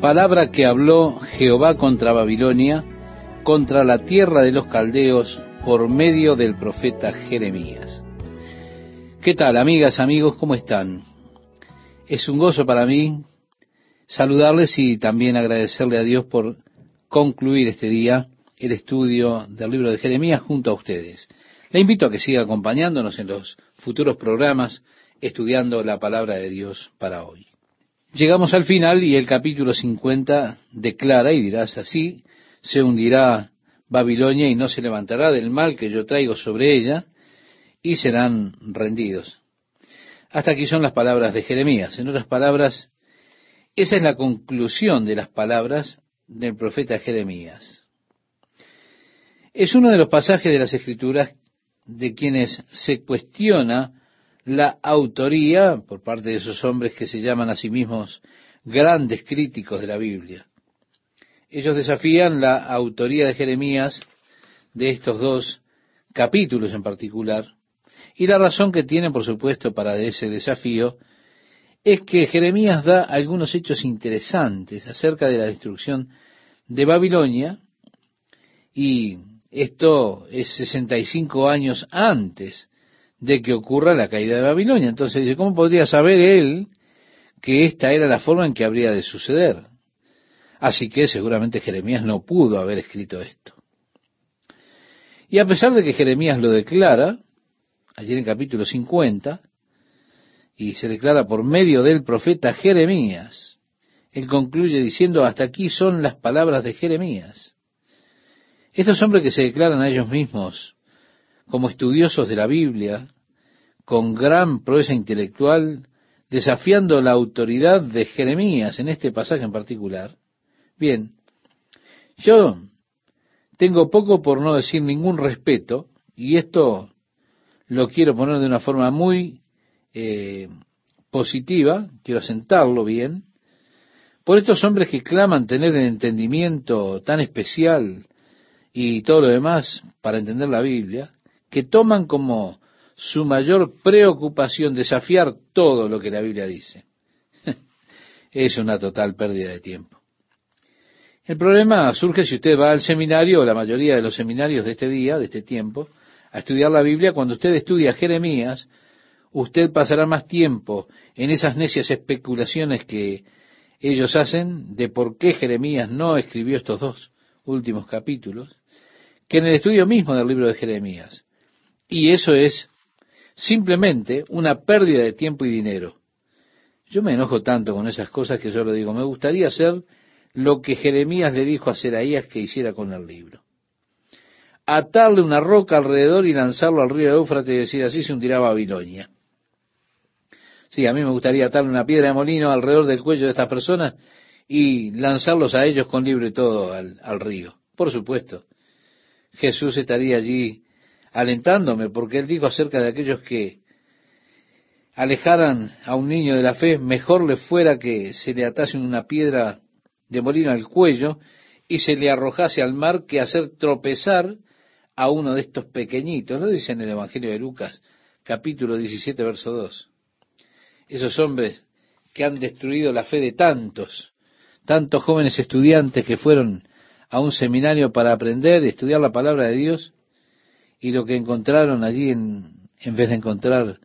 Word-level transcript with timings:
Palabra 0.00 0.50
que 0.50 0.66
habló 0.66 1.18
Jehová 1.20 1.78
contra 1.78 2.12
Babilonia, 2.12 2.84
contra 3.44 3.82
la 3.82 3.98
tierra 4.00 4.42
de 4.42 4.52
los 4.52 4.66
caldeos, 4.66 5.42
por 5.64 5.88
medio 5.88 6.36
del 6.36 6.56
profeta 6.56 7.12
Jeremías. 7.12 8.04
¿Qué 9.22 9.34
tal, 9.34 9.56
amigas, 9.56 9.98
amigos? 9.98 10.36
¿Cómo 10.36 10.54
están? 10.54 11.02
Es 12.06 12.28
un 12.28 12.38
gozo 12.38 12.66
para 12.66 12.84
mí 12.84 13.22
saludarles 14.06 14.78
y 14.78 14.98
también 14.98 15.36
agradecerle 15.36 15.98
a 15.98 16.02
Dios 16.02 16.26
por 16.26 16.56
concluir 17.08 17.66
este 17.66 17.88
día 17.88 18.28
el 18.58 18.72
estudio 18.72 19.46
del 19.48 19.70
libro 19.70 19.90
de 19.90 19.98
Jeremías 19.98 20.42
junto 20.42 20.70
a 20.70 20.74
ustedes. 20.74 21.26
Le 21.70 21.80
invito 21.80 22.06
a 22.06 22.10
que 22.10 22.20
siga 22.20 22.42
acompañándonos 22.42 23.18
en 23.18 23.28
los 23.28 23.56
futuros 23.78 24.18
programas 24.18 24.82
estudiando 25.22 25.82
la 25.82 25.98
palabra 25.98 26.34
de 26.36 26.50
Dios 26.50 26.90
para 26.98 27.24
hoy. 27.24 27.46
Llegamos 28.16 28.54
al 28.54 28.64
final 28.64 29.04
y 29.04 29.14
el 29.14 29.26
capítulo 29.26 29.74
50 29.74 30.56
declara 30.72 31.34
y 31.34 31.42
dirás 31.42 31.76
así, 31.76 32.24
se 32.62 32.82
hundirá 32.82 33.50
Babilonia 33.90 34.48
y 34.48 34.54
no 34.54 34.70
se 34.70 34.80
levantará 34.80 35.30
del 35.30 35.50
mal 35.50 35.76
que 35.76 35.90
yo 35.90 36.06
traigo 36.06 36.34
sobre 36.34 36.78
ella 36.78 37.04
y 37.82 37.96
serán 37.96 38.54
rendidos. 38.72 39.38
Hasta 40.30 40.52
aquí 40.52 40.66
son 40.66 40.80
las 40.80 40.92
palabras 40.92 41.34
de 41.34 41.42
Jeremías. 41.42 41.98
En 41.98 42.08
otras 42.08 42.26
palabras, 42.26 42.88
esa 43.74 43.96
es 43.96 44.02
la 44.02 44.16
conclusión 44.16 45.04
de 45.04 45.16
las 45.16 45.28
palabras 45.28 46.00
del 46.26 46.56
profeta 46.56 46.98
Jeremías. 46.98 47.82
Es 49.52 49.74
uno 49.74 49.90
de 49.90 49.98
los 49.98 50.08
pasajes 50.08 50.50
de 50.50 50.58
las 50.58 50.72
Escrituras 50.72 51.34
de 51.84 52.14
quienes 52.14 52.64
se 52.70 53.04
cuestiona 53.04 53.92
la 54.46 54.78
autoría 54.80 55.76
por 55.76 56.04
parte 56.04 56.30
de 56.30 56.36
esos 56.36 56.62
hombres 56.64 56.94
que 56.94 57.08
se 57.08 57.20
llaman 57.20 57.50
a 57.50 57.56
sí 57.56 57.68
mismos 57.68 58.22
grandes 58.64 59.24
críticos 59.24 59.80
de 59.80 59.88
la 59.88 59.96
Biblia. 59.96 60.46
Ellos 61.50 61.74
desafían 61.74 62.40
la 62.40 62.64
autoría 62.64 63.26
de 63.26 63.34
Jeremías 63.34 64.00
de 64.72 64.90
estos 64.90 65.18
dos 65.18 65.60
capítulos 66.12 66.72
en 66.72 66.84
particular, 66.84 67.44
y 68.14 68.26
la 68.28 68.38
razón 68.38 68.70
que 68.70 68.84
tienen, 68.84 69.12
por 69.12 69.24
supuesto, 69.24 69.74
para 69.74 69.98
ese 69.98 70.30
desafío 70.30 70.96
es 71.82 72.00
que 72.02 72.26
Jeremías 72.26 72.84
da 72.84 73.02
algunos 73.02 73.54
hechos 73.54 73.84
interesantes 73.84 74.86
acerca 74.86 75.28
de 75.28 75.38
la 75.38 75.46
destrucción 75.46 76.08
de 76.68 76.84
Babilonia, 76.84 77.58
y 78.72 79.18
esto 79.50 80.26
es 80.30 80.48
65 80.56 81.48
años 81.48 81.86
antes 81.90 82.68
de 83.18 83.40
que 83.42 83.54
ocurra 83.54 83.94
la 83.94 84.08
caída 84.08 84.36
de 84.36 84.42
Babilonia. 84.42 84.88
Entonces 84.88 85.22
dice, 85.22 85.36
¿cómo 85.36 85.54
podría 85.54 85.86
saber 85.86 86.18
él 86.18 86.68
que 87.40 87.64
esta 87.64 87.92
era 87.92 88.06
la 88.06 88.20
forma 88.20 88.46
en 88.46 88.54
que 88.54 88.64
habría 88.64 88.90
de 88.90 89.02
suceder? 89.02 89.64
Así 90.58 90.88
que 90.88 91.06
seguramente 91.06 91.60
Jeremías 91.60 92.04
no 92.04 92.24
pudo 92.24 92.58
haber 92.58 92.78
escrito 92.78 93.20
esto. 93.20 93.54
Y 95.28 95.38
a 95.38 95.46
pesar 95.46 95.74
de 95.74 95.82
que 95.82 95.92
Jeremías 95.92 96.38
lo 96.38 96.50
declara, 96.50 97.18
ayer 97.96 98.18
en 98.18 98.24
capítulo 98.24 98.64
50, 98.64 99.40
y 100.56 100.74
se 100.74 100.88
declara 100.88 101.26
por 101.26 101.42
medio 101.44 101.82
del 101.82 102.04
profeta 102.04 102.54
Jeremías, 102.54 103.58
él 104.12 104.28
concluye 104.28 104.80
diciendo, 104.80 105.24
hasta 105.24 105.44
aquí 105.44 105.68
son 105.68 106.02
las 106.02 106.14
palabras 106.14 106.64
de 106.64 106.72
Jeremías. 106.72 107.54
Estos 108.72 109.02
hombres 109.02 109.22
que 109.22 109.30
se 109.30 109.42
declaran 109.42 109.80
a 109.80 109.88
ellos 109.88 110.08
mismos 110.08 110.75
como 111.48 111.68
estudiosos 111.68 112.28
de 112.28 112.36
la 112.36 112.46
Biblia, 112.46 113.08
con 113.84 114.14
gran 114.14 114.64
proeza 114.64 114.94
intelectual, 114.94 115.86
desafiando 116.28 117.00
la 117.00 117.12
autoridad 117.12 117.82
de 117.82 118.04
Jeremías 118.04 118.78
en 118.80 118.88
este 118.88 119.12
pasaje 119.12 119.44
en 119.44 119.52
particular. 119.52 120.16
Bien, 120.76 121.12
yo 122.16 122.56
tengo 123.56 123.90
poco 123.90 124.22
por 124.22 124.40
no 124.40 124.54
decir 124.54 124.82
ningún 124.82 125.18
respeto, 125.18 125.86
y 126.14 126.36
esto 126.36 126.90
lo 127.68 127.88
quiero 127.88 128.14
poner 128.14 128.38
de 128.38 128.46
una 128.46 128.60
forma 128.60 128.90
muy 128.90 129.40
eh, 129.94 130.48
positiva, 131.10 131.86
quiero 132.02 132.20
asentarlo 132.20 132.84
bien, 132.84 133.24
por 134.24 134.38
estos 134.38 134.62
hombres 134.64 134.88
que 134.88 135.02
claman 135.02 135.46
tener 135.46 135.74
el 135.76 135.86
entendimiento 135.86 137.00
tan 137.02 137.20
especial 137.20 138.06
y 138.72 139.02
todo 139.02 139.22
lo 139.22 139.28
demás 139.28 139.82
para 140.00 140.18
entender 140.18 140.48
la 140.48 140.60
Biblia, 140.60 141.12
que 141.50 141.64
toman 141.64 142.06
como 142.06 142.58
su 142.94 143.24
mayor 143.24 143.74
preocupación 143.82 144.74
desafiar 144.74 145.34
todo 145.52 145.88
lo 145.88 146.00
que 146.00 146.10
la 146.10 146.20
Biblia 146.20 146.46
dice. 146.46 146.84
es 148.32 148.56
una 148.58 148.78
total 148.78 149.14
pérdida 149.14 149.50
de 149.50 149.60
tiempo. 149.60 150.00
El 151.26 151.36
problema 151.36 151.92
surge 151.92 152.24
si 152.24 152.36
usted 152.36 152.56
va 152.58 152.70
al 152.70 152.80
seminario, 152.80 153.40
o 153.40 153.44
la 153.44 153.54
mayoría 153.54 153.96
de 153.96 154.02
los 154.02 154.14
seminarios 154.14 154.64
de 154.64 154.72
este 154.72 154.88
día, 154.88 155.18
de 155.18 155.24
este 155.24 155.42
tiempo, 155.42 155.88
a 156.30 156.38
estudiar 156.38 156.70
la 156.70 156.82
Biblia. 156.82 157.12
Cuando 157.12 157.34
usted 157.34 157.52
estudia 157.54 157.92
Jeremías, 157.92 158.68
usted 159.32 159.72
pasará 159.72 160.06
más 160.06 160.26
tiempo 160.26 160.86
en 161.14 161.30
esas 161.30 161.56
necias 161.56 161.90
especulaciones 161.90 162.84
que 162.84 163.24
ellos 163.80 164.14
hacen 164.16 164.76
de 164.76 164.88
por 164.88 165.18
qué 165.18 165.34
Jeremías 165.34 165.90
no 165.90 166.16
escribió 166.16 166.56
estos 166.56 166.80
dos 166.80 167.10
últimos 167.44 167.86
capítulos, 167.86 168.56
que 169.28 169.38
en 169.38 169.46
el 169.46 169.54
estudio 169.54 169.84
mismo 169.84 170.14
del 170.14 170.28
libro 170.28 170.46
de 170.46 170.54
Jeremías. 170.54 171.25
Y 171.88 172.10
eso 172.10 172.34
es 172.34 172.68
simplemente 173.34 174.24
una 174.28 174.60
pérdida 174.60 175.02
de 175.02 175.12
tiempo 175.12 175.44
y 175.44 175.50
dinero. 175.50 175.96
Yo 176.88 177.02
me 177.02 177.14
enojo 177.14 177.42
tanto 177.42 177.74
con 177.74 177.86
esas 177.88 178.10
cosas 178.10 178.40
que 178.40 178.50
yo 178.50 178.64
lo 178.64 178.72
digo. 178.72 178.92
Me 178.92 179.04
gustaría 179.04 179.48
hacer 179.48 179.82
lo 180.34 180.60
que 180.60 180.76
Jeremías 180.76 181.32
le 181.34 181.44
dijo 181.44 181.70
a 181.70 181.74
Seraías 181.74 182.26
que 182.26 182.40
hiciera 182.40 182.72
con 182.72 182.92
el 182.92 183.06
libro. 183.06 183.42
Atarle 184.66 185.22
una 185.22 185.40
roca 185.40 185.76
alrededor 185.76 186.26
y 186.26 186.32
lanzarlo 186.32 186.82
al 186.82 186.90
río 186.90 187.12
Éufrates 187.12 187.54
y 187.54 187.58
decir 187.58 187.84
así 187.84 188.02
se 188.02 188.12
hundirá 188.12 188.38
Babilonia. 188.40 189.08
Sí, 190.68 190.86
a 190.86 190.92
mí 190.92 191.00
me 191.02 191.10
gustaría 191.10 191.46
atarle 191.46 191.70
una 191.70 191.86
piedra 191.86 192.08
de 192.08 192.14
molino 192.14 192.50
alrededor 192.50 192.86
del 192.86 193.02
cuello 193.02 193.26
de 193.26 193.30
estas 193.30 193.48
personas 193.48 193.94
y 194.48 194.90
lanzarlos 194.90 195.54
a 195.54 195.64
ellos 195.64 195.86
con 195.86 196.04
libro 196.04 196.26
y 196.26 196.32
todo 196.32 196.72
al 196.72 197.20
río. 197.20 197.54
Por 197.76 197.90
supuesto. 197.90 198.44
Jesús 199.32 199.76
estaría 199.76 200.16
allí 200.16 200.65
alentándome, 201.16 201.88
porque 201.88 202.18
él 202.18 202.26
dijo 202.26 202.44
acerca 202.44 202.78
de 202.78 202.88
aquellos 202.88 203.22
que 203.22 203.60
alejaran 204.94 205.70
a 205.86 205.94
un 205.94 206.08
niño 206.08 206.36
de 206.36 206.42
la 206.42 206.54
fe, 206.54 206.78
mejor 206.78 207.26
le 207.26 207.36
fuera 207.36 207.78
que 207.78 208.12
se 208.12 208.34
le 208.34 208.44
atase 208.44 208.76
una 208.76 209.06
piedra 209.06 209.60
de 210.10 210.20
molino 210.20 210.50
al 210.50 210.68
cuello 210.68 211.18
y 211.68 211.78
se 211.78 211.96
le 211.96 212.10
arrojase 212.10 212.60
al 212.60 212.74
mar 212.74 213.06
que 213.06 213.20
hacer 213.20 213.56
tropezar 213.56 214.36
a 214.94 215.10
uno 215.10 215.32
de 215.32 215.40
estos 215.40 215.64
pequeñitos. 215.64 216.38
Lo 216.38 216.48
dice 216.48 216.72
en 216.72 216.82
el 216.82 216.90
Evangelio 216.90 217.30
de 217.30 217.38
Lucas, 217.38 217.80
capítulo 218.22 218.76
17, 218.76 219.22
verso 219.24 219.52
2. 219.52 219.88
Esos 220.88 221.18
hombres 221.18 221.66
que 222.12 222.24
han 222.24 222.38
destruido 222.38 222.92
la 222.92 223.04
fe 223.04 223.20
de 223.20 223.32
tantos, 223.32 224.12
tantos 224.66 225.02
jóvenes 225.02 225.38
estudiantes 225.38 226.04
que 226.04 226.18
fueron 226.18 226.62
a 227.08 227.20
un 227.20 227.32
seminario 227.32 227.90
para 227.90 228.12
aprender 228.12 228.62
y 228.64 228.68
estudiar 228.68 229.00
la 229.00 229.12
palabra 229.12 229.44
de 229.44 229.56
Dios, 229.56 229.94
y 230.80 230.92
lo 230.92 231.04
que 231.04 231.16
encontraron 231.16 231.84
allí, 231.84 232.10
en, 232.10 232.68
en 232.80 232.96
vez 232.96 233.08
de 233.08 233.16
encontrar 233.16 233.78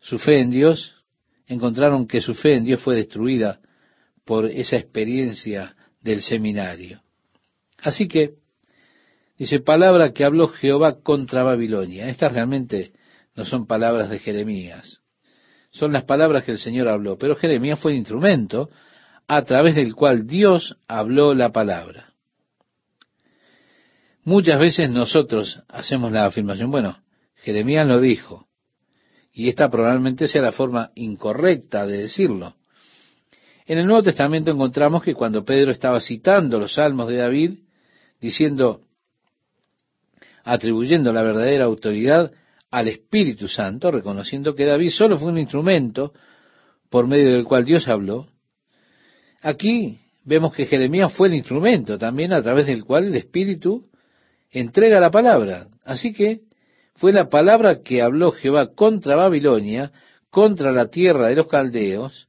su 0.00 0.18
fe 0.18 0.40
en 0.40 0.50
Dios, 0.50 0.94
encontraron 1.46 2.06
que 2.06 2.20
su 2.20 2.34
fe 2.34 2.56
en 2.56 2.64
Dios 2.64 2.80
fue 2.80 2.96
destruida 2.96 3.60
por 4.24 4.46
esa 4.46 4.76
experiencia 4.76 5.76
del 6.00 6.22
seminario. 6.22 7.02
Así 7.78 8.08
que, 8.08 8.34
dice, 9.38 9.60
palabra 9.60 10.12
que 10.12 10.24
habló 10.24 10.48
Jehová 10.48 11.00
contra 11.02 11.42
Babilonia. 11.42 12.08
Estas 12.08 12.32
realmente 12.32 12.92
no 13.34 13.44
son 13.44 13.66
palabras 13.66 14.10
de 14.10 14.18
Jeremías, 14.18 15.00
son 15.70 15.92
las 15.92 16.04
palabras 16.04 16.44
que 16.44 16.52
el 16.52 16.58
Señor 16.58 16.88
habló, 16.88 17.16
pero 17.16 17.34
Jeremías 17.34 17.80
fue 17.80 17.92
el 17.92 17.98
instrumento 17.98 18.70
a 19.26 19.42
través 19.42 19.74
del 19.74 19.94
cual 19.94 20.26
Dios 20.26 20.76
habló 20.86 21.34
la 21.34 21.50
palabra. 21.50 22.11
Muchas 24.24 24.60
veces 24.60 24.88
nosotros 24.90 25.62
hacemos 25.68 26.12
la 26.12 26.26
afirmación, 26.26 26.70
bueno, 26.70 26.96
Jeremías 27.36 27.86
lo 27.88 28.00
dijo, 28.00 28.46
y 29.32 29.48
esta 29.48 29.68
probablemente 29.68 30.28
sea 30.28 30.42
la 30.42 30.52
forma 30.52 30.92
incorrecta 30.94 31.86
de 31.86 31.98
decirlo. 31.98 32.54
En 33.66 33.78
el 33.78 33.86
Nuevo 33.86 34.04
Testamento 34.04 34.52
encontramos 34.52 35.02
que 35.02 35.14
cuando 35.14 35.44
Pedro 35.44 35.72
estaba 35.72 36.00
citando 36.00 36.60
los 36.60 36.74
salmos 36.74 37.08
de 37.08 37.16
David, 37.16 37.58
diciendo, 38.20 38.82
atribuyendo 40.44 41.12
la 41.12 41.22
verdadera 41.22 41.64
autoridad 41.64 42.30
al 42.70 42.88
Espíritu 42.88 43.48
Santo, 43.48 43.90
reconociendo 43.90 44.54
que 44.54 44.66
David 44.66 44.90
solo 44.90 45.18
fue 45.18 45.32
un 45.32 45.38
instrumento 45.38 46.12
por 46.90 47.08
medio 47.08 47.32
del 47.32 47.44
cual 47.44 47.64
Dios 47.64 47.88
habló, 47.88 48.26
aquí 49.40 49.98
vemos 50.24 50.52
que 50.54 50.66
Jeremías 50.66 51.12
fue 51.12 51.26
el 51.26 51.34
instrumento 51.34 51.98
también 51.98 52.32
a 52.32 52.40
través 52.40 52.66
del 52.66 52.84
cual 52.84 53.06
el 53.06 53.16
Espíritu 53.16 53.90
entrega 54.52 55.00
la 55.00 55.10
palabra. 55.10 55.66
Así 55.84 56.12
que 56.12 56.42
fue 56.94 57.12
la 57.12 57.28
palabra 57.28 57.82
que 57.82 58.02
habló 58.02 58.32
Jehová 58.32 58.74
contra 58.74 59.16
Babilonia, 59.16 59.90
contra 60.30 60.70
la 60.70 60.88
tierra 60.88 61.28
de 61.28 61.36
los 61.36 61.48
caldeos, 61.48 62.28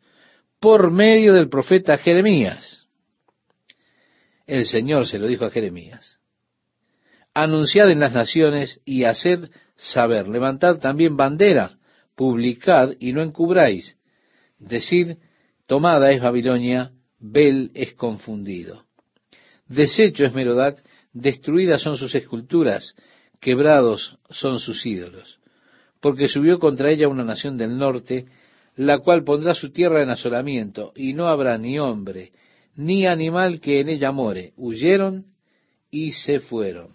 por 0.60 0.92
medio 0.92 1.34
del 1.34 1.50
profeta 1.50 1.98
Jeremías. 1.98 2.88
El 4.48 4.66
Señor 4.66 5.08
se 5.08 5.20
lo 5.20 5.28
dijo 5.28 5.46
a 5.46 5.52
Jeremías. 5.52 6.20
Anunciad 7.34 7.90
en 7.92 8.00
las 8.00 8.14
naciones 8.14 8.82
y 8.86 9.04
haced 9.04 9.50
saber. 9.76 10.28
Levantad 10.28 10.80
también 10.80 11.18
bandera, 11.18 11.78
publicad 12.16 12.92
y 13.00 13.14
no 13.14 13.22
encubráis. 13.22 13.98
Decid, 14.60 15.18
tomada 15.66 16.12
es 16.12 16.22
Babilonia, 16.22 16.92
Bel 17.20 17.72
es 17.74 17.94
confundido. 17.94 18.86
Deshecho 19.68 20.26
es 20.26 20.34
Merodac, 20.34 20.84
destruidas 21.14 21.82
son 21.82 21.98
sus 21.98 22.14
esculturas, 22.16 22.96
quebrados 23.40 24.18
son 24.30 24.60
sus 24.60 24.86
ídolos. 24.86 25.40
Porque 26.02 26.28
subió 26.28 26.60
contra 26.60 26.92
ella 26.92 27.08
una 27.08 27.24
nación 27.24 27.58
del 27.58 27.78
norte, 27.78 28.26
la 28.76 29.00
cual 29.00 29.24
pondrá 29.24 29.54
su 29.54 29.72
tierra 29.72 30.02
en 30.02 30.10
asolamiento, 30.10 30.92
y 30.96 31.14
no 31.14 31.28
habrá 31.28 31.58
ni 31.58 31.80
hombre, 31.80 32.32
ni 32.76 33.06
animal 33.06 33.60
que 33.60 33.80
en 33.80 33.90
ella 33.90 34.12
more. 34.12 34.54
Huyeron 34.58 35.28
y 35.92 36.12
se 36.12 36.40
fueron. 36.40 36.90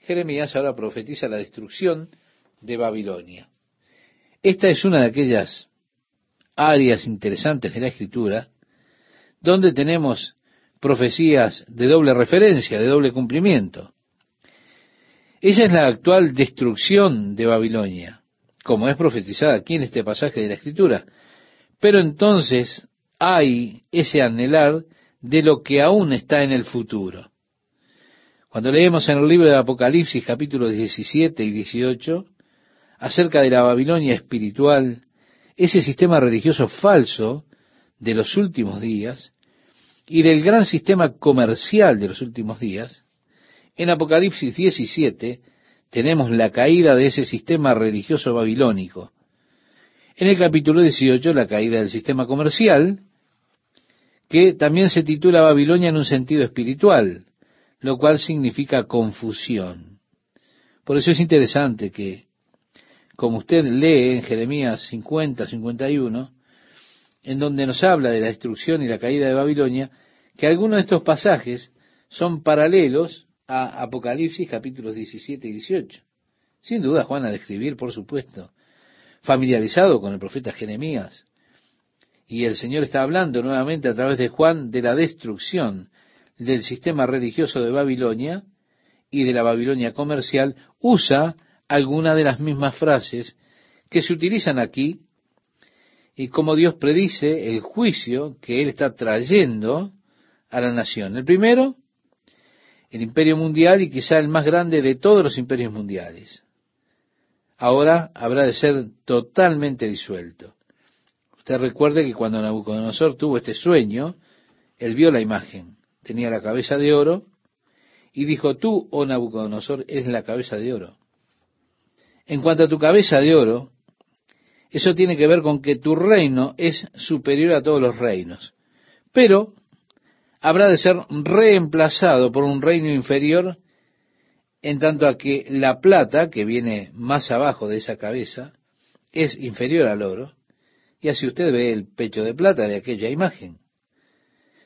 Jeremías 0.00 0.56
ahora 0.56 0.74
profetiza 0.74 1.28
la 1.28 1.36
destrucción 1.36 2.08
de 2.60 2.76
Babilonia. 2.76 3.48
Esta 4.42 4.68
es 4.68 4.84
una 4.84 5.02
de 5.02 5.06
aquellas 5.06 5.68
áreas 6.56 7.06
interesantes 7.06 7.72
de 7.72 7.80
la 7.80 7.88
escritura 7.88 8.48
donde 9.40 9.72
tenemos 9.72 10.34
profecías 10.80 11.64
de 11.68 11.86
doble 11.86 12.14
referencia, 12.14 12.78
de 12.78 12.86
doble 12.86 13.12
cumplimiento. 13.12 13.92
Esa 15.40 15.64
es 15.64 15.72
la 15.72 15.86
actual 15.86 16.34
destrucción 16.34 17.36
de 17.36 17.46
Babilonia, 17.46 18.22
como 18.64 18.88
es 18.88 18.96
profetizada 18.96 19.54
aquí 19.54 19.76
en 19.76 19.84
este 19.84 20.02
pasaje 20.02 20.40
de 20.40 20.48
la 20.48 20.54
Escritura. 20.54 21.04
Pero 21.80 22.00
entonces 22.00 22.86
hay 23.18 23.82
ese 23.92 24.22
anhelar 24.22 24.84
de 25.20 25.42
lo 25.42 25.62
que 25.62 25.80
aún 25.80 26.12
está 26.12 26.42
en 26.42 26.52
el 26.52 26.64
futuro. 26.64 27.30
Cuando 28.48 28.72
leemos 28.72 29.08
en 29.08 29.18
el 29.18 29.28
libro 29.28 29.48
de 29.48 29.56
Apocalipsis 29.56 30.24
capítulos 30.24 30.72
17 30.72 31.44
y 31.44 31.50
18 31.50 32.24
acerca 32.98 33.42
de 33.42 33.50
la 33.50 33.62
Babilonia 33.62 34.14
espiritual, 34.14 35.02
ese 35.56 35.82
sistema 35.82 36.18
religioso 36.18 36.68
falso 36.68 37.44
de 37.98 38.14
los 38.14 38.36
últimos 38.36 38.80
días 38.80 39.34
y 40.08 40.22
del 40.22 40.42
gran 40.42 40.64
sistema 40.64 41.18
comercial 41.18 42.00
de 42.00 42.08
los 42.08 42.22
últimos 42.22 42.58
días, 42.58 43.04
en 43.76 43.90
Apocalipsis 43.90 44.56
17 44.56 45.40
tenemos 45.90 46.30
la 46.30 46.50
caída 46.50 46.94
de 46.94 47.06
ese 47.06 47.24
sistema 47.24 47.74
religioso 47.74 48.34
babilónico. 48.34 49.12
En 50.16 50.28
el 50.28 50.38
capítulo 50.38 50.82
18 50.82 51.32
la 51.32 51.46
caída 51.46 51.78
del 51.78 51.90
sistema 51.90 52.26
comercial, 52.26 53.00
que 54.28 54.54
también 54.54 54.90
se 54.90 55.02
titula 55.02 55.42
Babilonia 55.42 55.88
en 55.90 55.96
un 55.96 56.04
sentido 56.04 56.42
espiritual, 56.42 57.24
lo 57.80 57.96
cual 57.96 58.18
significa 58.18 58.84
confusión. 58.84 60.00
Por 60.84 60.96
eso 60.96 61.12
es 61.12 61.20
interesante 61.20 61.90
que, 61.90 62.26
como 63.16 63.38
usted 63.38 63.64
lee 63.64 64.16
en 64.16 64.22
Jeremías 64.22 64.82
50, 64.88 65.46
51, 65.46 66.30
en 67.28 67.38
donde 67.38 67.66
nos 67.66 67.84
habla 67.84 68.10
de 68.10 68.20
la 68.20 68.28
destrucción 68.28 68.82
y 68.82 68.88
la 68.88 68.98
caída 68.98 69.28
de 69.28 69.34
Babilonia, 69.34 69.90
que 70.38 70.46
algunos 70.46 70.76
de 70.76 70.80
estos 70.80 71.02
pasajes 71.02 71.70
son 72.08 72.42
paralelos 72.42 73.26
a 73.46 73.82
Apocalipsis 73.82 74.48
capítulos 74.48 74.94
17 74.94 75.46
y 75.46 75.52
18. 75.52 76.00
Sin 76.62 76.80
duda, 76.80 77.04
Juan 77.04 77.26
al 77.26 77.34
escribir, 77.34 77.76
por 77.76 77.92
supuesto, 77.92 78.50
familiarizado 79.20 80.00
con 80.00 80.14
el 80.14 80.18
profeta 80.18 80.52
Jeremías, 80.52 81.26
y 82.26 82.46
el 82.46 82.56
Señor 82.56 82.84
está 82.84 83.02
hablando 83.02 83.42
nuevamente 83.42 83.88
a 83.88 83.94
través 83.94 84.16
de 84.16 84.28
Juan 84.28 84.70
de 84.70 84.80
la 84.80 84.94
destrucción 84.94 85.90
del 86.38 86.62
sistema 86.62 87.04
religioso 87.04 87.60
de 87.60 87.70
Babilonia 87.70 88.42
y 89.10 89.24
de 89.24 89.34
la 89.34 89.42
Babilonia 89.42 89.92
comercial, 89.92 90.56
usa 90.80 91.36
algunas 91.68 92.16
de 92.16 92.24
las 92.24 92.40
mismas 92.40 92.74
frases 92.76 93.36
que 93.90 94.00
se 94.00 94.14
utilizan 94.14 94.58
aquí 94.58 95.02
y 96.18 96.26
como 96.30 96.56
Dios 96.56 96.74
predice 96.74 97.48
el 97.48 97.60
juicio 97.60 98.38
que 98.40 98.60
Él 98.60 98.70
está 98.70 98.92
trayendo 98.96 99.92
a 100.50 100.60
la 100.60 100.72
nación. 100.72 101.16
El 101.16 101.24
primero, 101.24 101.76
el 102.90 103.02
imperio 103.02 103.36
mundial 103.36 103.82
y 103.82 103.88
quizá 103.88 104.18
el 104.18 104.26
más 104.26 104.44
grande 104.44 104.82
de 104.82 104.96
todos 104.96 105.22
los 105.22 105.38
imperios 105.38 105.72
mundiales. 105.72 106.42
Ahora 107.56 108.10
habrá 108.14 108.42
de 108.42 108.52
ser 108.52 108.86
totalmente 109.04 109.86
disuelto. 109.86 110.56
Usted 111.36 111.56
recuerde 111.58 112.04
que 112.04 112.14
cuando 112.14 112.42
Nabucodonosor 112.42 113.16
tuvo 113.16 113.36
este 113.36 113.54
sueño, 113.54 114.16
él 114.76 114.96
vio 114.96 115.12
la 115.12 115.20
imagen. 115.20 115.76
Tenía 116.02 116.30
la 116.30 116.42
cabeza 116.42 116.76
de 116.78 116.94
oro 116.94 117.26
y 118.12 118.24
dijo, 118.24 118.56
tú, 118.56 118.88
oh 118.90 119.06
Nabucodonosor, 119.06 119.84
eres 119.86 120.08
la 120.08 120.24
cabeza 120.24 120.56
de 120.56 120.72
oro. 120.72 120.96
En 122.26 122.42
cuanto 122.42 122.64
a 122.64 122.68
tu 122.68 122.76
cabeza 122.76 123.20
de 123.20 123.36
oro, 123.36 123.70
eso 124.70 124.94
tiene 124.94 125.16
que 125.16 125.26
ver 125.26 125.42
con 125.42 125.62
que 125.62 125.76
tu 125.76 125.94
reino 125.96 126.54
es 126.58 126.86
superior 126.94 127.52
a 127.52 127.62
todos 127.62 127.80
los 127.80 127.98
reinos. 127.98 128.54
Pero 129.12 129.54
habrá 130.40 130.68
de 130.68 130.78
ser 130.78 130.96
reemplazado 131.08 132.30
por 132.30 132.44
un 132.44 132.60
reino 132.60 132.88
inferior 132.90 133.56
en 134.60 134.78
tanto 134.78 135.06
a 135.06 135.16
que 135.16 135.46
la 135.48 135.80
plata, 135.80 136.30
que 136.30 136.44
viene 136.44 136.90
más 136.92 137.30
abajo 137.30 137.68
de 137.68 137.76
esa 137.76 137.96
cabeza, 137.96 138.52
es 139.12 139.38
inferior 139.38 139.86
al 139.86 140.02
oro, 140.02 140.32
y 141.00 141.08
así 141.08 141.26
usted 141.26 141.52
ve 141.52 141.72
el 141.72 141.86
pecho 141.86 142.24
de 142.24 142.34
plata 142.34 142.66
de 142.66 142.76
aquella 142.76 143.08
imagen. 143.08 143.58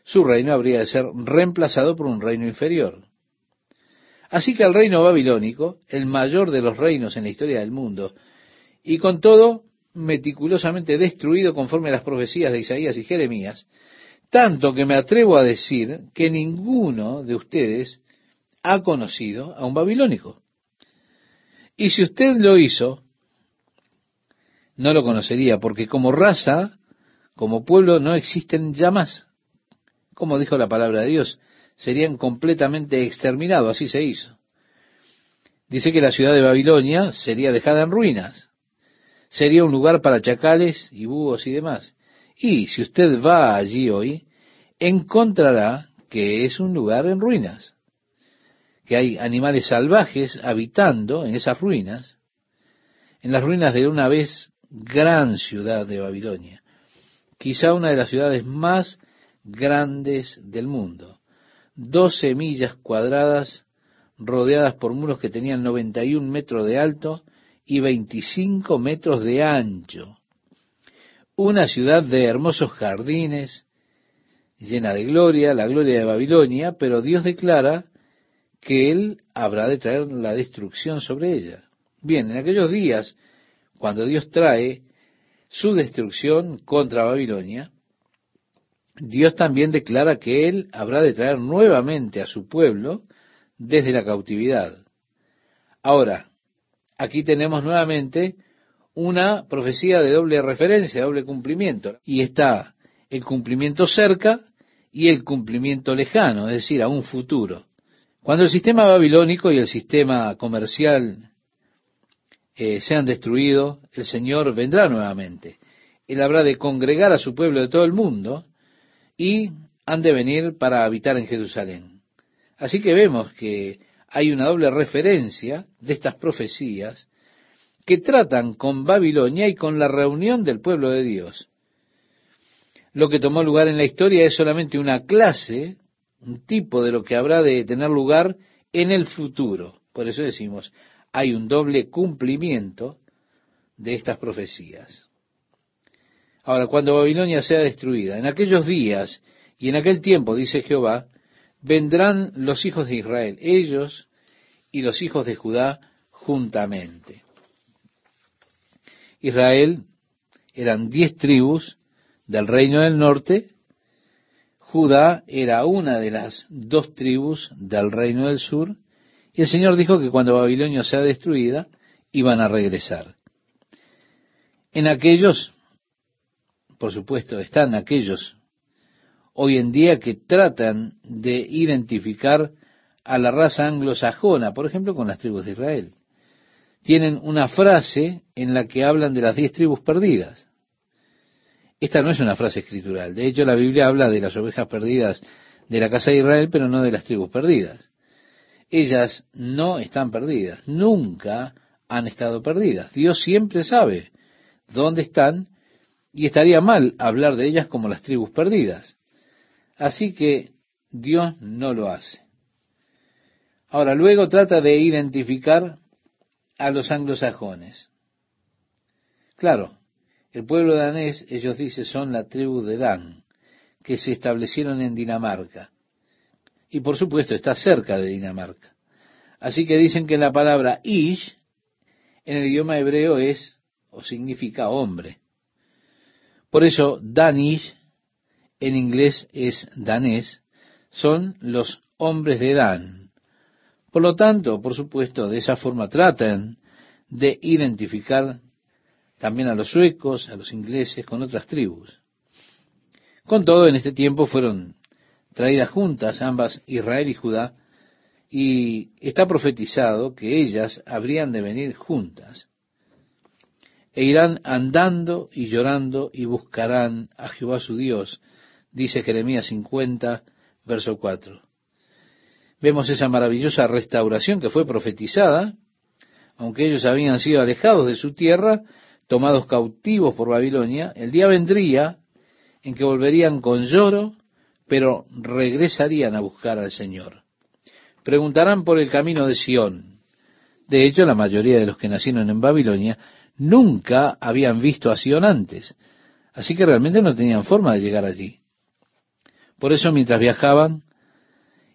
Su 0.04 0.24
reino 0.24 0.52
habría 0.52 0.80
de 0.80 0.86
ser 0.86 1.04
reemplazado 1.14 1.94
por 1.94 2.06
un 2.06 2.20
reino 2.20 2.46
inferior. 2.46 3.04
Así 4.30 4.54
que 4.54 4.64
el 4.64 4.74
reino 4.74 5.02
babilónico, 5.02 5.80
el 5.88 6.06
mayor 6.06 6.50
de 6.50 6.62
los 6.62 6.78
reinos 6.78 7.16
en 7.16 7.24
la 7.24 7.28
historia 7.28 7.60
del 7.60 7.70
mundo, 7.70 8.14
y 8.82 8.98
con 8.98 9.20
todo 9.20 9.64
meticulosamente 9.94 10.98
destruido 10.98 11.54
conforme 11.54 11.88
a 11.88 11.92
las 11.92 12.02
profecías 12.02 12.52
de 12.52 12.60
Isaías 12.60 12.96
y 12.96 13.04
Jeremías, 13.04 13.66
tanto 14.30 14.72
que 14.72 14.86
me 14.86 14.94
atrevo 14.94 15.36
a 15.36 15.42
decir 15.42 16.04
que 16.14 16.30
ninguno 16.30 17.22
de 17.22 17.34
ustedes 17.34 18.00
ha 18.62 18.82
conocido 18.82 19.54
a 19.56 19.66
un 19.66 19.74
babilónico. 19.74 20.42
Y 21.76 21.90
si 21.90 22.02
usted 22.02 22.36
lo 22.38 22.56
hizo, 22.56 23.02
no 24.76 24.92
lo 24.94 25.02
conocería, 25.02 25.58
porque 25.58 25.86
como 25.86 26.12
raza, 26.12 26.78
como 27.34 27.64
pueblo, 27.64 27.98
no 27.98 28.14
existen 28.14 28.74
ya 28.74 28.90
más. 28.90 29.26
Como 30.14 30.38
dijo 30.38 30.56
la 30.56 30.68
palabra 30.68 31.00
de 31.02 31.08
Dios, 31.08 31.38
serían 31.76 32.16
completamente 32.16 33.04
exterminados, 33.04 33.76
así 33.76 33.88
se 33.88 34.02
hizo. 34.02 34.38
Dice 35.68 35.92
que 35.92 36.00
la 36.00 36.12
ciudad 36.12 36.34
de 36.34 36.42
Babilonia 36.42 37.12
sería 37.12 37.50
dejada 37.50 37.82
en 37.82 37.90
ruinas, 37.90 38.51
sería 39.32 39.64
un 39.64 39.72
lugar 39.72 40.02
para 40.02 40.20
chacales 40.20 40.90
y 40.92 41.06
búhos 41.06 41.46
y 41.46 41.52
demás. 41.52 41.94
Y 42.36 42.66
si 42.66 42.82
usted 42.82 43.20
va 43.22 43.56
allí 43.56 43.88
hoy, 43.88 44.26
encontrará 44.78 45.88
que 46.10 46.44
es 46.44 46.60
un 46.60 46.74
lugar 46.74 47.06
en 47.06 47.18
ruinas, 47.18 47.74
que 48.84 48.96
hay 48.96 49.16
animales 49.16 49.68
salvajes 49.68 50.38
habitando 50.42 51.24
en 51.24 51.34
esas 51.34 51.58
ruinas, 51.58 52.18
en 53.22 53.32
las 53.32 53.42
ruinas 53.42 53.72
de 53.72 53.88
una 53.88 54.08
vez 54.08 54.50
gran 54.68 55.38
ciudad 55.38 55.86
de 55.86 56.00
Babilonia, 56.00 56.62
quizá 57.38 57.72
una 57.72 57.88
de 57.88 57.96
las 57.96 58.10
ciudades 58.10 58.44
más 58.44 58.98
grandes 59.44 60.38
del 60.42 60.66
mundo. 60.66 61.20
Doce 61.74 62.34
millas 62.34 62.74
cuadradas 62.74 63.64
rodeadas 64.18 64.74
por 64.74 64.92
muros 64.92 65.18
que 65.18 65.30
tenían 65.30 65.62
91 65.62 66.30
metros 66.30 66.66
de 66.66 66.78
alto 66.78 67.22
y 67.64 67.80
25 67.80 68.78
metros 68.78 69.22
de 69.22 69.42
ancho. 69.42 70.18
Una 71.36 71.66
ciudad 71.66 72.02
de 72.02 72.24
hermosos 72.24 72.70
jardines, 72.72 73.66
llena 74.58 74.92
de 74.94 75.04
gloria, 75.04 75.54
la 75.54 75.66
gloria 75.66 75.98
de 75.98 76.04
Babilonia, 76.04 76.72
pero 76.72 77.02
Dios 77.02 77.24
declara 77.24 77.86
que 78.60 78.90
Él 78.90 79.22
habrá 79.34 79.68
de 79.68 79.78
traer 79.78 80.06
la 80.08 80.34
destrucción 80.34 81.00
sobre 81.00 81.32
ella. 81.32 81.64
Bien, 82.00 82.30
en 82.30 82.36
aquellos 82.36 82.70
días 82.70 83.16
cuando 83.78 84.06
Dios 84.06 84.30
trae 84.30 84.82
su 85.48 85.74
destrucción 85.74 86.58
contra 86.58 87.04
Babilonia, 87.04 87.72
Dios 88.94 89.34
también 89.34 89.72
declara 89.72 90.16
que 90.16 90.48
Él 90.48 90.68
habrá 90.72 91.00
de 91.02 91.14
traer 91.14 91.38
nuevamente 91.38 92.20
a 92.20 92.26
su 92.26 92.46
pueblo 92.48 93.02
desde 93.58 93.92
la 93.92 94.04
cautividad. 94.04 94.76
Ahora, 95.82 96.31
aquí 97.02 97.24
tenemos 97.24 97.64
nuevamente 97.64 98.36
una 98.94 99.46
profecía 99.48 100.00
de 100.00 100.12
doble 100.12 100.40
referencia, 100.40 101.02
doble 101.02 101.24
cumplimiento. 101.24 101.98
Y 102.04 102.20
está 102.20 102.74
el 103.10 103.24
cumplimiento 103.24 103.86
cerca 103.86 104.40
y 104.92 105.08
el 105.08 105.24
cumplimiento 105.24 105.94
lejano, 105.94 106.48
es 106.48 106.56
decir, 106.56 106.82
a 106.82 106.88
un 106.88 107.02
futuro. 107.02 107.66
Cuando 108.22 108.44
el 108.44 108.50
sistema 108.50 108.86
babilónico 108.86 109.50
y 109.50 109.58
el 109.58 109.66
sistema 109.66 110.36
comercial 110.36 111.30
eh, 112.54 112.80
sean 112.80 113.04
destruidos, 113.04 113.78
el 113.92 114.04
Señor 114.04 114.54
vendrá 114.54 114.88
nuevamente. 114.88 115.58
Él 116.06 116.22
habrá 116.22 116.44
de 116.44 116.56
congregar 116.56 117.12
a 117.12 117.18
su 117.18 117.34
pueblo 117.34 117.60
de 117.60 117.68
todo 117.68 117.84
el 117.84 117.92
mundo 117.92 118.44
y 119.16 119.50
han 119.86 120.02
de 120.02 120.12
venir 120.12 120.56
para 120.58 120.84
habitar 120.84 121.16
en 121.16 121.26
Jerusalén. 121.26 122.02
Así 122.58 122.80
que 122.80 122.94
vemos 122.94 123.32
que 123.32 123.80
hay 124.12 124.30
una 124.30 124.46
doble 124.46 124.70
referencia 124.70 125.66
de 125.80 125.94
estas 125.94 126.16
profecías 126.16 127.08
que 127.86 127.96
tratan 127.96 128.52
con 128.52 128.84
Babilonia 128.84 129.48
y 129.48 129.54
con 129.54 129.78
la 129.78 129.88
reunión 129.88 130.44
del 130.44 130.60
pueblo 130.60 130.90
de 130.90 131.02
Dios. 131.02 131.48
Lo 132.92 133.08
que 133.08 133.18
tomó 133.18 133.42
lugar 133.42 133.68
en 133.68 133.78
la 133.78 133.84
historia 133.84 134.24
es 134.26 134.36
solamente 134.36 134.78
una 134.78 135.06
clase, 135.06 135.78
un 136.20 136.44
tipo 136.44 136.82
de 136.84 136.92
lo 136.92 137.02
que 137.02 137.16
habrá 137.16 137.42
de 137.42 137.64
tener 137.64 137.88
lugar 137.88 138.36
en 138.74 138.90
el 138.90 139.06
futuro. 139.06 139.80
Por 139.94 140.06
eso 140.06 140.22
decimos, 140.22 140.74
hay 141.10 141.32
un 141.32 141.48
doble 141.48 141.88
cumplimiento 141.88 142.98
de 143.78 143.94
estas 143.94 144.18
profecías. 144.18 145.08
Ahora, 146.44 146.66
cuando 146.66 146.96
Babilonia 146.96 147.40
sea 147.40 147.60
destruida, 147.60 148.18
en 148.18 148.26
aquellos 148.26 148.66
días 148.66 149.22
y 149.58 149.70
en 149.70 149.76
aquel 149.76 150.02
tiempo, 150.02 150.36
dice 150.36 150.60
Jehová, 150.60 151.06
vendrán 151.62 152.32
los 152.36 152.66
hijos 152.66 152.88
de 152.88 152.96
Israel, 152.96 153.38
ellos 153.40 154.08
y 154.70 154.82
los 154.82 155.00
hijos 155.00 155.24
de 155.24 155.36
Judá 155.36 155.80
juntamente. 156.10 157.22
Israel 159.20 159.84
eran 160.52 160.90
diez 160.90 161.16
tribus 161.16 161.78
del 162.26 162.46
reino 162.46 162.80
del 162.80 162.98
norte, 162.98 163.48
Judá 164.58 165.22
era 165.26 165.64
una 165.66 165.98
de 165.98 166.10
las 166.10 166.46
dos 166.48 166.94
tribus 166.94 167.50
del 167.56 167.92
reino 167.92 168.28
del 168.28 168.38
sur, 168.38 168.76
y 169.32 169.42
el 169.42 169.48
Señor 169.48 169.76
dijo 169.76 170.00
que 170.00 170.10
cuando 170.10 170.34
Babilonia 170.34 170.82
sea 170.82 171.00
destruida, 171.00 171.68
iban 172.10 172.40
a 172.40 172.48
regresar. 172.48 173.16
En 174.72 174.86
aquellos, 174.86 175.52
por 176.78 176.92
supuesto, 176.92 177.38
están 177.38 177.74
aquellos 177.74 178.36
hoy 179.34 179.58
en 179.58 179.72
día 179.72 179.98
que 179.98 180.14
tratan 180.14 180.92
de 181.02 181.36
identificar 181.36 182.50
a 183.04 183.18
la 183.18 183.30
raza 183.30 183.66
anglosajona, 183.66 184.52
por 184.52 184.66
ejemplo, 184.66 184.94
con 184.94 185.08
las 185.08 185.18
tribus 185.18 185.46
de 185.46 185.52
Israel. 185.52 185.92
Tienen 186.82 187.18
una 187.22 187.48
frase 187.48 188.22
en 188.34 188.54
la 188.54 188.66
que 188.66 188.84
hablan 188.84 189.14
de 189.14 189.22
las 189.22 189.36
diez 189.36 189.52
tribus 189.52 189.80
perdidas. 189.80 190.46
Esta 191.80 192.02
no 192.02 192.10
es 192.10 192.20
una 192.20 192.36
frase 192.36 192.60
escritural. 192.60 193.14
De 193.14 193.26
hecho, 193.26 193.44
la 193.44 193.54
Biblia 193.54 193.86
habla 193.86 194.08
de 194.08 194.20
las 194.20 194.36
ovejas 194.36 194.68
perdidas 194.68 195.20
de 195.68 195.80
la 195.80 195.90
casa 195.90 196.10
de 196.10 196.18
Israel, 196.18 196.48
pero 196.50 196.68
no 196.68 196.82
de 196.82 196.92
las 196.92 197.04
tribus 197.04 197.30
perdidas. 197.30 197.90
Ellas 198.70 199.24
no 199.32 199.78
están 199.78 200.10
perdidas, 200.10 200.66
nunca 200.68 201.54
han 201.88 202.06
estado 202.06 202.42
perdidas. 202.42 202.92
Dios 202.92 203.20
siempre 203.20 203.64
sabe 203.64 204.12
dónde 204.72 205.02
están 205.02 205.48
y 206.12 206.26
estaría 206.26 206.60
mal 206.60 206.94
hablar 206.98 207.36
de 207.36 207.46
ellas 207.46 207.66
como 207.66 207.88
las 207.88 208.02
tribus 208.02 208.30
perdidas. 208.30 208.96
Así 209.82 210.12
que 210.12 210.52
Dios 210.92 211.40
no 211.40 211.74
lo 211.74 211.88
hace. 211.88 212.20
Ahora, 213.68 213.96
luego 213.96 214.28
trata 214.28 214.60
de 214.60 214.78
identificar 214.78 215.74
a 216.56 216.70
los 216.70 216.92
anglosajones. 216.92 217.90
Claro, 219.34 219.76
el 220.30 220.46
pueblo 220.46 220.76
danés, 220.76 221.26
ellos 221.28 221.58
dicen, 221.58 221.84
son 221.84 222.12
la 222.12 222.28
tribu 222.28 222.62
de 222.62 222.76
Dan, 222.76 223.24
que 223.82 223.98
se 223.98 224.12
establecieron 224.12 224.80
en 224.80 224.94
Dinamarca. 224.94 225.72
Y 226.70 226.78
por 226.78 226.96
supuesto 226.96 227.34
está 227.34 227.56
cerca 227.56 227.98
de 227.98 228.06
Dinamarca. 228.06 228.76
Así 229.40 229.66
que 229.66 229.76
dicen 229.78 230.06
que 230.06 230.16
la 230.16 230.30
palabra 230.30 230.78
ish 230.84 231.36
en 232.24 232.36
el 232.36 232.46
idioma 232.46 232.78
hebreo 232.78 233.18
es 233.18 233.58
o 233.90 234.00
significa 234.00 234.68
hombre. 234.68 235.18
Por 236.50 236.62
eso 236.62 237.00
Danish 237.02 237.81
en 238.62 238.76
inglés 238.76 239.28
es 239.32 239.68
danés, 239.74 240.40
son 240.88 241.36
los 241.40 241.82
hombres 241.96 242.38
de 242.38 242.54
Dan. 242.54 243.10
Por 243.90 244.02
lo 244.02 244.14
tanto, 244.14 244.62
por 244.62 244.74
supuesto, 244.74 245.28
de 245.28 245.38
esa 245.38 245.56
forma 245.56 245.88
tratan 245.88 246.58
de 247.08 247.36
identificar 247.42 248.38
también 249.18 249.48
a 249.48 249.56
los 249.56 249.68
suecos, 249.68 250.28
a 250.28 250.36
los 250.36 250.52
ingleses, 250.52 251.04
con 251.04 251.22
otras 251.22 251.48
tribus. 251.48 252.00
Con 253.26 253.44
todo, 253.44 253.66
en 253.66 253.74
este 253.74 253.90
tiempo 253.90 254.26
fueron 254.26 254.76
traídas 255.34 255.70
juntas 255.70 256.22
ambas 256.22 256.62
Israel 256.66 257.08
y 257.08 257.14
Judá, 257.14 257.56
y 258.30 258.92
está 259.00 259.26
profetizado 259.26 260.14
que 260.14 260.40
ellas 260.40 260.80
habrían 260.86 261.32
de 261.32 261.42
venir 261.42 261.74
juntas, 261.74 262.48
e 263.92 264.04
irán 264.04 264.40
andando 264.44 265.30
y 265.32 265.46
llorando 265.46 266.10
y 266.14 266.26
buscarán 266.26 267.10
a 267.16 267.28
Jehová 267.28 267.58
su 267.58 267.76
Dios, 267.76 268.20
dice 268.72 269.02
Jeremías 269.02 269.46
50, 269.46 270.22
verso 270.64 270.98
4. 270.98 271.40
Vemos 272.60 272.88
esa 272.88 273.08
maravillosa 273.08 273.66
restauración 273.66 274.40
que 274.40 274.50
fue 274.50 274.66
profetizada, 274.66 275.54
aunque 276.36 276.66
ellos 276.66 276.84
habían 276.84 277.20
sido 277.20 277.40
alejados 277.40 277.86
de 277.86 277.94
su 277.94 278.14
tierra, 278.14 278.62
tomados 279.06 279.46
cautivos 279.46 280.14
por 280.14 280.28
Babilonia, 280.28 280.92
el 280.96 281.10
día 281.10 281.26
vendría 281.26 281.98
en 282.62 282.74
que 282.74 282.84
volverían 282.84 283.40
con 283.40 283.64
lloro, 283.64 284.12
pero 284.66 285.04
regresarían 285.10 286.14
a 286.14 286.20
buscar 286.20 286.58
al 286.58 286.70
Señor. 286.70 287.22
Preguntarán 288.04 288.64
por 288.64 288.78
el 288.78 288.88
camino 288.90 289.26
de 289.26 289.34
Sión. 289.34 289.98
De 290.68 290.86
hecho, 290.86 291.04
la 291.04 291.14
mayoría 291.14 291.58
de 291.58 291.66
los 291.66 291.76
que 291.76 291.88
nacieron 291.88 292.30
en 292.30 292.40
Babilonia 292.40 292.96
nunca 293.36 294.16
habían 294.20 294.60
visto 294.60 294.90
a 294.90 294.96
Sión 294.96 295.24
antes, 295.24 295.74
así 296.32 296.54
que 296.54 296.64
realmente 296.64 297.02
no 297.02 297.14
tenían 297.14 297.44
forma 297.44 297.74
de 297.74 297.80
llegar 297.80 298.04
allí. 298.04 298.41
Por 299.62 299.72
eso, 299.72 299.92
mientras 299.92 300.18
viajaban, 300.18 300.82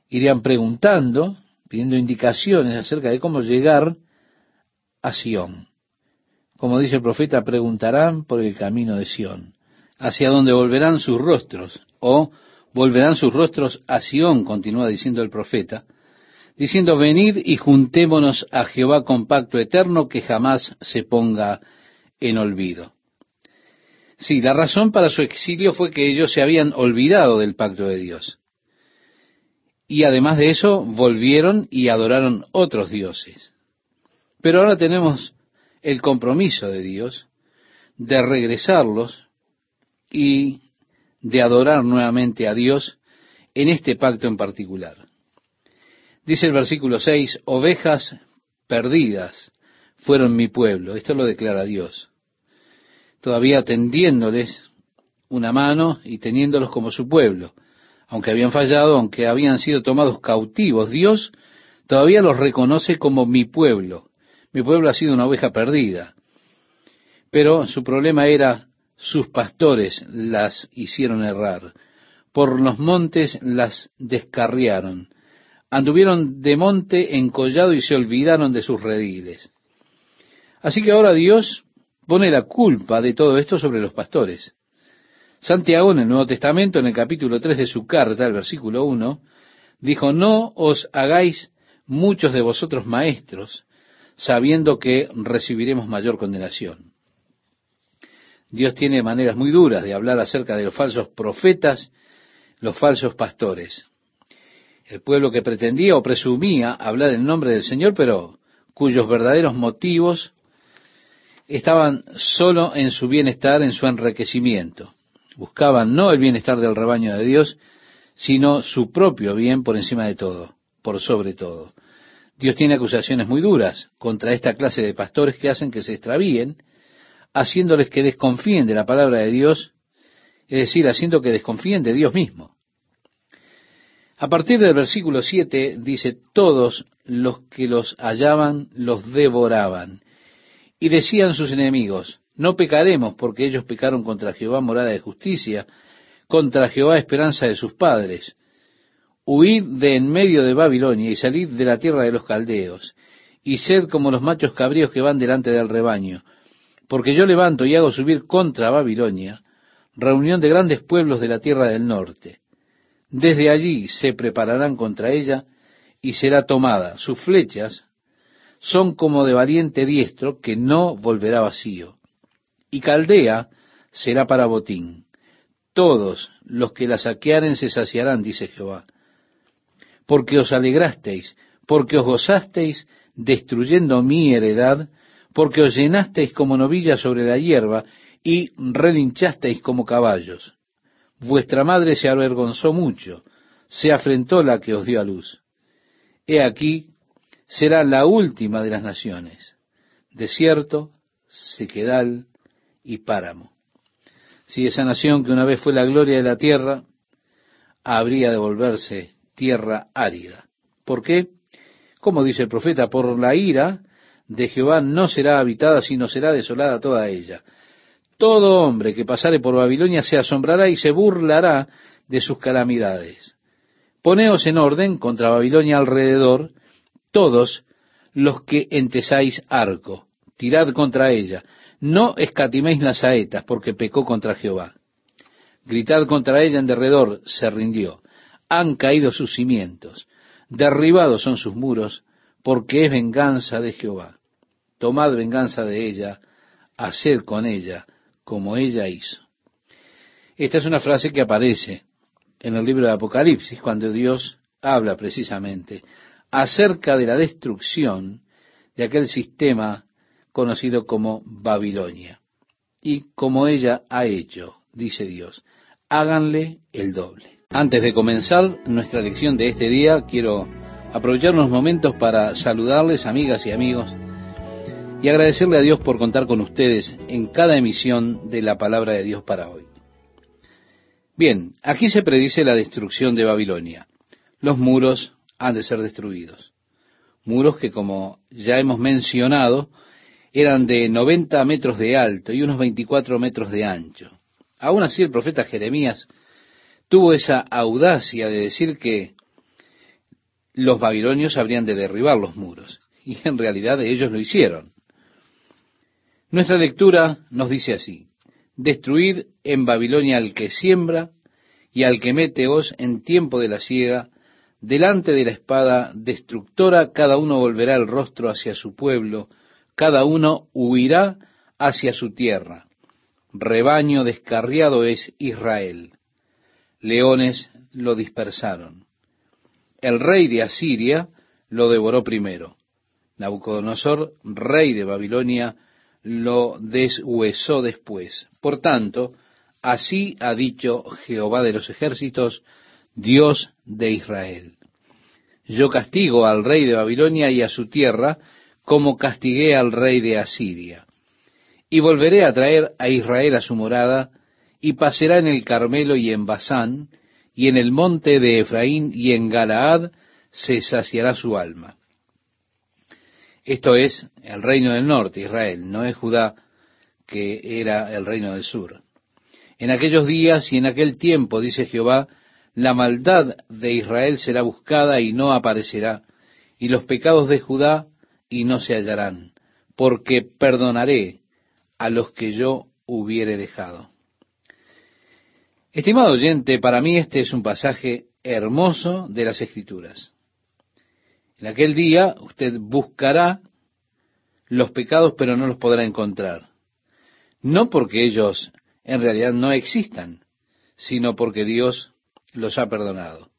irían 0.09 0.41
preguntando, 0.41 1.37
pidiendo 1.69 1.95
indicaciones 1.95 2.75
acerca 2.75 3.09
de 3.09 3.21
cómo 3.21 3.39
llegar 3.39 3.95
a 5.01 5.13
Sión. 5.13 5.69
Como 6.57 6.79
dice 6.79 6.97
el 6.97 7.01
profeta, 7.01 7.45
preguntarán 7.45 8.25
por 8.25 8.43
el 8.43 8.57
camino 8.57 8.97
de 8.97 9.05
Sión, 9.05 9.53
hacia 9.99 10.29
donde 10.29 10.51
volverán 10.51 10.99
sus 10.99 11.17
rostros, 11.17 11.79
o 12.01 12.29
volverán 12.73 13.15
sus 13.15 13.31
rostros 13.31 13.81
a 13.87 14.01
Sión, 14.01 14.43
continúa 14.43 14.89
diciendo 14.89 15.21
el 15.21 15.29
profeta, 15.29 15.85
diciendo, 16.57 16.97
venid 16.97 17.37
y 17.37 17.55
juntémonos 17.55 18.45
a 18.51 18.65
Jehová 18.65 19.05
con 19.05 19.27
pacto 19.27 19.59
eterno 19.59 20.09
que 20.09 20.19
jamás 20.19 20.75
se 20.81 21.03
ponga 21.03 21.61
en 22.19 22.37
olvido. 22.37 22.96
Sí, 24.17 24.41
la 24.41 24.53
razón 24.53 24.91
para 24.91 25.09
su 25.09 25.21
exilio 25.21 25.73
fue 25.73 25.91
que 25.91 26.09
ellos 26.09 26.33
se 26.33 26.41
habían 26.41 26.73
olvidado 26.73 27.37
del 27.37 27.55
pacto 27.55 27.87
de 27.87 27.97
Dios. 27.97 28.39
Y 29.87 30.03
además 30.03 30.37
de 30.37 30.49
eso, 30.49 30.83
volvieron 30.83 31.67
y 31.69 31.89
adoraron 31.89 32.45
otros 32.51 32.89
dioses. 32.89 33.53
Pero 34.41 34.59
ahora 34.59 34.75
tenemos 34.75 35.33
el 35.81 36.01
compromiso 36.01 36.67
de 36.67 36.81
Dios 36.81 37.27
de 37.97 38.21
regresarlos 38.21 39.27
y 40.09 40.61
de 41.21 41.41
adorar 41.41 41.83
nuevamente 41.83 42.47
a 42.47 42.53
Dios 42.53 42.97
en 43.53 43.69
este 43.69 43.95
pacto 43.95 44.27
en 44.27 44.37
particular. 44.37 44.97
Dice 46.25 46.47
el 46.47 46.53
versículo 46.53 46.99
6, 46.99 47.41
ovejas 47.45 48.15
perdidas 48.67 49.51
fueron 49.97 50.35
mi 50.35 50.47
pueblo. 50.47 50.95
Esto 50.95 51.13
lo 51.13 51.25
declara 51.25 51.63
Dios. 51.63 52.06
Todavía 53.21 53.63
tendiéndoles 53.63 54.71
una 55.29 55.51
mano 55.51 55.99
y 56.03 56.19
teniéndolos 56.19 56.69
como 56.69 56.91
su 56.91 57.07
pueblo 57.07 57.53
aunque 58.07 58.31
habían 58.31 58.51
fallado, 58.51 58.97
aunque 58.97 59.27
habían 59.27 59.59
sido 59.59 59.81
tomados 59.81 60.19
cautivos, 60.21 60.89
Dios 60.89 61.31
todavía 61.87 62.21
los 62.21 62.37
reconoce 62.37 62.97
como 62.97 63.25
mi 63.25 63.45
pueblo. 63.45 64.09
Mi 64.53 64.63
pueblo 64.63 64.89
ha 64.89 64.93
sido 64.93 65.13
una 65.13 65.25
oveja 65.25 65.51
perdida. 65.51 66.15
Pero 67.29 67.67
su 67.67 67.83
problema 67.83 68.27
era 68.27 68.67
sus 68.95 69.27
pastores 69.27 70.03
las 70.09 70.69
hicieron 70.71 71.23
errar. 71.23 71.73
Por 72.31 72.61
los 72.61 72.79
montes 72.79 73.37
las 73.41 73.89
descarriaron. 73.99 75.09
Anduvieron 75.69 76.41
de 76.41 76.55
monte 76.55 77.17
en 77.17 77.29
collado 77.29 77.73
y 77.73 77.81
se 77.81 77.95
olvidaron 77.95 78.53
de 78.53 78.61
sus 78.61 78.81
rediles. 78.81 79.51
Así 80.61 80.81
que 80.81 80.91
ahora 80.91 81.13
Dios 81.13 81.65
pone 82.07 82.31
la 82.31 82.43
culpa 82.43 83.01
de 83.01 83.13
todo 83.13 83.37
esto 83.37 83.59
sobre 83.59 83.81
los 83.81 83.93
pastores. 83.93 84.55
Santiago 85.39 85.91
en 85.91 85.99
el 85.99 86.07
Nuevo 86.07 86.25
Testamento, 86.25 86.79
en 86.79 86.87
el 86.87 86.93
capítulo 86.93 87.39
3 87.39 87.57
de 87.57 87.67
su 87.67 87.85
carta, 87.85 88.25
el 88.25 88.33
versículo 88.33 88.85
1, 88.85 89.21
dijo, 89.79 90.13
no 90.13 90.53
os 90.55 90.89
hagáis 90.93 91.51
muchos 91.85 92.33
de 92.33 92.41
vosotros 92.41 92.85
maestros, 92.85 93.65
sabiendo 94.15 94.79
que 94.79 95.09
recibiremos 95.13 95.87
mayor 95.87 96.17
condenación. 96.17 96.93
Dios 98.49 98.73
tiene 98.73 99.03
maneras 99.03 99.35
muy 99.35 99.51
duras 99.51 99.83
de 99.83 99.93
hablar 99.93 100.19
acerca 100.19 100.55
de 100.55 100.63
los 100.63 100.73
falsos 100.73 101.09
profetas, 101.09 101.91
los 102.59 102.77
falsos 102.77 103.13
pastores. 103.15 103.85
El 104.85 105.01
pueblo 105.01 105.31
que 105.31 105.41
pretendía 105.41 105.97
o 105.97 106.01
presumía 106.01 106.71
hablar 106.71 107.11
en 107.11 107.25
nombre 107.25 107.51
del 107.51 107.63
Señor, 107.63 107.93
pero 107.93 108.39
cuyos 108.73 109.07
verdaderos 109.07 109.53
motivos 109.53 110.33
estaban 111.47 112.03
solo 112.15 112.75
en 112.75 112.91
su 112.91 113.07
bienestar, 113.07 113.61
en 113.61 113.71
su 113.71 113.87
enriquecimiento. 113.87 114.93
Buscaban 115.35 115.95
no 115.95 116.11
el 116.11 116.19
bienestar 116.19 116.59
del 116.59 116.75
rebaño 116.75 117.15
de 117.17 117.25
Dios, 117.25 117.57
sino 118.15 118.61
su 118.61 118.91
propio 118.91 119.35
bien 119.35 119.63
por 119.63 119.77
encima 119.77 120.05
de 120.05 120.15
todo. 120.15 120.55
por 120.81 121.01
sobre 121.01 121.33
todo. 121.33 121.73
Dios 122.37 122.55
tiene 122.55 122.75
acusaciones 122.75 123.27
muy 123.27 123.41
duras 123.41 123.89
contra 123.97 124.31
esta 124.31 124.53
clase 124.53 124.81
de 124.81 124.93
pastores 124.93 125.35
que 125.35 125.49
hacen 125.49 125.69
que 125.69 125.83
se 125.83 125.93
extravíen, 125.93 126.55
haciéndoles 127.33 127.89
que 127.89 128.03
desconfíen 128.03 128.65
de 128.67 128.73
la 128.73 128.85
palabra 128.85 129.17
de 129.17 129.31
Dios, 129.31 129.73
es 130.47 130.59
decir, 130.59 130.87
haciendo 130.87 131.21
que 131.21 131.31
desconfíen 131.31 131.83
de 131.83 131.93
Dios 131.93 132.13
mismo. 132.13 132.55
A 134.17 134.29
partir 134.29 134.59
del 134.59 134.73
versículo 134.73 135.21
7 135.21 135.77
dice, 135.79 136.17
todos 136.33 136.85
los 137.03 137.41
que 137.49 137.67
los 137.67 137.95
hallaban 137.99 138.69
los 138.73 139.11
devoraban. 139.11 140.01
Y 140.79 140.89
decían 140.89 141.33
sus 141.33 141.51
enemigos, 141.51 142.19
no 142.35 142.55
pecaremos 142.55 143.15
porque 143.15 143.45
ellos 143.45 143.63
pecaron 143.63 144.03
contra 144.03 144.33
Jehová 144.33 144.61
morada 144.61 144.89
de 144.89 144.99
justicia, 144.99 145.65
contra 146.27 146.69
Jehová 146.69 146.97
esperanza 146.97 147.47
de 147.47 147.55
sus 147.55 147.73
padres. 147.73 148.35
Huid 149.25 149.63
de 149.63 149.95
en 149.95 150.09
medio 150.09 150.43
de 150.43 150.53
Babilonia 150.53 151.09
y 151.09 151.15
salid 151.15 151.49
de 151.49 151.65
la 151.65 151.79
tierra 151.79 152.03
de 152.03 152.11
los 152.11 152.25
caldeos, 152.25 152.95
y 153.43 153.57
sed 153.57 153.89
como 153.89 154.11
los 154.11 154.21
machos 154.21 154.53
cabríos 154.53 154.91
que 154.91 155.01
van 155.01 155.17
delante 155.17 155.51
del 155.51 155.69
rebaño, 155.69 156.23
porque 156.87 157.13
yo 157.13 157.25
levanto 157.25 157.65
y 157.65 157.75
hago 157.75 157.91
subir 157.91 158.25
contra 158.25 158.69
Babilonia 158.69 159.41
reunión 159.97 160.39
de 160.39 160.49
grandes 160.49 160.81
pueblos 160.83 161.19
de 161.19 161.27
la 161.27 161.39
tierra 161.39 161.67
del 161.67 161.85
norte. 161.87 162.39
Desde 163.09 163.49
allí 163.49 163.87
se 163.87 164.13
prepararán 164.13 164.75
contra 164.75 165.11
ella 165.11 165.45
y 166.01 166.13
será 166.13 166.45
tomada. 166.45 166.97
Sus 166.97 167.19
flechas 167.19 167.85
son 168.59 168.93
como 168.93 169.25
de 169.25 169.33
valiente 169.33 169.85
diestro 169.85 170.39
que 170.39 170.55
no 170.55 170.95
volverá 170.95 171.41
vacío. 171.41 171.97
Y 172.71 172.81
Caldea 172.81 173.49
será 173.91 174.27
para 174.27 174.45
botín. 174.45 175.05
Todos 175.73 176.31
los 176.43 176.73
que 176.73 176.87
la 176.87 176.97
saquearen 176.97 177.55
se 177.55 177.69
saciarán, 177.69 178.23
dice 178.23 178.47
Jehová. 178.47 178.85
Porque 180.05 180.39
os 180.39 180.51
alegrasteis, 180.51 181.35
porque 181.65 181.97
os 181.97 182.05
gozasteis 182.05 182.87
destruyendo 183.15 184.01
mi 184.01 184.33
heredad, 184.33 184.89
porque 185.33 185.61
os 185.61 185.75
llenasteis 185.75 186.33
como 186.33 186.57
novillas 186.57 186.99
sobre 186.99 187.23
la 187.23 187.37
hierba 187.37 187.83
y 188.23 188.51
relinchasteis 188.57 189.61
como 189.61 189.85
caballos. 189.85 190.55
Vuestra 191.19 191.63
madre 191.63 191.95
se 191.95 192.09
avergonzó 192.09 192.73
mucho, 192.73 193.23
se 193.67 193.91
afrentó 193.91 194.43
la 194.43 194.59
que 194.59 194.73
os 194.73 194.85
dio 194.85 194.99
a 195.01 195.03
luz. 195.03 195.41
He 196.25 196.41
aquí, 196.41 196.89
será 197.47 197.83
la 197.83 198.05
última 198.05 198.61
de 198.61 198.69
las 198.69 198.83
naciones, 198.83 199.55
desierto, 200.11 200.91
sequedal 201.27 202.27
y 202.83 202.99
páramo. 202.99 203.51
Si 204.45 204.65
esa 204.65 204.83
nación 204.83 205.23
que 205.23 205.31
una 205.31 205.45
vez 205.45 205.59
fue 205.59 205.73
la 205.73 205.85
gloria 205.85 206.17
de 206.17 206.23
la 206.23 206.37
tierra, 206.37 206.83
habría 207.83 208.31
de 208.31 208.37
volverse 208.37 209.11
tierra 209.35 209.87
árida. 209.93 210.45
¿Por 210.85 211.03
qué? 211.03 211.27
Como 211.99 212.23
dice 212.23 212.43
el 212.43 212.49
profeta, 212.49 212.87
por 212.87 213.19
la 213.19 213.35
ira 213.35 213.81
de 214.27 214.47
Jehová 214.47 214.81
no 214.81 215.07
será 215.07 215.39
habitada, 215.39 215.81
sino 215.81 216.07
será 216.07 216.31
desolada 216.31 216.79
toda 216.79 217.07
ella. 217.07 217.43
Todo 218.17 218.63
hombre 218.63 218.93
que 218.93 219.05
pasare 219.05 219.39
por 219.39 219.55
Babilonia 219.55 220.01
se 220.01 220.17
asombrará 220.17 220.69
y 220.69 220.75
se 220.75 220.91
burlará 220.91 221.67
de 222.07 222.21
sus 222.21 222.37
calamidades. 222.39 223.35
Poneos 224.01 224.45
en 224.47 224.57
orden 224.57 224.97
contra 224.97 225.29
Babilonia 225.29 225.77
alrededor, 225.77 226.51
todos 227.17 227.63
los 228.13 228.43
que 228.43 228.67
entesáis 228.69 229.41
arco, 229.49 230.05
tirad 230.37 230.71
contra 230.71 231.09
ella, 231.09 231.43
no 231.79 232.13
escatiméis 232.15 232.79
las 232.79 232.99
saetas, 232.99 233.43
porque 233.43 233.73
pecó 233.73 234.05
contra 234.05 234.35
Jehová. 234.35 234.75
Gritad 235.65 236.05
contra 236.05 236.43
ella 236.43 236.59
en 236.59 236.67
derredor, 236.67 237.21
se 237.25 237.49
rindió. 237.49 238.03
Han 238.49 238.75
caído 238.75 239.11
sus 239.11 239.33
cimientos, 239.33 240.07
derribados 240.47 241.23
son 241.23 241.37
sus 241.37 241.55
muros, 241.55 242.03
porque 242.43 242.85
es 242.85 242.91
venganza 242.91 243.61
de 243.61 243.73
Jehová. 243.73 244.17
Tomad 244.77 245.15
venganza 245.15 245.65
de 245.65 245.87
ella, 245.87 246.19
haced 246.77 247.21
con 247.21 247.47
ella 247.47 247.87
como 248.23 248.57
ella 248.57 248.87
hizo. 248.87 249.23
Esta 250.35 250.59
es 250.59 250.65
una 250.65 250.79
frase 250.79 251.11
que 251.11 251.21
aparece 251.21 251.81
en 252.39 252.55
el 252.55 252.63
libro 252.63 252.85
de 252.85 252.91
Apocalipsis, 252.91 253.59
cuando 253.59 253.91
Dios 253.91 254.37
habla 254.61 254.95
precisamente 254.95 255.81
acerca 256.31 256.97
de 256.97 257.05
la 257.05 257.17
destrucción 257.17 258.21
de 258.75 258.83
aquel 258.83 259.07
sistema 259.07 259.85
conocido 260.31 260.85
como 260.85 261.21
Babilonia. 261.25 262.21
Y 262.81 263.05
como 263.15 263.47
ella 263.47 263.81
ha 263.89 264.05
hecho, 264.05 264.55
dice 264.71 265.05
Dios, 265.05 265.43
háganle 265.89 266.59
el 266.73 266.93
doble. 266.93 267.39
Antes 267.49 267.81
de 267.81 267.93
comenzar 267.93 268.57
nuestra 268.67 269.01
lección 269.01 269.37
de 269.37 269.49
este 269.49 269.69
día, 269.69 270.01
quiero 270.01 270.47
aprovechar 270.93 271.33
unos 271.33 271.49
momentos 271.49 271.95
para 271.95 272.35
saludarles, 272.35 273.05
amigas 273.05 273.45
y 273.45 273.51
amigos, 273.51 273.89
y 275.01 275.09
agradecerle 275.09 275.57
a 275.57 275.61
Dios 275.61 275.79
por 275.79 275.97
contar 275.97 276.27
con 276.27 276.41
ustedes 276.41 276.97
en 277.07 277.27
cada 277.27 277.57
emisión 277.57 278.29
de 278.29 278.41
la 278.41 278.57
palabra 278.57 278.93
de 278.93 279.03
Dios 279.03 279.23
para 279.23 279.49
hoy. 279.49 279.63
Bien, 281.15 281.55
aquí 281.63 281.89
se 281.89 282.03
predice 282.03 282.43
la 282.43 282.53
destrucción 282.53 283.15
de 283.15 283.25
Babilonia. 283.25 283.87
Los 284.39 284.57
muros 284.59 285.16
han 285.39 285.55
de 285.55 285.63
ser 285.63 285.79
destruidos. 285.79 286.53
Muros 287.25 287.57
que, 287.57 287.71
como 287.71 288.19
ya 288.29 288.57
hemos 288.57 288.79
mencionado, 288.79 289.69
eran 290.33 290.67
de 290.67 290.87
90 290.89 291.43
metros 291.45 291.77
de 291.77 291.97
alto 291.97 292.31
y 292.31 292.41
unos 292.41 292.57
24 292.57 293.19
metros 293.19 293.51
de 293.51 293.65
ancho. 293.65 294.19
Aún 294.59 294.83
así, 294.83 295.03
el 295.03 295.11
profeta 295.11 295.43
Jeremías 295.43 296.07
tuvo 296.89 297.13
esa 297.13 297.39
audacia 297.39 298.27
de 298.27 298.41
decir 298.41 298.77
que 298.77 299.13
los 300.53 300.79
babilonios 300.79 301.37
habrían 301.37 301.65
de 301.65 301.75
derribar 301.75 302.17
los 302.17 302.35
muros. 302.35 302.79
Y 303.05 303.17
en 303.23 303.37
realidad 303.37 303.81
ellos 303.81 304.11
lo 304.11 304.19
hicieron. 304.19 304.73
Nuestra 306.29 306.57
lectura 306.57 307.19
nos 307.29 307.49
dice 307.49 307.73
así, 307.73 308.07
destruid 308.57 309.27
en 309.45 309.63
Babilonia 309.63 310.17
al 310.17 310.33
que 310.33 310.49
siembra 310.49 311.11
y 311.71 311.83
al 311.83 312.01
que 312.01 312.11
mete 312.11 312.47
hoz 312.47 312.75
en 312.77 313.03
tiempo 313.03 313.39
de 313.39 313.47
la 313.47 313.61
siega, 313.61 314.09
delante 314.67 315.13
de 315.13 315.23
la 315.23 315.31
espada 315.31 315.91
destructora 315.95 316.91
cada 316.91 317.15
uno 317.17 317.39
volverá 317.39 317.75
el 317.75 317.87
rostro 317.87 318.29
hacia 318.29 318.53
su 318.53 318.75
pueblo, 318.75 319.29
cada 319.75 320.03
uno 320.03 320.49
huirá 320.53 321.15
hacia 321.57 321.93
su 321.93 322.13
tierra. 322.13 322.65
Rebaño 323.31 324.03
descarriado 324.03 324.83
es 324.83 325.13
Israel. 325.19 325.93
Leones 326.81 327.49
lo 327.71 327.95
dispersaron. 327.95 328.85
El 329.79 330.01
rey 330.01 330.27
de 330.27 330.41
Asiria 330.41 331.07
lo 331.47 331.69
devoró 331.69 332.03
primero. 332.03 332.57
Nabucodonosor, 333.15 334.15
rey 334.25 334.73
de 334.73 334.83
Babilonia, 334.83 335.55
lo 336.03 336.57
deshuesó 336.59 337.61
después. 337.61 338.27
Por 338.41 338.59
tanto, 338.59 339.13
así 339.61 340.17
ha 340.19 340.35
dicho 340.35 340.83
Jehová 341.05 341.41
de 341.41 341.53
los 341.53 341.69
ejércitos, 341.69 342.43
Dios 342.95 343.51
de 343.63 343.91
Israel. 343.91 344.56
Yo 345.47 345.69
castigo 345.69 346.25
al 346.25 346.43
rey 346.43 346.65
de 346.65 346.73
Babilonia 346.73 347.31
y 347.31 347.41
a 347.41 347.49
su 347.49 347.69
tierra, 347.69 348.17
como 348.63 348.97
castigué 348.97 349.55
al 349.55 349.71
rey 349.71 350.01
de 350.01 350.17
Asiria. 350.17 350.85
Y 351.69 351.79
volveré 351.79 352.25
a 352.25 352.33
traer 352.33 352.71
a 352.77 352.89
Israel 352.89 353.35
a 353.35 353.41
su 353.41 353.55
morada, 353.55 354.09
y 354.59 354.73
pasará 354.73 355.19
en 355.19 355.27
el 355.27 355.45
Carmelo 355.45 355.95
y 355.95 356.11
en 356.11 356.25
Basán, 356.25 356.89
y 357.33 357.47
en 357.47 357.57
el 357.57 357.71
monte 357.71 358.19
de 358.19 358.39
Efraín 358.39 358.91
y 358.93 359.13
en 359.13 359.29
Galaad 359.29 359.91
se 360.31 360.61
saciará 360.61 361.13
su 361.13 361.37
alma. 361.37 361.75
Esto 363.45 363.75
es 363.75 364.05
el 364.23 364.41
reino 364.41 364.73
del 364.73 364.87
norte, 364.87 365.21
Israel, 365.21 365.71
no 365.71 365.85
es 365.85 365.95
Judá 365.95 366.35
que 367.07 367.61
era 367.61 367.95
el 367.95 368.05
reino 368.05 368.33
del 368.33 368.43
sur. 368.43 368.81
En 369.57 369.71
aquellos 369.71 370.05
días 370.05 370.51
y 370.51 370.57
en 370.57 370.65
aquel 370.65 370.97
tiempo, 370.97 371.39
dice 371.39 371.65
Jehová, 371.65 372.07
la 372.57 372.73
maldad 372.73 373.37
de 373.49 373.71
Israel 373.71 374.17
será 374.17 374.41
buscada 374.41 374.99
y 374.99 375.13
no 375.13 375.31
aparecerá, 375.31 376.01
y 376.57 376.69
los 376.69 376.85
pecados 376.85 377.29
de 377.29 377.39
Judá 377.39 377.85
y 378.29 378.45
no 378.45 378.59
se 378.59 378.73
hallarán, 378.73 379.33
porque 379.75 380.23
perdonaré 380.23 381.19
a 381.77 381.91
los 381.91 382.13
que 382.13 382.31
yo 382.31 382.65
hubiere 382.87 383.37
dejado. 383.37 383.91
Estimado 385.71 386.13
oyente, 386.13 386.57
para 386.57 386.81
mí 386.81 386.97
este 386.97 387.19
es 387.19 387.31
un 387.31 387.43
pasaje 387.43 388.05
hermoso 388.23 389.07
de 389.07 389.25
las 389.25 389.39
Escrituras. 389.39 390.15
En 391.37 391.45
aquel 391.45 391.75
día 391.75 392.15
usted 392.19 392.57
buscará 392.59 393.39
los 394.47 394.71
pecados, 394.71 395.13
pero 395.15 395.37
no 395.37 395.45
los 395.45 395.57
podrá 395.57 395.83
encontrar. 395.83 396.49
No 397.39 397.69
porque 397.69 398.03
ellos 398.03 398.51
en 398.83 398.99
realidad 398.99 399.31
no 399.31 399.51
existan, 399.51 400.25
sino 400.75 401.15
porque 401.15 401.45
Dios 401.45 401.93
los 402.37 402.57
ha 402.57 402.67
perdonado. 402.67 403.29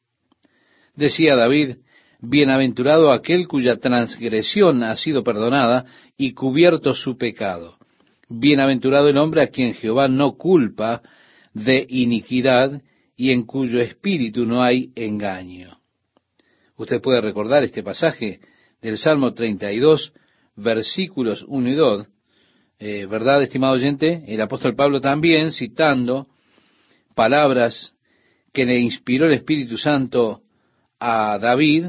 Decía 0.95 1.37
David, 1.37 1.77
Bienaventurado 2.21 3.13
aquel 3.13 3.47
cuya 3.47 3.77
transgresión 3.77 4.83
ha 4.83 4.97
sido 4.97 5.23
perdonada 5.23 5.87
y 6.17 6.33
cubierto 6.33 6.93
su 6.93 7.17
pecado. 7.17 7.79
Bienaventurado 8.29 9.09
el 9.09 9.19
hombre 9.19 9.43
a 9.43 9.49
quien 9.49 9.75
Jehová 9.75 10.09
no 10.09 10.37
culpa 10.37 11.01
de 11.55 11.87
iniquidad 11.89 12.83
y 13.17 13.31
en 13.31 13.47
cuyo 13.47 13.81
espíritu 13.81 14.45
no 14.47 14.63
hay 14.63 14.91
engaño. 14.97 15.79
Usted 16.77 17.01
puede 17.01 17.21
recordar 17.21 17.63
este 17.63 17.85
pasaje 17.85 18.41
del 18.83 18.99
Salmo 18.99 19.33
32, 19.33 20.13
versículos 20.57 21.45
1 21.47 21.69
y 21.69 21.75
2, 21.75 22.09
eh, 22.81 23.07
¿verdad, 23.07 23.43
estimado 23.43 23.75
oyente? 23.75 24.25
El 24.27 24.41
apóstol 24.41 24.75
Pablo 24.75 25.01
también, 25.01 25.53
citando 25.53 26.27
palabras 27.15 27.95
que 28.59 28.65
le 28.65 28.81
inspiró 28.81 29.27
el 29.27 29.35
Espíritu 29.35 29.79
Santo 29.79 30.43
a 30.99 31.39
David, 31.39 31.87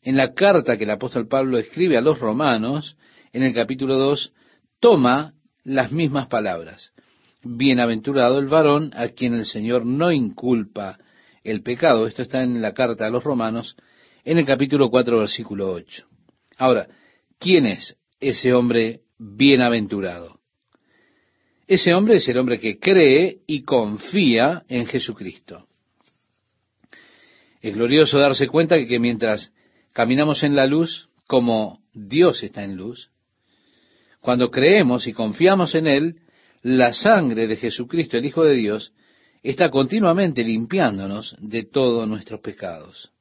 en 0.00 0.16
la 0.16 0.32
carta 0.32 0.78
que 0.78 0.84
el 0.84 0.90
apóstol 0.92 1.28
Pablo 1.28 1.58
escribe 1.58 1.98
a 1.98 2.00
los 2.00 2.18
romanos, 2.18 2.96
en 3.34 3.42
el 3.42 3.52
capítulo 3.52 3.98
2, 3.98 4.32
toma 4.80 5.34
las 5.62 5.92
mismas 5.92 6.28
palabras. 6.28 6.94
Bienaventurado 7.42 8.38
el 8.38 8.46
varón 8.46 8.92
a 8.94 9.08
quien 9.08 9.34
el 9.34 9.44
Señor 9.44 9.84
no 9.84 10.10
inculpa 10.10 10.98
el 11.44 11.62
pecado. 11.62 12.06
Esto 12.06 12.22
está 12.22 12.42
en 12.42 12.62
la 12.62 12.72
carta 12.72 13.06
a 13.06 13.10
los 13.10 13.22
romanos, 13.22 13.76
en 14.24 14.38
el 14.38 14.46
capítulo 14.46 14.88
4, 14.88 15.18
versículo 15.18 15.70
8. 15.70 16.06
Ahora, 16.56 16.88
¿quién 17.38 17.66
es 17.66 17.98
ese 18.20 18.54
hombre 18.54 19.02
bienaventurado? 19.18 20.40
Ese 21.66 21.92
hombre 21.92 22.16
es 22.16 22.28
el 22.30 22.38
hombre 22.38 22.58
que 22.58 22.78
cree 22.78 23.40
y 23.46 23.64
confía 23.64 24.62
en 24.66 24.86
Jesucristo. 24.86 25.66
Es 27.60 27.76
glorioso 27.76 28.18
darse 28.18 28.48
cuenta 28.48 28.76
que, 28.76 28.86
que 28.86 28.98
mientras 28.98 29.52
caminamos 29.92 30.42
en 30.42 30.56
la 30.56 30.66
luz, 30.66 31.08
como 31.26 31.80
Dios 31.92 32.42
está 32.42 32.64
en 32.64 32.76
luz, 32.76 33.10
cuando 34.20 34.50
creemos 34.50 35.06
y 35.06 35.12
confiamos 35.12 35.74
en 35.74 35.86
Él, 35.86 36.16
la 36.62 36.92
sangre 36.92 37.46
de 37.46 37.56
Jesucristo, 37.56 38.16
el 38.16 38.26
Hijo 38.26 38.44
de 38.44 38.54
Dios, 38.54 38.92
está 39.42 39.70
continuamente 39.70 40.44
limpiándonos 40.44 41.36
de 41.38 41.64
todos 41.64 42.06
nuestros 42.06 42.40
pecados. 42.40 43.12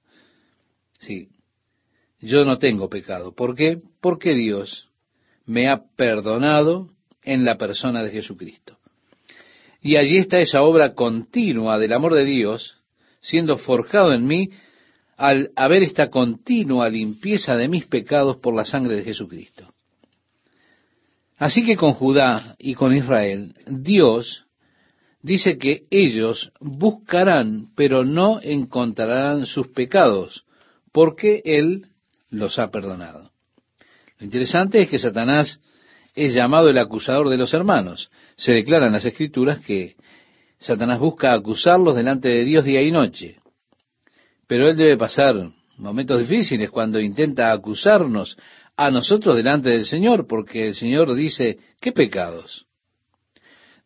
Sí, 1.00 1.30
yo 2.20 2.44
no 2.44 2.58
tengo 2.58 2.90
pecado. 2.90 3.34
¿Por 3.34 3.56
qué? 3.56 3.82
Porque 4.02 4.36
Dios 4.36 4.90
me 5.46 5.70
ha 5.70 5.84
perdonado 5.96 6.90
en 7.24 7.46
la 7.46 7.58
persona 7.58 8.04
de 8.04 8.12
Jesucristo. 8.12 8.78
Y 9.82 9.96
allí 9.96 10.18
está 10.18 10.40
esa 10.40 10.62
obra 10.62 10.94
continua 10.94 11.80
del 11.80 11.94
amor 11.94 12.14
de 12.14 12.26
Dios 12.26 12.79
siendo 13.22 13.58
forjado 13.58 14.14
en 14.14 14.26
mí 14.26 14.50
al 15.18 15.52
haber 15.56 15.84
esta 15.84 16.10
continua 16.10 16.90
limpieza 16.90 17.56
de 17.56 17.68
mis 17.68 17.86
pecados 17.86 18.38
por 18.38 18.56
la 18.56 18.66
sangre 18.66 18.96
de 18.96 19.04
Jesucristo. 19.04 19.68
Así 21.38 21.66
que 21.66 21.76
con 21.76 21.94
Judá 21.94 22.56
y 22.58 22.74
con 22.74 22.96
Israel, 22.96 23.54
Dios 23.66 24.46
dice 25.22 25.58
que 25.58 25.84
ellos 25.90 26.52
buscarán, 26.60 27.68
pero 27.76 28.04
no 28.04 28.40
encontrarán 28.42 29.46
sus 29.46 29.68
pecados, 29.68 30.46
porque 30.92 31.42
Él 31.46 31.88
los 32.30 32.60
ha 32.60 32.72
perdonado. 32.72 33.32
Lo 34.20 34.26
interesante 34.26 34.82
es 34.82 34.90
que 34.90 35.00
Satanás 35.00 35.60
es 36.16 36.34
llamado 36.34 36.70
el 36.70 36.78
acusador 36.78 37.30
de 37.30 37.38
los 37.38 37.54
hermanos. 37.54 38.12
Se 38.36 38.52
declara 38.54 38.88
en 38.88 38.94
las 38.94 39.06
Escrituras 39.06 39.60
que 39.60 39.96
Satanás 40.60 41.00
busca 41.00 41.34
acusarlos 41.34 41.96
delante 41.96 42.28
de 42.28 42.44
Dios 42.44 42.66
día 42.66 42.82
y 42.82 42.92
noche. 42.92 43.38
Pero 44.46 44.70
él 44.70 44.76
debe 44.76 44.98
pasar 44.98 45.36
momentos 45.78 46.20
difíciles 46.20 46.70
cuando 46.70 47.00
intenta 47.00 47.52
acusarnos 47.52 48.38
a 48.76 48.92
nosotros 48.92 49.36
delante 49.36 49.70
del 49.70 49.86
Señor, 49.86 50.28
porque 50.28 50.68
el 50.68 50.76
Señor 50.76 51.14
dice, 51.16 51.60
¿qué 51.80 51.92
pecados? 51.92 52.66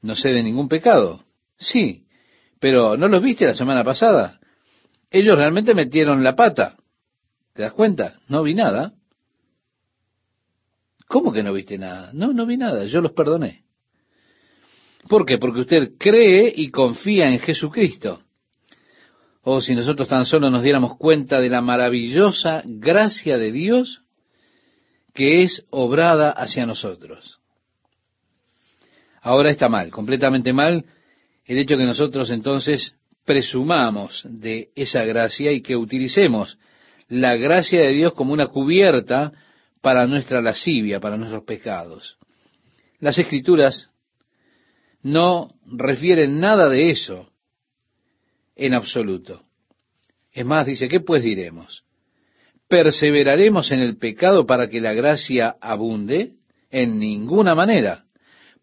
No 0.01 0.15
sé 0.15 0.29
de 0.29 0.43
ningún 0.43 0.67
pecado. 0.67 1.23
Sí, 1.57 2.05
pero 2.59 2.97
¿no 2.97 3.07
los 3.07 3.21
viste 3.21 3.45
la 3.45 3.55
semana 3.55 3.83
pasada? 3.83 4.39
Ellos 5.11 5.37
realmente 5.37 5.75
metieron 5.75 6.23
la 6.23 6.35
pata. 6.35 6.77
¿Te 7.53 7.61
das 7.61 7.73
cuenta? 7.73 8.19
No 8.27 8.41
vi 8.41 8.55
nada. 8.55 8.93
¿Cómo 11.07 11.31
que 11.31 11.43
no 11.43 11.53
viste 11.53 11.77
nada? 11.77 12.09
No, 12.13 12.33
no 12.33 12.47
vi 12.47 12.57
nada, 12.57 12.85
yo 12.85 12.99
los 13.01 13.11
perdoné. 13.11 13.62
¿Por 15.07 15.25
qué? 15.25 15.37
Porque 15.37 15.61
usted 15.61 15.91
cree 15.97 16.51
y 16.55 16.71
confía 16.71 17.29
en 17.29 17.39
Jesucristo. 17.39 18.21
O 19.41 19.59
si 19.59 19.75
nosotros 19.75 20.07
tan 20.07 20.25
solo 20.25 20.49
nos 20.49 20.63
diéramos 20.63 20.97
cuenta 20.97 21.39
de 21.39 21.49
la 21.49 21.61
maravillosa 21.61 22.63
gracia 22.65 23.37
de 23.37 23.51
Dios 23.51 24.01
que 25.13 25.43
es 25.43 25.65
obrada 25.69 26.31
hacia 26.31 26.65
nosotros. 26.65 27.39
Ahora 29.21 29.51
está 29.51 29.69
mal, 29.69 29.91
completamente 29.91 30.53
mal, 30.53 30.85
el 31.45 31.57
hecho 31.57 31.77
que 31.77 31.83
nosotros 31.83 32.29
entonces 32.29 32.95
presumamos 33.25 34.23
de 34.25 34.69
esa 34.75 35.03
gracia 35.03 35.51
y 35.51 35.61
que 35.61 35.75
utilicemos 35.75 36.57
la 37.07 37.35
gracia 37.35 37.81
de 37.81 37.93
Dios 37.93 38.13
como 38.13 38.33
una 38.33 38.47
cubierta 38.47 39.31
para 39.81 40.07
nuestra 40.07 40.41
lascivia, 40.41 40.99
para 40.99 41.17
nuestros 41.17 41.43
pecados. 41.43 42.17
Las 42.99 43.17
escrituras 43.17 43.89
no 45.03 45.49
refieren 45.65 46.39
nada 46.39 46.69
de 46.69 46.89
eso 46.89 47.29
en 48.55 48.73
absoluto. 48.73 49.43
Es 50.31 50.45
más, 50.45 50.65
dice, 50.65 50.87
¿qué 50.87 50.99
pues 50.99 51.21
diremos? 51.21 51.83
¿Perseveraremos 52.67 53.71
en 53.71 53.81
el 53.81 53.97
pecado 53.97 54.45
para 54.45 54.69
que 54.69 54.81
la 54.81 54.93
gracia 54.93 55.55
abunde? 55.61 56.33
En 56.71 56.97
ninguna 56.97 57.53
manera, 57.53 58.05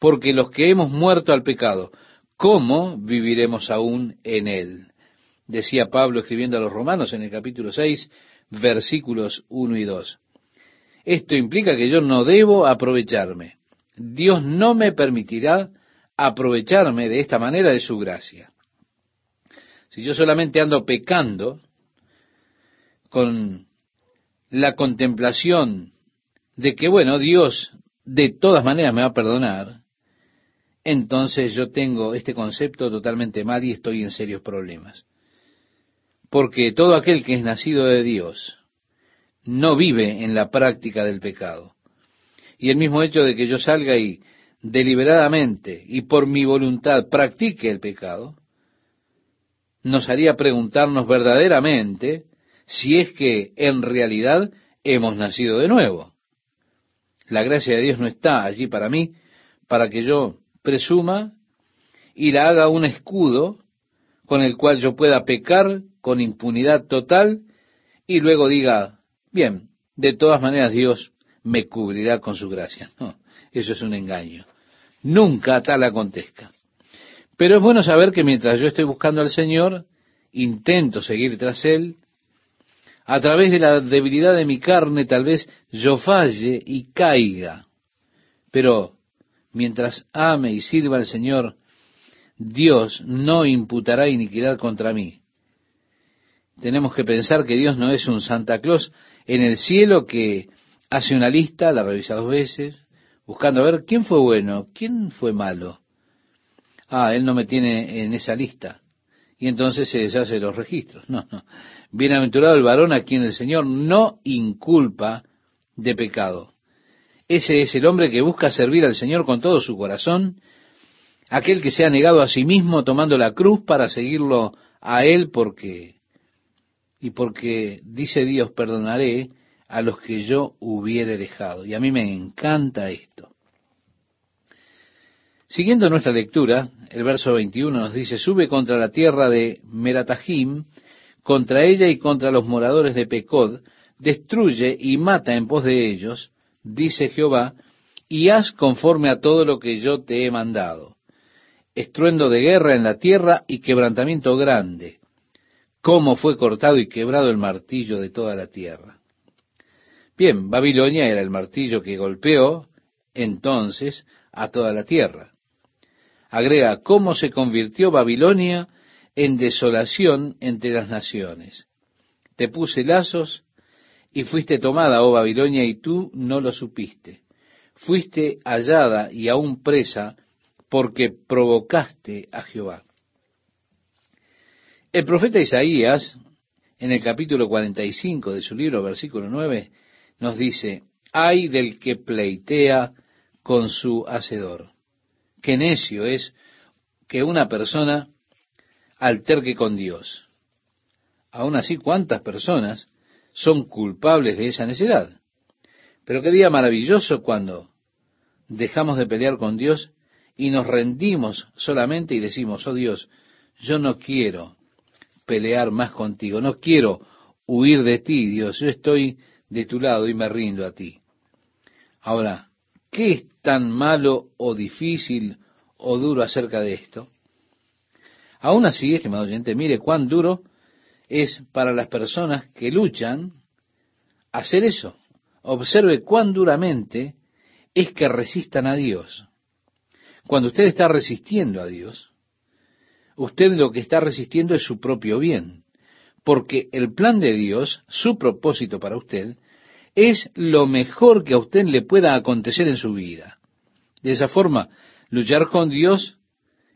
porque 0.01 0.33
los 0.33 0.51
que 0.51 0.69
hemos 0.69 0.91
muerto 0.91 1.33
al 1.33 1.45
pecado, 1.45 1.93
¿cómo 2.37 2.99
viviremos 2.99 3.71
aún 3.71 4.17
en 4.25 4.49
él? 4.49 4.89
Decía 5.47 5.87
Pablo 5.87 6.19
escribiendo 6.19 6.57
a 6.57 6.61
los 6.61 6.73
romanos 6.73 7.13
en 7.13 7.23
el 7.23 7.31
capítulo 7.31 7.71
6, 7.71 8.11
versículos 8.51 9.45
1 9.49 9.77
y 9.77 9.85
2. 9.85 10.19
Esto 11.05 11.37
implica 11.37 11.77
que 11.77 11.89
yo 11.89 12.01
no 12.01 12.25
debo 12.25 12.67
aprovecharme. 12.67 13.59
Dios 13.97 14.43
no 14.43 14.75
me 14.75 14.91
permitirá 14.93 15.71
aprovecharme 16.27 17.09
de 17.09 17.21
esta 17.21 17.39
manera 17.39 17.73
de 17.73 17.81
su 17.81 17.99
gracia. 17.99 18.53
Si 19.89 20.03
yo 20.03 20.15
solamente 20.15 20.61
ando 20.61 20.85
pecando 20.85 21.61
con 23.09 23.67
la 24.51 24.75
contemplación 24.75 25.93
de 26.57 26.75
que, 26.75 26.89
bueno, 26.89 27.19
Dios 27.19 27.73
de 28.05 28.33
todas 28.39 28.65
maneras 28.65 28.93
me 28.93 29.01
va 29.01 29.09
a 29.09 29.15
perdonar, 29.15 29.81
entonces 30.85 31.55
yo 31.55 31.71
tengo 31.71 32.15
este 32.15 32.35
concepto 32.35 32.91
totalmente 32.91 33.43
mal 33.45 33.65
y 33.65 33.73
estoy 33.73 34.03
en 34.03 34.11
serios 34.11 34.43
problemas. 34.43 35.07
Porque 36.29 36.73
todo 36.73 36.97
aquel 36.97 37.25
que 37.25 37.35
es 37.35 37.43
nacido 37.43 37.87
de 37.87 38.03
Dios 38.03 38.59
no 39.45 39.75
vive 39.75 40.23
en 40.23 40.35
la 40.35 40.51
práctica 40.51 41.03
del 41.05 41.21
pecado. 41.21 41.75
Y 42.59 42.69
el 42.69 42.77
mismo 42.77 43.03
hecho 43.03 43.23
de 43.23 43.35
que 43.35 43.47
yo 43.47 43.59
salga 43.59 43.97
y 43.97 44.21
deliberadamente 44.63 45.83
y 45.87 46.03
por 46.03 46.27
mi 46.27 46.45
voluntad 46.45 47.09
practique 47.09 47.71
el 47.71 47.81
pecado, 47.81 48.35
nos 49.83 50.09
haría 50.09 50.37
preguntarnos 50.37 51.07
verdaderamente 51.07 52.25
si 52.67 52.99
es 52.99 53.13
que 53.13 53.53
en 53.57 53.83
realidad 53.83 54.51
hemos 54.85 55.17
nacido 55.17 55.59
de 55.59 55.69
nuevo. 55.69 56.13
La 57.29 57.43
gracia 57.43 57.77
de 57.77 57.83
Dios 57.83 57.99
no 57.99 58.07
está 58.07 58.45
allí 58.45 58.67
para 58.67 58.89
mí, 58.89 59.15
para 59.69 59.89
que 59.89 60.03
yo 60.05 60.37
presuma 60.63 61.33
y 62.15 62.33
la 62.33 62.49
haga 62.49 62.69
un 62.69 62.85
escudo 62.85 63.57
con 64.27 64.43
el 64.43 64.57
cual 64.57 64.79
yo 64.79 64.95
pueda 64.95 65.25
pecar 65.25 65.83
con 66.01 66.21
impunidad 66.21 66.87
total 66.87 67.43
y 68.07 68.21
luego 68.21 68.49
diga, 68.49 69.01
bien, 69.33 69.71
de 69.97 70.15
todas 70.17 70.43
maneras 70.43 70.73
Dios 70.73 71.13
me 71.43 71.69
cubrirá 71.69 72.19
con 72.19 72.37
su 72.37 72.49
gracia. 72.49 72.91
No, 73.01 73.17
eso 73.53 73.73
es 73.73 73.83
un 73.83 73.95
engaño. 73.95 74.45
Nunca 75.03 75.63
tal 75.63 75.83
acontezca. 75.85 76.51
Pero 77.37 77.57
es 77.57 77.63
bueno 77.63 77.83
saber 77.83 78.13
que 78.13 78.25
mientras 78.25 78.61
yo 78.61 78.67
estoy 78.67 78.85
buscando 78.85 79.21
al 79.21 79.31
Señor, 79.31 79.87
intento 80.33 81.01
seguir 81.03 81.39
tras 81.39 81.65
Él, 81.65 81.97
a 83.07 83.19
través 83.21 83.51
de 83.51 83.59
la 83.59 83.81
debilidad 83.81 84.37
de 84.37 84.45
mi 84.45 84.61
carne 84.61 85.05
tal 85.05 85.25
vez 85.25 85.49
yo 85.73 85.97
falle 85.97 86.63
y 86.65 86.93
caiga. 86.93 87.67
Pero 88.53 88.93
mientras 89.53 90.07
ame 90.13 90.53
y 90.53 90.61
sirva 90.61 90.99
al 90.99 91.07
Señor, 91.07 91.57
Dios 92.37 93.03
no 93.05 93.45
imputará 93.45 94.09
iniquidad 94.09 94.59
contra 94.59 94.93
mí. 94.93 95.21
Tenemos 96.61 96.95
que 96.95 97.05
pensar 97.05 97.45
que 97.47 97.57
Dios 97.57 97.79
no 97.79 97.91
es 97.91 98.07
un 98.07 98.21
Santa 98.21 98.61
Claus 98.61 98.93
en 99.27 99.43
el 99.43 99.57
cielo 99.57 100.07
que 100.07 100.49
hace 100.91 101.15
una 101.15 101.31
lista, 101.31 101.73
la 101.73 101.83
revisa 101.83 102.15
dos 102.15 102.31
veces, 102.31 102.77
buscando 103.31 103.61
a 103.61 103.71
ver 103.71 103.85
quién 103.85 104.05
fue 104.05 104.19
bueno, 104.19 104.67
quién 104.75 105.13
fue 105.13 105.33
malo. 105.33 105.79
Ah, 106.89 107.15
Él 107.15 107.25
no 107.25 107.33
me 107.33 107.45
tiene 107.45 108.03
en 108.03 108.13
esa 108.13 108.35
lista. 108.35 108.81
Y 109.39 109.47
entonces 109.47 109.89
se 109.89 109.99
deshace 110.01 110.41
los 110.41 110.57
registros. 110.57 111.09
No, 111.09 111.25
no. 111.31 111.45
Bienaventurado 111.93 112.57
el 112.57 112.65
varón 112.65 112.93
a 112.93 113.05
quien 113.05 113.23
el 113.23 113.33
Señor 113.33 113.67
no 113.67 114.19
inculpa 114.25 115.23
de 115.77 115.95
pecado. 115.95 116.55
Ese 117.29 117.61
es 117.61 117.73
el 117.77 117.87
hombre 117.87 118.11
que 118.11 118.21
busca 118.21 118.51
servir 118.51 118.85
al 118.85 118.97
Señor 118.97 119.25
con 119.25 119.41
todo 119.41 119.61
su 119.61 119.77
corazón, 119.77 120.41
aquel 121.29 121.63
que 121.63 121.71
se 121.71 121.85
ha 121.85 121.89
negado 121.89 122.23
a 122.23 122.27
sí 122.27 122.45
mismo 122.45 122.83
tomando 122.83 123.17
la 123.17 123.33
cruz 123.33 123.61
para 123.61 123.89
seguirlo 123.89 124.55
a 124.81 125.05
Él 125.05 125.31
porque 125.31 126.01
y 126.99 127.11
porque 127.11 127.81
dice 127.85 128.25
Dios, 128.25 128.51
perdonaré 128.51 129.31
a 129.71 129.83
los 129.83 130.01
que 130.01 130.25
yo 130.25 130.55
hubiere 130.59 131.17
dejado. 131.17 131.65
Y 131.65 131.75
a 131.75 131.81
mí 131.81 131.93
me 131.93 132.13
encanta 132.13 132.91
esto. 132.91 133.29
Siguiendo 135.47 135.89
nuestra 135.89 136.13
lectura, 136.13 136.69
el 136.91 137.05
verso 137.05 137.35
21 137.35 137.79
nos 137.79 137.95
dice, 137.95 138.19
sube 138.19 138.49
contra 138.49 138.77
la 138.77 138.91
tierra 138.91 139.29
de 139.29 139.61
Meratahim, 139.65 140.65
contra 141.23 141.65
ella 141.65 141.89
y 141.89 141.99
contra 141.99 142.31
los 142.31 142.47
moradores 142.47 142.95
de 142.95 143.07
Pecod, 143.07 143.61
destruye 143.99 144.77
y 144.79 144.97
mata 144.97 145.35
en 145.35 145.47
pos 145.47 145.65
de 145.65 145.89
ellos, 145.89 146.33
dice 146.63 147.09
Jehová, 147.09 147.55
y 148.09 148.29
haz 148.29 148.53
conforme 148.53 149.09
a 149.09 149.21
todo 149.21 149.45
lo 149.45 149.59
que 149.59 149.81
yo 149.81 150.03
te 150.03 150.25
he 150.25 150.31
mandado. 150.31 150.97
Estruendo 151.75 152.29
de 152.29 152.41
guerra 152.41 152.75
en 152.75 152.83
la 152.83 152.99
tierra 152.99 153.45
y 153.47 153.61
quebrantamiento 153.61 154.37
grande, 154.37 154.99
cómo 155.81 156.17
fue 156.17 156.37
cortado 156.37 156.79
y 156.79 156.89
quebrado 156.89 157.31
el 157.31 157.37
martillo 157.37 158.01
de 158.01 158.11
toda 158.11 158.35
la 158.35 158.49
tierra. 158.49 159.00
Bien, 160.21 160.51
Babilonia 160.51 161.09
era 161.09 161.23
el 161.23 161.31
martillo 161.31 161.81
que 161.81 161.97
golpeó 161.97 162.69
entonces 163.15 164.05
a 164.31 164.51
toda 164.51 164.71
la 164.75 164.85
tierra. 164.85 165.33
Agrega, 166.29 166.83
cómo 166.83 167.15
se 167.15 167.31
convirtió 167.31 167.91
Babilonia 167.91 168.69
en 169.17 169.39
desolación 169.39 170.37
entre 170.41 170.73
las 170.73 170.91
naciones. 170.91 171.69
Te 172.37 172.49
puse 172.49 172.85
lazos 172.85 173.45
y 174.13 174.25
fuiste 174.25 174.59
tomada, 174.59 175.03
oh 175.03 175.13
Babilonia, 175.13 175.65
y 175.65 175.81
tú 175.81 176.11
no 176.13 176.43
lo 176.43 176.53
supiste. 176.53 177.23
Fuiste 177.73 178.41
hallada 178.45 179.11
y 179.11 179.29
aún 179.31 179.63
presa 179.63 180.17
porque 180.69 181.15
provocaste 181.27 182.29
a 182.31 182.43
Jehová. 182.43 182.85
El 184.93 185.07
profeta 185.07 185.41
Isaías, 185.41 186.19
en 186.79 186.93
el 186.93 187.03
capítulo 187.03 187.49
45 187.49 188.35
de 188.35 188.43
su 188.43 188.55
libro, 188.55 188.83
versículo 188.83 189.31
9, 189.31 189.71
nos 190.21 190.37
dice, 190.37 190.85
ay 191.13 191.49
del 191.49 191.79
que 191.79 191.97
pleitea 191.97 192.93
con 193.43 193.69
su 193.69 194.05
hacedor. 194.07 194.71
Qué 195.43 195.57
necio 195.57 196.05
es 196.05 196.35
que 197.09 197.23
una 197.23 197.49
persona 197.49 198.09
alterque 198.99 199.55
con 199.55 199.77
Dios. 199.77 200.29
Aún 201.33 201.57
así, 201.57 201.77
¿cuántas 201.77 202.23
personas 202.23 202.89
son 203.33 203.65
culpables 203.65 204.37
de 204.37 204.49
esa 204.49 204.67
necedad? 204.67 205.11
Pero 206.05 206.23
qué 206.23 206.31
día 206.31 206.51
maravilloso 206.51 207.23
cuando 207.23 207.71
dejamos 208.49 208.99
de 208.99 209.07
pelear 209.07 209.39
con 209.39 209.57
Dios 209.57 209.93
y 210.37 210.51
nos 210.51 210.67
rendimos 210.67 211.49
solamente 211.55 212.15
y 212.15 212.21
decimos, 212.21 212.67
oh 212.67 212.75
Dios, 212.75 213.09
yo 213.61 213.79
no 213.79 213.99
quiero 213.99 214.57
pelear 215.25 215.71
más 215.71 215.93
contigo, 215.93 216.41
no 216.41 216.59
quiero 216.59 217.07
huir 217.47 217.83
de 217.85 217.99
ti, 217.99 218.27
Dios, 218.27 218.59
yo 218.59 218.69
estoy 218.69 219.19
de 219.51 219.67
tu 219.67 219.79
lado 219.79 220.09
y 220.09 220.15
me 220.15 220.29
rindo 220.29 220.65
a 220.65 220.73
ti. 220.73 220.99
Ahora, 222.01 222.49
¿qué 222.91 223.13
es 223.13 223.25
tan 223.43 223.71
malo 223.71 224.29
o 224.39 224.55
difícil 224.55 225.37
o 225.77 225.99
duro 225.99 226.23
acerca 226.23 226.61
de 226.61 226.75
esto? 226.75 227.09
Aún 228.41 228.65
así, 228.65 228.95
estimado 228.95 229.25
oyente, 229.25 229.55
mire 229.55 229.79
cuán 229.79 230.09
duro 230.09 230.43
es 231.09 231.43
para 231.53 231.73
las 231.73 231.89
personas 231.89 232.47
que 232.55 232.71
luchan 232.71 233.33
hacer 234.33 234.65
eso. 234.65 234.97
Observe 235.43 236.03
cuán 236.03 236.33
duramente 236.33 237.17
es 237.75 237.93
que 237.93 238.09
resistan 238.09 238.67
a 238.67 238.77
Dios. 238.77 239.27
Cuando 240.27 240.49
usted 240.49 240.65
está 240.65 240.87
resistiendo 240.89 241.61
a 241.61 241.67
Dios, 241.67 242.11
usted 243.17 243.53
lo 243.53 243.71
que 243.73 243.81
está 243.81 244.01
resistiendo 244.01 244.55
es 244.55 244.63
su 244.63 244.79
propio 244.79 245.19
bien, 245.19 245.65
porque 246.25 246.69
el 246.73 246.93
plan 246.95 247.21
de 247.21 247.33
Dios, 247.33 247.85
su 247.89 248.19
propósito 248.19 248.79
para 248.79 248.97
usted, 248.97 249.37
es 249.95 250.31
lo 250.35 250.67
mejor 250.67 251.25
que 251.25 251.35
a 251.35 251.39
usted 251.39 251.65
le 251.65 251.83
pueda 251.83 252.15
acontecer 252.15 252.69
en 252.69 252.77
su 252.77 252.95
vida. 252.95 253.39
De 254.03 254.13
esa 254.13 254.29
forma, 254.29 254.69
luchar 255.09 255.49
con 255.49 255.69
Dios 255.69 256.19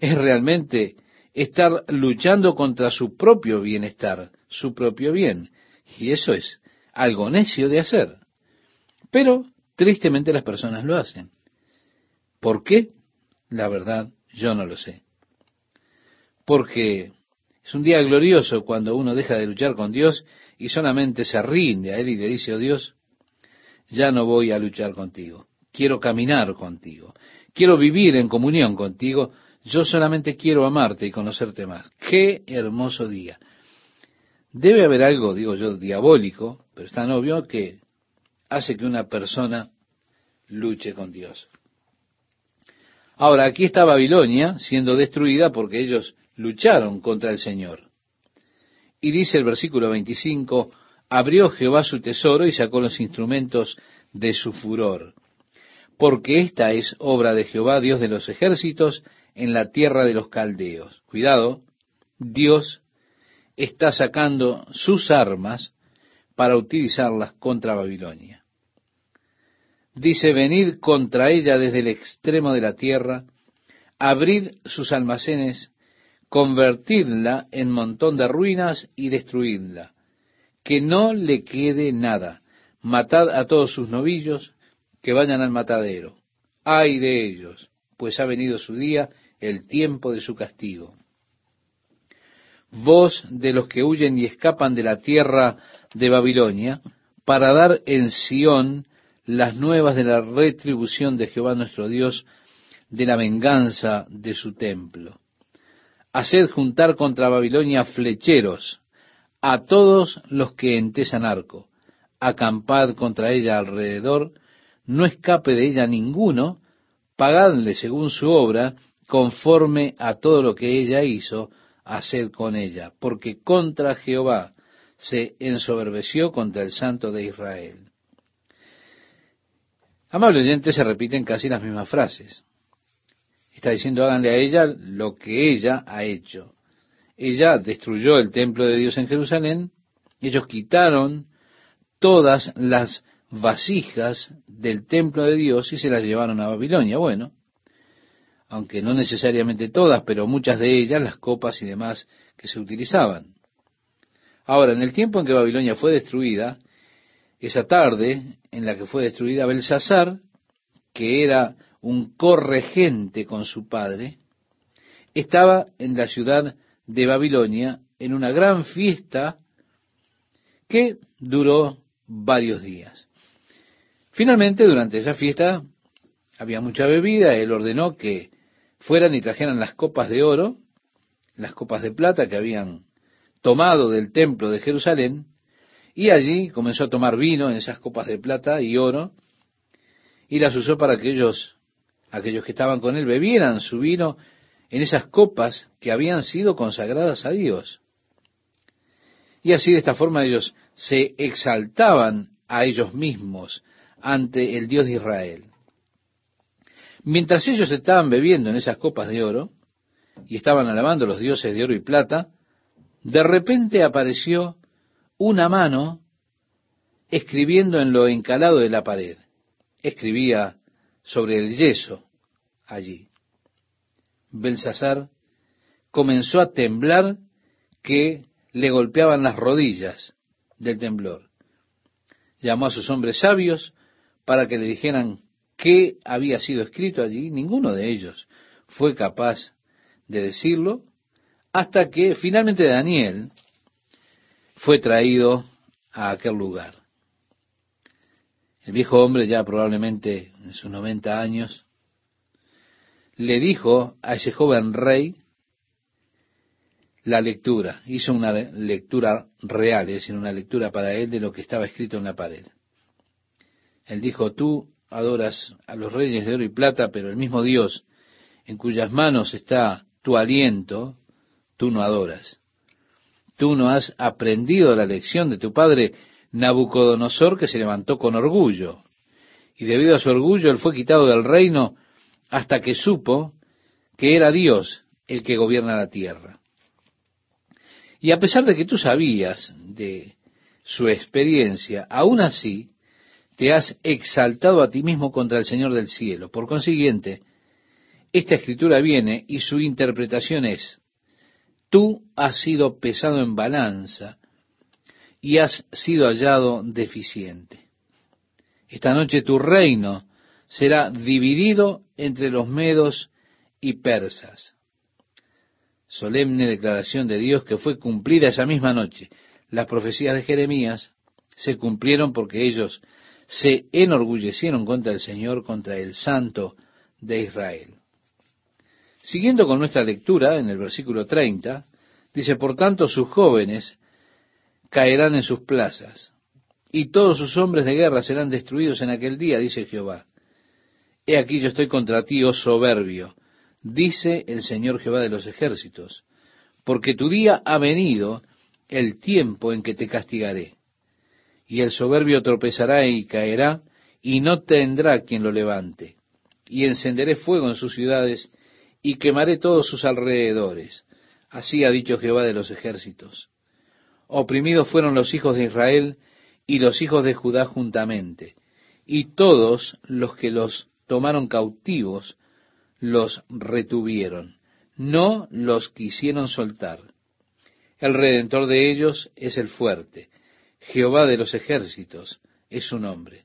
es 0.01 0.17
realmente 0.17 0.97
estar 1.33 1.85
luchando 1.89 2.55
contra 2.55 2.91
su 2.91 3.17
propio 3.17 3.61
bienestar, 3.61 4.31
su 4.49 4.75
propio 4.75 5.13
bien. 5.13 5.51
Y 5.99 6.11
eso 6.11 6.33
es 6.33 6.61
algo 6.93 7.31
necio 7.31 7.69
de 7.69 7.81
hacer. 7.81 8.19
Pero 9.11 9.45
tristemente 9.77 10.33
las 10.33 10.43
personas 10.43 10.85
lo 10.85 10.97
hacen. 10.97 11.31
¿Por 12.41 12.63
qué? 12.63 12.91
La 13.49 13.69
verdad, 13.69 14.11
yo 14.33 14.55
no 14.55 14.67
lo 14.67 14.77
sé 14.77 15.05
porque 16.45 17.13
es 17.64 17.74
un 17.74 17.83
día 17.83 18.03
glorioso 18.03 18.64
cuando 18.64 18.94
uno 18.94 19.14
deja 19.14 19.37
de 19.37 19.46
luchar 19.46 19.74
con 19.74 19.90
Dios 19.90 20.24
y 20.59 20.68
solamente 20.68 21.24
se 21.24 21.40
rinde 21.40 21.94
a 21.94 21.98
Él 21.98 22.11
y 22.11 22.16
le 22.16 22.27
dice, 22.29 22.53
oh 22.53 22.59
Dios, 22.59 22.94
ya 23.88 24.12
no 24.12 24.27
voy 24.27 24.50
a 24.50 24.59
luchar 24.59 24.92
contigo, 24.92 25.46
quiero 25.72 25.98
caminar 25.98 26.53
contigo, 26.55 27.14
quiero 27.55 27.79
vivir 27.79 28.16
en 28.16 28.29
comunión 28.29 28.77
contigo, 28.77 29.33
yo 29.64 29.85
solamente 29.85 30.37
quiero 30.37 30.66
amarte 30.66 31.07
y 31.07 31.11
conocerte 31.11 31.66
más. 31.66 31.88
Qué 31.98 32.42
hermoso 32.46 33.09
día. 33.09 33.38
Debe 34.53 34.85
haber 34.85 35.03
algo, 35.03 35.33
digo 35.35 35.55
yo, 35.55 35.79
diabólico, 35.79 36.66
pero 36.74 36.87
es 36.87 36.92
tan 36.92 37.11
obvio 37.11 37.48
que 37.48 37.79
hace 38.50 38.77
que 38.77 38.85
una 38.85 39.09
persona 39.09 39.70
luche 40.48 40.92
con 40.92 41.12
Dios. 41.12 41.48
Ahora, 43.16 43.46
aquí 43.46 43.64
está 43.64 43.85
Babilonia 43.85 44.59
siendo 44.59 44.96
destruida 44.96 45.50
porque 45.50 45.81
ellos 45.81 46.14
lucharon 46.37 47.01
contra 47.01 47.31
el 47.31 47.38
Señor. 47.38 47.90
Y 49.01 49.11
dice 49.11 49.38
el 49.38 49.44
versículo 49.44 49.90
25, 49.90 50.70
abrió 51.09 51.51
Jehová 51.51 51.85
su 51.85 52.01
tesoro 52.01 52.47
y 52.47 52.53
sacó 52.53 52.81
los 52.81 53.01
instrumentos 53.01 53.77
de 54.12 54.33
su 54.33 54.53
furor, 54.53 55.14
porque 55.99 56.38
esta 56.38 56.73
es 56.73 56.94
obra 56.99 57.35
de 57.35 57.44
Jehová, 57.44 57.81
Dios 57.81 58.01
de 58.01 58.09
los 58.09 58.29
ejércitos, 58.29 59.03
en 59.35 59.53
la 59.53 59.70
tierra 59.70 60.05
de 60.05 60.14
los 60.14 60.29
caldeos. 60.29 61.03
Cuidado, 61.07 61.62
Dios 62.18 62.83
está 63.57 63.92
sacando 63.92 64.64
sus 64.73 65.11
armas 65.11 65.75
para 66.35 66.57
utilizarlas 66.57 67.33
contra 67.35 67.75
Babilonia. 67.75 68.44
Dice, 69.94 70.33
venid 70.33 70.81
contra 70.81 71.31
ella 71.31 71.57
desde 71.59 71.81
el 71.81 71.88
extremo 71.88 72.53
de 72.53 72.61
la 72.61 72.75
tierra, 72.75 73.25
abrid 73.99 74.57
sus 74.64 74.92
almacenes 74.92 75.70
convertidla 76.35 77.47
en 77.53 77.70
montón 77.70 78.16
de 78.16 78.27
ruinas 78.27 78.88
y 78.97 79.09
destruidla, 79.09 79.92
que 80.64 80.81
no 80.81 81.14
le 81.14 81.44
quede 81.44 81.92
nada. 81.92 82.42
Matad 82.83 83.29
a 83.31 83.47
todos 83.47 83.73
sus 83.73 83.88
novillos, 83.88 84.53
que 85.01 85.12
vayan 85.12 85.42
al 85.42 85.53
matadero. 85.53 86.16
Ay 86.64 86.99
de 86.99 87.25
ellos, 87.25 87.70
pues 87.97 88.18
ha 88.18 88.25
venido 88.25 88.59
su 88.59 88.75
día, 88.75 89.11
el 89.38 89.68
tiempo 89.68 90.11
de 90.11 90.20
su 90.20 90.35
castigo. 90.35 90.97
Voz 92.73 93.25
de 93.31 93.53
los 93.53 93.68
que 93.68 93.85
huyen 93.85 94.18
y 94.18 94.25
escapan 94.25 94.75
de 94.75 94.83
la 94.83 94.97
tierra 94.97 95.57
de 95.94 96.09
Babilonia, 96.09 96.81
para 97.25 97.53
dar 97.53 97.81
en 97.87 98.11
Sión 98.11 98.87
las 99.25 99.55
nuevas 99.55 99.94
de 99.94 100.03
la 100.03 100.20
retribución 100.20 101.16
de 101.16 101.29
Jehová 101.29 101.55
nuestro 101.55 101.87
Dios, 101.87 102.27
de 102.90 103.07
la 103.07 103.14
venganza 103.14 104.05
de 104.09 104.35
su 104.35 104.55
templo 104.55 105.20
haced 106.14 106.50
juntar 106.53 106.94
contra 106.94 107.29
Babilonia 107.29 107.85
flecheros, 107.85 108.81
a 109.42 109.64
todos 109.64 110.22
los 110.31 110.53
que 110.53 110.79
entesan 110.79 111.27
arco, 111.27 111.66
acampad 112.20 112.94
contra 112.94 113.33
ella 113.33 113.59
alrededor, 113.59 114.33
no 114.87 115.05
escape 115.05 115.55
de 115.55 115.66
ella 115.66 115.87
ninguno, 115.88 116.61
pagadle 117.16 117.74
según 117.74 118.11
su 118.11 118.31
obra, 118.31 118.77
conforme 119.09 119.96
a 119.98 120.14
todo 120.14 120.40
lo 120.40 120.55
que 120.55 120.81
ella 120.81 121.03
hizo, 121.03 121.50
haced 121.85 122.31
con 122.31 122.55
ella, 122.55 122.92
porque 123.00 123.42
contra 123.42 123.96
Jehová 123.96 124.55
se 124.96 125.35
ensoberbeció 125.40 126.31
contra 126.31 126.62
el 126.62 126.70
Santo 126.70 127.11
de 127.11 127.24
Israel. 127.24 127.90
Amable 130.11 130.42
oyente, 130.42 130.72
se 130.72 130.85
repiten 130.85 131.24
casi 131.24 131.48
las 131.48 131.61
mismas 131.61 131.88
frases. 131.88 132.44
Está 133.55 133.71
diciendo, 133.71 134.05
háganle 134.05 134.31
a 134.31 134.37
ella 134.37 134.67
lo 134.67 135.14
que 135.14 135.53
ella 135.53 135.85
ha 135.87 136.05
hecho. 136.05 136.55
Ella 137.17 137.59
destruyó 137.59 138.19
el 138.19 138.31
templo 138.31 138.67
de 138.67 138.77
Dios 138.77 138.99
en 138.99 139.07
Jerusalén, 139.07 139.71
ellos 140.21 140.47
quitaron 140.47 141.27
todas 142.01 142.53
las 142.57 143.05
vasijas 143.31 144.35
del 144.47 144.87
templo 144.87 145.23
de 145.23 145.37
Dios 145.37 145.73
y 145.73 145.79
se 145.79 145.88
las 145.88 146.03
llevaron 146.03 146.40
a 146.40 146.49
Babilonia. 146.49 146.99
Bueno, 146.99 147.33
aunque 148.49 148.83
no 148.83 148.93
necesariamente 148.93 149.69
todas, 149.69 150.03
pero 150.03 150.27
muchas 150.27 150.59
de 150.59 150.81
ellas, 150.81 151.01
las 151.01 151.17
copas 151.17 151.62
y 151.62 151.67
demás 151.67 152.09
que 152.37 152.49
se 152.49 152.59
utilizaban. 152.59 153.35
Ahora, 154.45 154.73
en 154.73 154.83
el 154.83 154.93
tiempo 154.93 155.21
en 155.21 155.27
que 155.27 155.33
Babilonia 155.33 155.75
fue 155.75 155.93
destruida, 155.93 156.59
esa 157.40 157.64
tarde 157.64 158.23
en 158.51 158.67
la 158.67 158.77
que 158.77 158.87
fue 158.87 159.05
destruida 159.05 159.47
Belsasar, 159.47 160.19
que 160.93 161.25
era 161.25 161.57
un 161.85 162.16
corregente 162.16 163.27
con 163.27 163.44
su 163.44 163.68
padre, 163.68 164.16
estaba 165.12 165.66
en 165.79 165.94
la 165.94 166.09
ciudad 166.09 166.57
de 166.87 167.07
Babilonia 167.07 167.81
en 167.99 168.14
una 168.14 168.31
gran 168.31 168.64
fiesta 168.64 169.37
que 170.66 170.97
duró 171.18 171.77
varios 172.07 172.62
días. 172.62 173.07
Finalmente, 174.12 174.64
durante 174.64 174.97
esa 174.97 175.12
fiesta, 175.12 175.62
había 176.38 176.62
mucha 176.62 176.87
bebida, 176.87 177.35
él 177.35 177.53
ordenó 177.53 177.99
que 177.99 178.31
fueran 178.79 179.14
y 179.14 179.20
trajeran 179.20 179.61
las 179.61 179.75
copas 179.75 180.09
de 180.09 180.23
oro, 180.23 180.57
las 181.37 181.53
copas 181.53 181.83
de 181.83 181.92
plata 181.92 182.29
que 182.29 182.37
habían 182.37 182.85
tomado 183.42 183.90
del 183.90 184.11
templo 184.11 184.51
de 184.51 184.61
Jerusalén, 184.61 185.27
y 185.94 186.09
allí 186.09 186.49
comenzó 186.49 186.85
a 186.85 186.90
tomar 186.90 187.18
vino 187.18 187.51
en 187.51 187.57
esas 187.57 187.79
copas 187.79 188.07
de 188.07 188.18
plata 188.18 188.62
y 188.62 188.79
oro, 188.79 189.12
y 190.31 190.38
las 190.38 190.57
usó 190.57 190.79
para 190.79 190.97
que 190.97 191.11
ellos, 191.11 191.57
aquellos 192.14 192.44
que 192.44 192.53
estaban 192.53 192.81
con 192.81 192.96
él, 192.96 193.07
bebieran 193.07 193.61
su 193.61 193.81
vino 193.81 194.16
en 194.70 194.83
esas 194.83 195.07
copas 195.07 195.68
que 195.81 195.90
habían 195.90 196.22
sido 196.22 196.55
consagradas 196.55 197.27
a 197.27 197.31
Dios. 197.31 197.81
Y 199.42 199.53
así 199.53 199.72
de 199.72 199.79
esta 199.79 199.94
forma 199.94 200.24
ellos 200.24 200.55
se 200.74 201.14
exaltaban 201.18 202.31
a 202.46 202.64
ellos 202.64 202.94
mismos 202.94 203.64
ante 204.00 204.57
el 204.57 204.68
Dios 204.68 204.87
de 204.87 204.92
Israel. 204.92 205.44
Mientras 207.03 207.46
ellos 207.48 207.70
estaban 207.70 208.09
bebiendo 208.09 208.48
en 208.48 208.57
esas 208.57 208.77
copas 208.77 209.09
de 209.09 209.22
oro 209.22 209.50
y 210.29 210.37
estaban 210.37 210.68
alabando 210.68 211.05
a 211.05 211.09
los 211.09 211.18
dioses 211.18 211.53
de 211.53 211.64
oro 211.64 211.74
y 211.74 211.81
plata, 211.81 212.29
de 213.03 213.22
repente 213.22 213.83
apareció 213.83 214.57
una 215.18 215.48
mano 215.48 216.00
escribiendo 217.11 217.81
en 217.81 217.92
lo 217.92 218.07
encalado 218.07 218.59
de 218.59 218.70
la 218.70 218.85
pared. 218.85 219.18
Escribía 219.83 220.57
sobre 221.03 221.38
el 221.38 221.57
yeso 221.57 222.04
allí. 222.66 223.09
Belsasar 224.31 225.09
comenzó 225.90 226.40
a 226.40 226.53
temblar 226.53 227.18
que 227.83 228.24
le 228.53 228.70
golpeaban 228.70 229.22
las 229.22 229.37
rodillas 229.37 230.14
del 230.59 230.79
temblor. 230.79 231.31
Llamó 232.40 232.66
a 232.66 232.70
sus 232.70 232.90
hombres 232.90 233.18
sabios 233.18 233.74
para 234.24 234.48
que 234.48 234.59
le 234.59 234.66
dijeran 234.66 235.20
qué 235.57 235.98
había 236.05 236.40
sido 236.40 236.62
escrito 236.62 237.03
allí. 237.03 237.31
Ninguno 237.31 237.72
de 237.72 237.90
ellos 237.90 238.29
fue 238.66 238.94
capaz 238.94 239.53
de 240.09 240.22
decirlo 240.22 240.83
hasta 241.53 241.88
que 241.90 242.14
finalmente 242.14 242.66
Daniel 242.66 243.31
fue 244.57 244.81
traído 244.81 245.44
a 245.92 246.11
aquel 246.11 246.35
lugar. 246.35 246.74
El 248.62 248.72
viejo 248.72 249.05
hombre, 249.05 249.27
ya 249.27 249.44
probablemente 249.44 250.33
en 250.42 250.55
sus 250.55 250.70
90 250.70 251.20
años, 251.20 251.66
le 253.16 253.40
dijo 253.40 253.96
a 254.03 254.14
ese 254.14 254.33
joven 254.33 254.72
rey 254.72 255.16
la 257.05 257.20
lectura. 257.20 257.83
Hizo 257.87 258.12
una 258.12 258.33
lectura 258.33 259.27
real, 259.42 259.88
es 259.88 259.96
decir, 259.96 260.14
una 260.14 260.33
lectura 260.33 260.70
para 260.70 260.92
él 260.94 261.11
de 261.11 261.20
lo 261.20 261.33
que 261.33 261.42
estaba 261.42 261.66
escrito 261.66 261.98
en 261.98 262.05
la 262.05 262.14
pared. 262.14 262.46
Él 263.87 264.00
dijo, 264.00 264.33
tú 264.33 264.68
adoras 264.88 265.55
a 265.66 265.77
los 265.77 265.92
reyes 265.92 266.24
de 266.24 266.35
oro 266.35 266.44
y 266.44 266.48
plata, 266.48 266.88
pero 266.90 267.11
el 267.11 267.16
mismo 267.16 267.42
Dios 267.42 267.85
en 268.46 268.57
cuyas 268.57 268.92
manos 268.92 269.35
está 269.35 269.87
tu 270.03 270.16
aliento, 270.16 270.96
tú 271.57 271.70
no 271.70 271.83
adoras. 271.83 272.40
Tú 273.37 273.57
no 273.57 273.70
has 273.70 273.94
aprendido 273.98 274.77
la 274.77 274.87
lección 274.87 275.31
de 275.31 275.38
tu 275.38 275.53
padre 275.53 275.92
Nabucodonosor 276.33 277.38
que 277.38 277.48
se 277.48 277.59
levantó 277.59 277.98
con 277.98 278.14
orgullo. 278.14 278.79
Y 279.57 279.66
debido 279.66 279.94
a 279.94 279.98
su 279.98 280.11
orgullo 280.11 280.50
él 280.50 280.59
fue 280.59 280.74
quitado 280.74 281.07
del 281.07 281.24
reino 281.24 281.77
hasta 282.31 282.61
que 282.61 282.75
supo 282.75 283.35
que 283.97 284.17
era 284.17 284.33
Dios 284.33 284.83
el 285.07 285.23
que 285.23 285.37
gobierna 285.37 285.77
la 285.77 285.91
tierra. 285.91 286.41
Y 288.01 288.11
a 288.11 288.19
pesar 288.19 288.45
de 288.45 288.57
que 288.57 288.65
tú 288.65 288.77
sabías 288.77 289.55
de 289.59 290.17
su 290.63 290.89
experiencia, 290.89 291.87
aún 291.89 292.21
así 292.21 292.71
te 293.37 293.53
has 293.53 293.77
exaltado 293.83 294.63
a 294.63 294.71
ti 294.71 294.83
mismo 294.83 295.11
contra 295.11 295.39
el 295.39 295.45
Señor 295.45 295.73
del 295.73 295.89
cielo. 295.89 296.31
Por 296.31 296.47
consiguiente, 296.47 297.23
esta 298.13 298.37
escritura 298.37 298.81
viene 298.81 299.25
y 299.27 299.41
su 299.41 299.61
interpretación 299.61 300.45
es, 300.45 300.81
tú 301.69 302.03
has 302.15 302.41
sido 302.41 302.79
pesado 302.79 303.21
en 303.21 303.35
balanza 303.35 304.19
y 305.21 305.39
has 305.39 305.65
sido 305.73 306.07
hallado 306.07 306.63
deficiente. 306.63 307.61
Esta 308.69 308.95
noche 308.95 309.23
tu 309.23 309.39
reino 309.39 310.05
será 310.55 310.88
dividido 310.90 311.83
entre 311.97 312.31
los 312.31 312.47
medos 312.47 313.11
y 313.61 313.81
persas. 313.83 314.55
Solemne 315.88 316.47
declaración 316.47 317.09
de 317.09 317.19
Dios 317.19 317.43
que 317.43 317.57
fue 317.57 317.77
cumplida 317.77 318.29
esa 318.29 318.47
misma 318.47 318.73
noche. 318.73 319.11
Las 319.51 319.67
profecías 319.67 320.14
de 320.14 320.23
Jeremías 320.23 320.93
se 321.35 321.57
cumplieron 321.57 322.12
porque 322.12 322.47
ellos 322.47 322.81
se 323.27 323.67
enorgullecieron 323.73 324.64
contra 324.64 324.93
el 324.93 325.01
Señor, 325.01 325.45
contra 325.45 325.77
el 325.77 325.93
Santo 325.93 326.55
de 327.01 327.23
Israel. 327.23 327.75
Siguiendo 329.03 329.49
con 329.49 329.59
nuestra 329.59 329.83
lectura, 329.83 330.38
en 330.38 330.49
el 330.51 330.59
versículo 330.59 331.05
30, 331.05 331.67
dice, 332.14 332.37
por 332.37 332.55
tanto 332.55 332.87
sus 332.87 333.09
jóvenes 333.09 333.77
caerán 334.71 335.17
en 335.17 335.23
sus 335.23 335.40
plazas, 335.40 336.12
y 336.71 336.93
todos 336.93 337.19
sus 337.19 337.37
hombres 337.37 337.64
de 337.64 337.75
guerra 337.75 338.03
serán 338.05 338.31
destruidos 338.31 338.81
en 338.83 338.90
aquel 338.90 339.19
día, 339.19 339.38
dice 339.38 339.64
Jehová. 339.64 340.07
He 341.07 341.19
aquí 341.19 341.40
yo 341.40 341.49
estoy 341.49 341.69
contra 341.69 342.05
ti, 342.05 342.23
oh 342.25 342.33
soberbio, 342.33 343.14
dice 343.62 344.25
el 344.27 344.43
Señor 344.43 344.81
Jehová 344.81 345.01
de 345.01 345.11
los 345.11 345.27
ejércitos, 345.27 346.05
porque 346.64 346.95
tu 346.95 347.09
día 347.09 347.43
ha 347.45 347.59
venido 347.59 348.23
el 348.69 348.99
tiempo 348.99 349.53
en 349.53 349.62
que 349.62 349.75
te 349.75 349.87
castigaré. 349.87 350.55
Y 351.47 351.61
el 351.61 351.71
soberbio 351.71 352.23
tropezará 352.23 352.87
y 352.87 353.05
caerá, 353.05 353.62
y 354.01 354.21
no 354.21 354.43
tendrá 354.43 355.03
quien 355.03 355.23
lo 355.23 355.31
levante. 355.31 355.97
Y 356.47 356.64
encenderé 356.64 357.17
fuego 357.17 357.49
en 357.49 357.55
sus 357.55 357.75
ciudades, 357.75 358.31
y 358.83 358.97
quemaré 358.97 359.38
todos 359.38 359.67
sus 359.67 359.85
alrededores. 359.85 360.85
Así 361.29 361.64
ha 361.64 361.71
dicho 361.71 361.99
Jehová 361.99 362.23
de 362.23 362.33
los 362.33 362.51
ejércitos. 362.51 363.29
Oprimidos 364.07 364.69
fueron 364.69 364.95
los 364.95 365.12
hijos 365.14 365.37
de 365.37 365.45
Israel 365.45 365.97
y 366.47 366.59
los 366.59 366.81
hijos 366.81 367.05
de 367.05 367.14
Judá 367.14 367.47
juntamente, 367.47 368.37
y 368.87 369.14
todos 369.14 369.79
los 369.83 370.17
que 370.17 370.31
los 370.31 370.69
tomaron 370.87 371.29
cautivos, 371.29 372.16
los 372.81 373.25
retuvieron, 373.29 374.37
no 374.77 375.29
los 375.31 375.68
quisieron 375.70 376.29
soltar. 376.29 376.81
El 377.79 377.94
redentor 377.94 378.47
de 378.47 378.70
ellos 378.70 379.11
es 379.16 379.38
el 379.38 379.49
fuerte, 379.49 380.09
Jehová 380.61 381.07
de 381.07 381.18
los 381.18 381.35
ejércitos 381.35 382.20
es 382.49 382.66
su 382.66 382.79
nombre. 382.79 383.25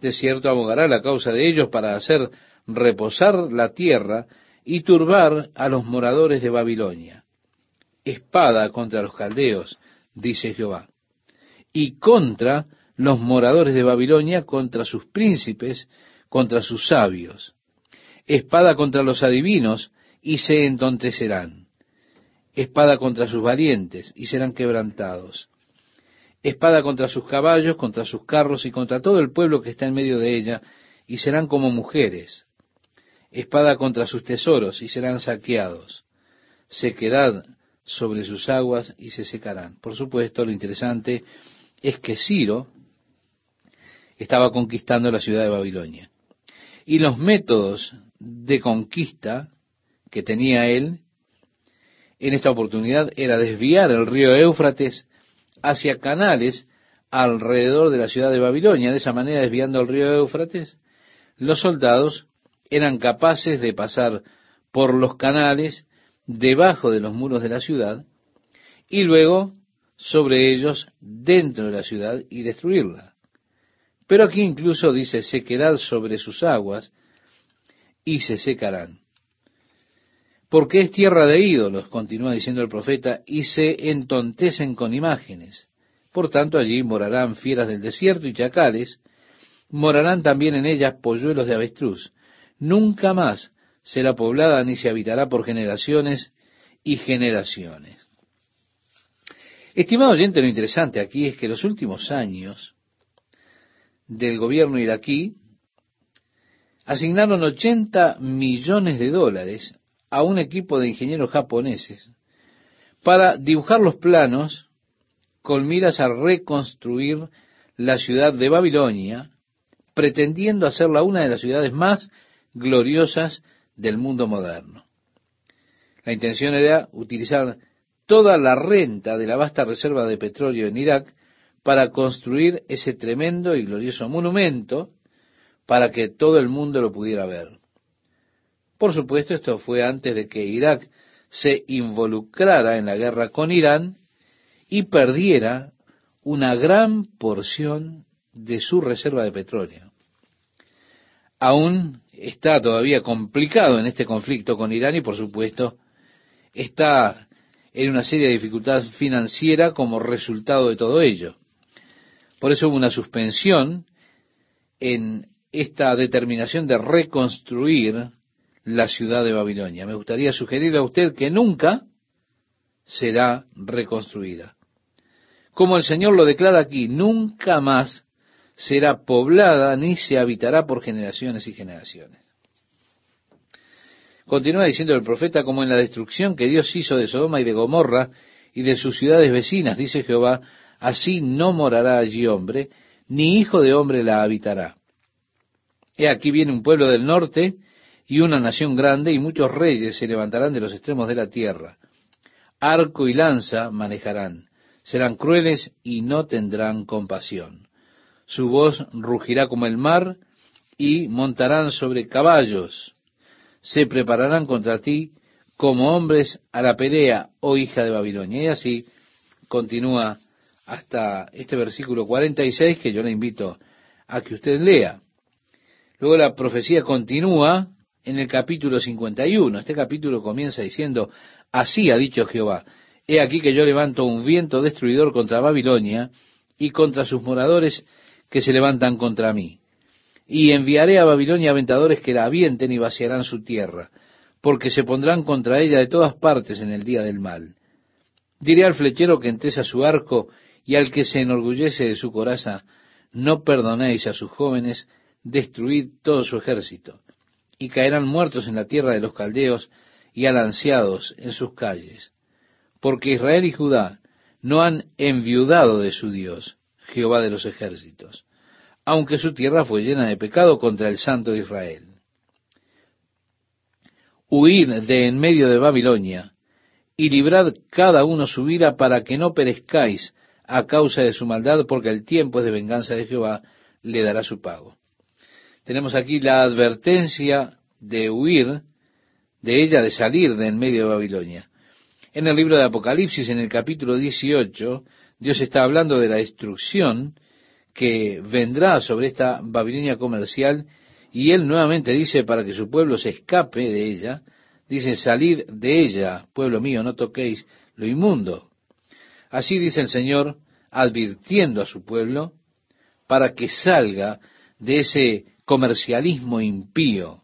De 0.00 0.12
cierto 0.12 0.48
abogará 0.48 0.86
la 0.86 1.02
causa 1.02 1.32
de 1.32 1.48
ellos 1.48 1.68
para 1.68 1.96
hacer 1.96 2.30
reposar 2.66 3.34
la 3.52 3.72
tierra 3.72 4.26
y 4.64 4.80
turbar 4.80 5.50
a 5.54 5.68
los 5.68 5.84
moradores 5.84 6.42
de 6.42 6.50
Babilonia. 6.50 7.24
Espada 8.04 8.68
contra 8.70 9.02
los 9.02 9.14
caldeos, 9.14 9.78
dice 10.14 10.54
Jehová, 10.54 10.88
y 11.72 11.98
contra 11.98 12.66
los 12.96 13.18
moradores 13.18 13.74
de 13.74 13.82
Babilonia, 13.82 14.44
contra 14.44 14.84
sus 14.84 15.06
príncipes, 15.06 15.88
contra 16.34 16.62
sus 16.62 16.88
sabios, 16.88 17.54
espada 18.26 18.74
contra 18.74 19.04
los 19.04 19.22
adivinos, 19.22 19.92
y 20.20 20.38
se 20.38 20.66
entontecerán, 20.66 21.68
espada 22.54 22.98
contra 22.98 23.28
sus 23.28 23.40
valientes, 23.40 24.12
y 24.16 24.26
serán 24.26 24.52
quebrantados, 24.52 25.48
espada 26.42 26.82
contra 26.82 27.06
sus 27.06 27.24
caballos, 27.28 27.76
contra 27.76 28.04
sus 28.04 28.26
carros, 28.26 28.66
y 28.66 28.72
contra 28.72 29.00
todo 29.00 29.20
el 29.20 29.30
pueblo 29.30 29.60
que 29.60 29.70
está 29.70 29.86
en 29.86 29.94
medio 29.94 30.18
de 30.18 30.36
ella, 30.36 30.60
y 31.06 31.18
serán 31.18 31.46
como 31.46 31.70
mujeres, 31.70 32.46
espada 33.30 33.76
contra 33.76 34.04
sus 34.04 34.24
tesoros, 34.24 34.82
y 34.82 34.88
serán 34.88 35.20
saqueados, 35.20 36.04
sequedad 36.66 37.44
sobre 37.84 38.24
sus 38.24 38.48
aguas, 38.48 38.92
y 38.98 39.10
se 39.10 39.22
secarán. 39.22 39.78
Por 39.80 39.94
supuesto, 39.94 40.44
lo 40.44 40.50
interesante 40.50 41.22
es 41.80 42.00
que 42.00 42.16
Ciro 42.16 42.66
estaba 44.16 44.50
conquistando 44.50 45.12
la 45.12 45.20
ciudad 45.20 45.44
de 45.44 45.50
Babilonia. 45.50 46.10
Y 46.84 46.98
los 46.98 47.18
métodos 47.18 47.94
de 48.18 48.60
conquista 48.60 49.48
que 50.10 50.22
tenía 50.22 50.66
él 50.66 51.00
en 52.18 52.34
esta 52.34 52.50
oportunidad 52.50 53.10
era 53.16 53.38
desviar 53.38 53.90
el 53.90 54.06
río 54.06 54.34
Éufrates 54.34 55.06
hacia 55.62 55.98
canales 55.98 56.66
alrededor 57.10 57.90
de 57.90 57.98
la 57.98 58.08
ciudad 58.08 58.30
de 58.30 58.38
Babilonia. 58.38 58.90
De 58.90 58.98
esa 58.98 59.12
manera, 59.12 59.40
desviando 59.40 59.80
el 59.80 59.88
río 59.88 60.12
Éufrates, 60.14 60.78
los 61.36 61.60
soldados 61.60 62.26
eran 62.70 62.98
capaces 62.98 63.60
de 63.60 63.72
pasar 63.72 64.22
por 64.72 64.94
los 64.94 65.16
canales 65.16 65.86
debajo 66.26 66.90
de 66.90 67.00
los 67.00 67.12
muros 67.12 67.42
de 67.42 67.48
la 67.48 67.60
ciudad 67.60 68.04
y 68.88 69.02
luego 69.02 69.54
sobre 69.96 70.52
ellos 70.52 70.88
dentro 71.00 71.66
de 71.66 71.72
la 71.72 71.82
ciudad 71.82 72.22
y 72.28 72.42
destruirla. 72.42 73.13
Pero 74.14 74.26
aquí 74.26 74.42
incluso 74.42 74.92
dice 74.92 75.22
sequedad 75.22 75.76
sobre 75.76 76.18
sus 76.18 76.44
aguas 76.44 76.92
y 78.04 78.20
se 78.20 78.38
secarán. 78.38 79.00
Porque 80.48 80.78
es 80.78 80.92
tierra 80.92 81.26
de 81.26 81.40
ídolos, 81.40 81.88
continúa 81.88 82.32
diciendo 82.32 82.62
el 82.62 82.68
profeta, 82.68 83.22
y 83.26 83.42
se 83.42 83.90
entontecen 83.90 84.76
con 84.76 84.94
imágenes. 84.94 85.66
Por 86.12 86.30
tanto, 86.30 86.58
allí 86.58 86.84
morarán 86.84 87.34
fieras 87.34 87.66
del 87.66 87.80
desierto 87.80 88.28
y 88.28 88.34
chacales, 88.34 89.00
morarán 89.70 90.22
también 90.22 90.54
en 90.54 90.66
ellas 90.66 90.94
polluelos 91.02 91.48
de 91.48 91.56
avestruz. 91.56 92.12
Nunca 92.60 93.14
más 93.14 93.50
será 93.82 94.14
poblada 94.14 94.62
ni 94.62 94.76
se 94.76 94.88
habitará 94.88 95.28
por 95.28 95.44
generaciones 95.44 96.30
y 96.84 96.98
generaciones. 96.98 97.96
Estimado 99.74 100.12
oyente, 100.12 100.40
lo 100.40 100.46
interesante 100.46 101.00
aquí 101.00 101.26
es 101.26 101.36
que 101.36 101.48
los 101.48 101.64
últimos 101.64 102.12
años 102.12 102.73
del 104.06 104.38
gobierno 104.38 104.78
iraquí 104.78 105.36
asignaron 106.84 107.42
80 107.42 108.18
millones 108.20 108.98
de 108.98 109.10
dólares 109.10 109.74
a 110.10 110.22
un 110.22 110.38
equipo 110.38 110.78
de 110.78 110.88
ingenieros 110.88 111.30
japoneses 111.30 112.10
para 113.02 113.36
dibujar 113.36 113.80
los 113.80 113.96
planos 113.96 114.68
con 115.42 115.66
miras 115.66 116.00
a 116.00 116.08
reconstruir 116.08 117.28
la 117.76 117.98
ciudad 117.98 118.32
de 118.32 118.48
Babilonia, 118.48 119.30
pretendiendo 119.94 120.66
hacerla 120.66 121.02
una 121.02 121.22
de 121.22 121.28
las 121.28 121.40
ciudades 121.40 121.72
más 121.72 122.08
gloriosas 122.54 123.42
del 123.76 123.98
mundo 123.98 124.26
moderno. 124.26 124.84
La 126.04 126.12
intención 126.12 126.54
era 126.54 126.88
utilizar 126.92 127.58
toda 128.06 128.38
la 128.38 128.54
renta 128.54 129.18
de 129.18 129.26
la 129.26 129.36
vasta 129.36 129.64
reserva 129.64 130.06
de 130.06 130.18
petróleo 130.18 130.66
en 130.66 130.76
Irak 130.76 131.12
para 131.64 131.90
construir 131.90 132.62
ese 132.68 132.92
tremendo 132.92 133.56
y 133.56 133.64
glorioso 133.64 134.08
monumento 134.08 134.90
para 135.66 135.90
que 135.90 136.10
todo 136.10 136.38
el 136.38 136.48
mundo 136.48 136.80
lo 136.82 136.92
pudiera 136.92 137.24
ver. 137.24 137.58
Por 138.78 138.92
supuesto, 138.92 139.34
esto 139.34 139.58
fue 139.58 139.82
antes 139.82 140.14
de 140.14 140.28
que 140.28 140.44
Irak 140.44 140.88
se 141.30 141.64
involucrara 141.66 142.76
en 142.76 142.86
la 142.86 142.96
guerra 142.96 143.30
con 143.30 143.50
Irán 143.50 143.96
y 144.68 144.84
perdiera 144.84 145.72
una 146.22 146.54
gran 146.54 147.06
porción 147.18 148.04
de 148.32 148.60
su 148.60 148.82
reserva 148.82 149.24
de 149.24 149.32
petróleo. 149.32 149.90
Aún 151.40 152.02
está 152.12 152.60
todavía 152.60 153.00
complicado 153.00 153.78
en 153.78 153.86
este 153.86 154.04
conflicto 154.04 154.56
con 154.56 154.70
Irán 154.70 154.96
y 154.96 155.00
por 155.00 155.16
supuesto 155.16 155.78
está 156.52 157.26
en 157.72 157.90
una 157.90 158.04
seria 158.04 158.28
dificultad 158.28 158.82
financiera 158.98 159.72
como 159.72 159.98
resultado 159.98 160.68
de 160.68 160.76
todo 160.76 161.00
ello. 161.00 161.36
Por 162.44 162.52
eso 162.52 162.68
hubo 162.68 162.76
una 162.76 162.90
suspensión 162.90 163.86
en 164.78 165.28
esta 165.50 165.96
determinación 165.96 166.66
de 166.66 166.76
reconstruir 166.76 168.10
la 168.64 168.86
ciudad 168.86 169.24
de 169.24 169.32
Babilonia. 169.32 169.86
Me 169.86 169.94
gustaría 169.94 170.30
sugerirle 170.30 170.76
a 170.76 170.82
usted 170.82 171.14
que 171.14 171.30
nunca 171.30 171.84
será 172.84 173.46
reconstruida. 173.56 174.56
Como 175.54 175.78
el 175.78 175.84
Señor 175.84 176.14
lo 176.14 176.26
declara 176.26 176.60
aquí, 176.60 176.86
nunca 176.86 177.62
más 177.62 178.04
será 178.54 179.06
poblada 179.06 179.74
ni 179.78 179.96
se 179.96 180.18
habitará 180.18 180.66
por 180.66 180.82
generaciones 180.82 181.46
y 181.46 181.54
generaciones. 181.54 182.20
Continúa 184.26 184.66
diciendo 184.66 184.94
el 184.94 185.02
profeta 185.02 185.44
como 185.44 185.62
en 185.62 185.70
la 185.70 185.76
destrucción 185.76 186.36
que 186.36 186.46
Dios 186.46 186.76
hizo 186.76 186.98
de 186.98 187.06
Sodoma 187.06 187.40
y 187.40 187.44
de 187.44 187.54
Gomorra 187.54 188.10
y 188.52 188.60
de 188.60 188.76
sus 188.76 188.98
ciudades 188.98 189.32
vecinas, 189.32 189.78
dice 189.78 190.02
Jehová, 190.02 190.42
así 190.84 191.22
no 191.22 191.54
morará 191.54 191.98
allí 191.98 192.26
hombre, 192.26 192.68
ni 193.08 193.38
hijo 193.40 193.62
de 193.62 193.72
hombre 193.72 194.04
la 194.04 194.22
habitará. 194.22 194.76
He 195.96 196.08
aquí 196.08 196.30
viene 196.30 196.52
un 196.52 196.62
pueblo 196.62 196.88
del 196.88 197.06
norte 197.06 197.54
y 198.06 198.20
una 198.20 198.38
nación 198.38 198.76
grande, 198.76 199.10
y 199.10 199.18
muchos 199.18 199.50
reyes 199.50 199.96
se 199.96 200.06
levantarán 200.06 200.52
de 200.52 200.60
los 200.60 200.72
extremos 200.72 201.08
de 201.08 201.14
la 201.14 201.30
tierra. 201.30 201.78
Arco 202.60 203.08
y 203.08 203.14
lanza 203.14 203.70
manejarán, 203.70 204.48
serán 204.82 205.16
crueles 205.16 205.72
y 205.82 206.02
no 206.02 206.26
tendrán 206.26 206.84
compasión. 206.84 207.66
Su 208.26 208.48
voz 208.48 208.86
rugirá 208.92 209.48
como 209.48 209.64
el 209.64 209.78
mar, 209.78 210.18
y 210.76 211.08
montarán 211.08 211.70
sobre 211.70 212.08
caballos, 212.08 212.94
se 213.62 213.86
prepararán 213.86 214.44
contra 214.44 214.80
ti 214.80 215.12
como 215.56 215.96
hombres 215.96 216.40
a 216.52 216.60
la 216.60 216.76
pelea, 216.76 217.30
oh 217.40 217.56
hija 217.56 217.84
de 217.84 217.90
Babilonia. 217.90 218.42
Y 218.42 218.46
así 218.48 218.86
continúa 219.48 220.18
hasta 220.66 221.28
este 221.32 221.56
versículo 221.56 222.06
46 222.06 222.78
que 222.78 222.92
yo 222.92 223.02
le 223.02 223.10
invito 223.10 223.58
a 224.06 224.20
que 224.20 224.34
usted 224.34 224.60
lea. 224.60 225.00
Luego 225.98 226.16
la 226.16 226.34
profecía 226.34 226.82
continúa 226.82 227.68
en 228.04 228.18
el 228.18 228.28
capítulo 228.28 228.78
51. 228.78 229.58
Este 229.58 229.74
capítulo 229.74 230.22
comienza 230.22 230.62
diciendo, 230.62 231.10
así 231.52 231.90
ha 231.90 231.96
dicho 231.96 232.26
Jehová, 232.26 232.64
he 233.06 233.20
aquí 233.20 233.40
que 233.40 233.54
yo 233.54 233.64
levanto 233.64 234.04
un 234.04 234.24
viento 234.24 234.62
destruidor 234.62 235.12
contra 235.12 235.40
Babilonia 235.40 236.10
y 236.58 236.70
contra 236.70 237.04
sus 237.04 237.22
moradores 237.22 237.84
que 238.30 238.40
se 238.40 238.52
levantan 238.52 238.96
contra 238.96 239.32
mí. 239.32 239.60
Y 240.26 240.52
enviaré 240.52 240.98
a 240.98 241.04
Babilonia 241.04 241.50
aventadores 241.50 242.00
que 242.00 242.14
la 242.14 242.24
avienten 242.24 242.72
y 242.72 242.78
vaciarán 242.78 243.24
su 243.24 243.42
tierra, 243.44 243.90
porque 244.40 244.70
se 244.70 244.84
pondrán 244.84 245.22
contra 245.22 245.60
ella 245.60 245.78
de 245.78 245.86
todas 245.86 246.14
partes 246.14 246.60
en 246.60 246.72
el 246.72 246.84
día 246.84 247.02
del 247.02 247.18
mal. 247.18 247.54
Diré 248.40 248.64
al 248.64 248.74
flechero 248.74 249.20
que 249.20 249.28
entesa 249.28 249.62
su 249.62 249.84
arco 249.84 250.28
y 250.64 250.76
al 250.76 250.90
que 250.90 251.04
se 251.04 251.20
enorgullece 251.20 251.84
de 251.84 251.96
su 251.96 252.10
coraza, 252.10 252.64
no 253.12 253.42
perdonéis 253.44 254.06
a 254.06 254.12
sus 254.12 254.30
jóvenes, 254.30 254.88
destruid 255.22 255.90
todo 256.02 256.24
su 256.24 256.36
ejército 256.36 257.00
y 257.58 257.68
caerán 257.68 258.06
muertos 258.06 258.48
en 258.48 258.56
la 258.56 258.66
tierra 258.66 258.92
de 258.92 259.00
los 259.00 259.14
caldeos 259.14 259.70
y 260.12 260.26
alanceados 260.26 261.14
en 261.18 261.32
sus 261.32 261.54
calles. 261.54 262.12
Porque 262.80 263.12
Israel 263.12 263.44
y 263.44 263.52
Judá 263.52 264.00
no 264.42 264.62
han 264.62 264.86
enviudado 264.98 265.78
de 265.78 265.92
su 265.92 266.10
Dios, 266.10 266.58
Jehová 266.86 267.20
de 267.20 267.30
los 267.30 267.46
ejércitos, 267.46 268.24
aunque 268.84 269.18
su 269.18 269.32
tierra 269.32 269.64
fue 269.64 269.82
llena 269.82 270.06
de 270.08 270.16
pecado 270.16 270.58
contra 270.58 270.88
el 270.88 270.98
Santo 270.98 271.32
de 271.32 271.38
Israel. 271.38 271.94
Huid 274.28 274.82
de 274.82 275.08
en 275.08 275.18
medio 275.18 275.48
de 275.48 275.58
Babilonia, 275.58 276.32
y 276.96 277.10
librad 277.10 277.54
cada 277.70 278.04
uno 278.04 278.26
su 278.26 278.44
vida 278.44 278.76
para 278.76 279.02
que 279.02 279.18
no 279.18 279.32
perezcáis 279.32 280.12
a 280.46 280.66
causa 280.66 281.02
de 281.02 281.12
su 281.12 281.26
maldad, 281.26 281.66
porque 281.66 281.88
el 281.88 282.04
tiempo 282.04 282.38
es 282.38 282.44
de 282.44 282.50
venganza 282.50 282.94
de 282.94 283.06
Jehová, 283.06 283.42
le 283.82 284.02
dará 284.02 284.22
su 284.22 284.40
pago. 284.40 284.76
Tenemos 285.64 285.94
aquí 285.94 286.20
la 286.20 286.42
advertencia 286.42 287.58
de 287.80 288.10
huir 288.10 288.62
de 289.40 289.62
ella, 289.62 289.82
de 289.82 289.90
salir 289.90 290.36
de 290.36 290.48
en 290.48 290.58
medio 290.58 290.84
de 290.84 290.94
Babilonia. 290.94 291.48
En 292.12 292.26
el 292.26 292.36
libro 292.36 292.56
de 292.56 292.64
Apocalipsis, 292.64 293.28
en 293.28 293.38
el 293.38 293.48
capítulo 293.48 293.96
18, 293.96 294.84
Dios 295.18 295.40
está 295.40 295.64
hablando 295.64 295.98
de 295.98 296.08
la 296.08 296.16
destrucción 296.16 297.14
que 297.72 298.22
vendrá 298.24 298.80
sobre 298.80 299.08
esta 299.08 299.40
Babilonia 299.42 299.96
comercial 299.96 300.66
y 301.12 301.32
él 301.32 301.46
nuevamente 301.46 301.92
dice 301.92 302.24
para 302.24 302.44
que 302.44 302.52
su 302.52 302.70
pueblo 302.70 302.96
se 302.96 303.10
escape 303.10 303.60
de 303.60 303.84
ella, 303.84 304.22
dice 304.68 304.96
salid 304.96 305.44
de 305.48 305.80
ella, 305.82 306.26
pueblo 306.32 306.60
mío, 306.60 306.82
no 306.82 306.94
toquéis 306.94 307.44
lo 307.76 307.86
inmundo. 307.86 308.50
Así 309.34 309.58
dice 309.58 309.80
el 309.80 309.88
Señor, 309.88 310.36
advirtiendo 310.70 311.60
a 311.60 311.66
su 311.66 311.84
pueblo 311.84 312.34
para 313.08 313.34
que 313.34 313.48
salga 313.48 314.20
de 314.60 314.78
ese 314.78 315.24
comercialismo 315.44 316.40
impío 316.40 317.22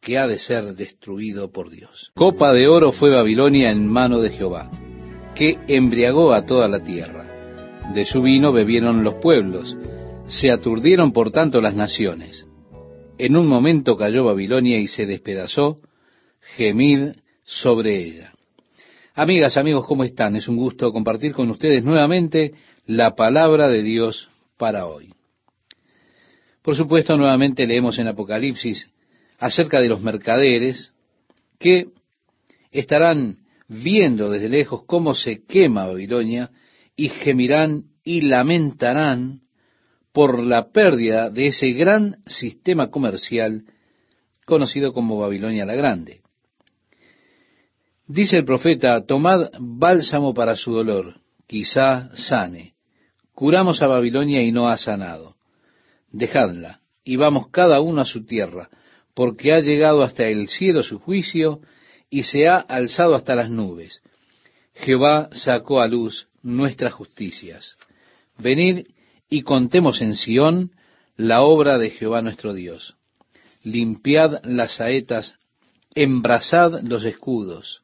que 0.00 0.18
ha 0.18 0.26
de 0.26 0.40
ser 0.40 0.74
destruido 0.74 1.52
por 1.52 1.70
Dios. 1.70 2.10
Copa 2.16 2.52
de 2.52 2.66
oro 2.66 2.90
fue 2.90 3.10
Babilonia 3.10 3.70
en 3.70 3.86
mano 3.86 4.18
de 4.18 4.30
Jehová, 4.30 4.72
que 5.36 5.56
embriagó 5.68 6.32
a 6.32 6.44
toda 6.46 6.66
la 6.66 6.82
tierra. 6.82 7.92
De 7.94 8.04
su 8.04 8.22
vino 8.22 8.50
bebieron 8.50 9.04
los 9.04 9.14
pueblos, 9.22 9.76
se 10.26 10.50
aturdieron 10.50 11.12
por 11.12 11.30
tanto 11.30 11.60
las 11.60 11.76
naciones. 11.76 12.44
En 13.18 13.36
un 13.36 13.46
momento 13.46 13.96
cayó 13.96 14.24
Babilonia 14.24 14.80
y 14.80 14.88
se 14.88 15.06
despedazó, 15.06 15.78
gemid 16.56 17.12
sobre 17.44 18.04
ella. 18.04 18.32
Amigas, 19.18 19.56
amigos, 19.56 19.86
¿cómo 19.86 20.04
están? 20.04 20.36
Es 20.36 20.46
un 20.46 20.58
gusto 20.58 20.92
compartir 20.92 21.32
con 21.32 21.48
ustedes 21.48 21.82
nuevamente 21.82 22.52
la 22.84 23.14
palabra 23.14 23.66
de 23.66 23.82
Dios 23.82 24.28
para 24.58 24.84
hoy. 24.84 25.14
Por 26.60 26.76
supuesto, 26.76 27.16
nuevamente 27.16 27.66
leemos 27.66 27.98
en 27.98 28.08
Apocalipsis 28.08 28.92
acerca 29.38 29.80
de 29.80 29.88
los 29.88 30.02
mercaderes 30.02 30.92
que 31.58 31.86
estarán 32.70 33.38
viendo 33.68 34.30
desde 34.30 34.50
lejos 34.50 34.82
cómo 34.84 35.14
se 35.14 35.46
quema 35.46 35.86
Babilonia 35.86 36.50
y 36.94 37.08
gemirán 37.08 37.84
y 38.04 38.20
lamentarán 38.20 39.40
por 40.12 40.42
la 40.42 40.68
pérdida 40.72 41.30
de 41.30 41.46
ese 41.46 41.70
gran 41.70 42.18
sistema 42.26 42.90
comercial 42.90 43.64
conocido 44.44 44.92
como 44.92 45.16
Babilonia 45.16 45.64
la 45.64 45.74
Grande. 45.74 46.20
Dice 48.06 48.38
el 48.38 48.44
profeta, 48.44 49.04
tomad 49.04 49.50
bálsamo 49.58 50.32
para 50.34 50.56
su 50.56 50.72
dolor, 50.72 51.16
quizá 51.46 52.10
sane. 52.14 52.74
Curamos 53.34 53.82
a 53.82 53.86
Babilonia 53.86 54.42
y 54.42 54.52
no 54.52 54.68
ha 54.68 54.76
sanado 54.76 55.36
dejadla, 56.16 56.80
y 57.04 57.16
vamos 57.16 57.48
cada 57.50 57.80
uno 57.80 58.00
a 58.00 58.04
su 58.04 58.24
tierra, 58.24 58.68
porque 59.14 59.52
ha 59.52 59.60
llegado 59.60 60.02
hasta 60.02 60.26
el 60.26 60.48
cielo 60.48 60.82
su 60.82 60.98
juicio, 60.98 61.60
y 62.10 62.22
se 62.22 62.48
ha 62.48 62.58
alzado 62.58 63.14
hasta 63.14 63.34
las 63.34 63.50
nubes. 63.50 64.02
Jehová 64.74 65.28
sacó 65.32 65.80
a 65.80 65.88
luz 65.88 66.28
nuestras 66.42 66.92
justicias. 66.92 67.76
venid 68.38 68.86
y 69.28 69.42
contemos 69.42 70.02
en 70.02 70.14
Sión 70.14 70.72
la 71.16 71.42
obra 71.42 71.78
de 71.78 71.90
Jehová 71.90 72.22
nuestro 72.22 72.52
Dios. 72.52 72.96
Limpiad 73.64 74.44
las 74.44 74.76
saetas, 74.76 75.34
embrazad 75.94 76.80
los 76.82 77.04
escudos. 77.04 77.82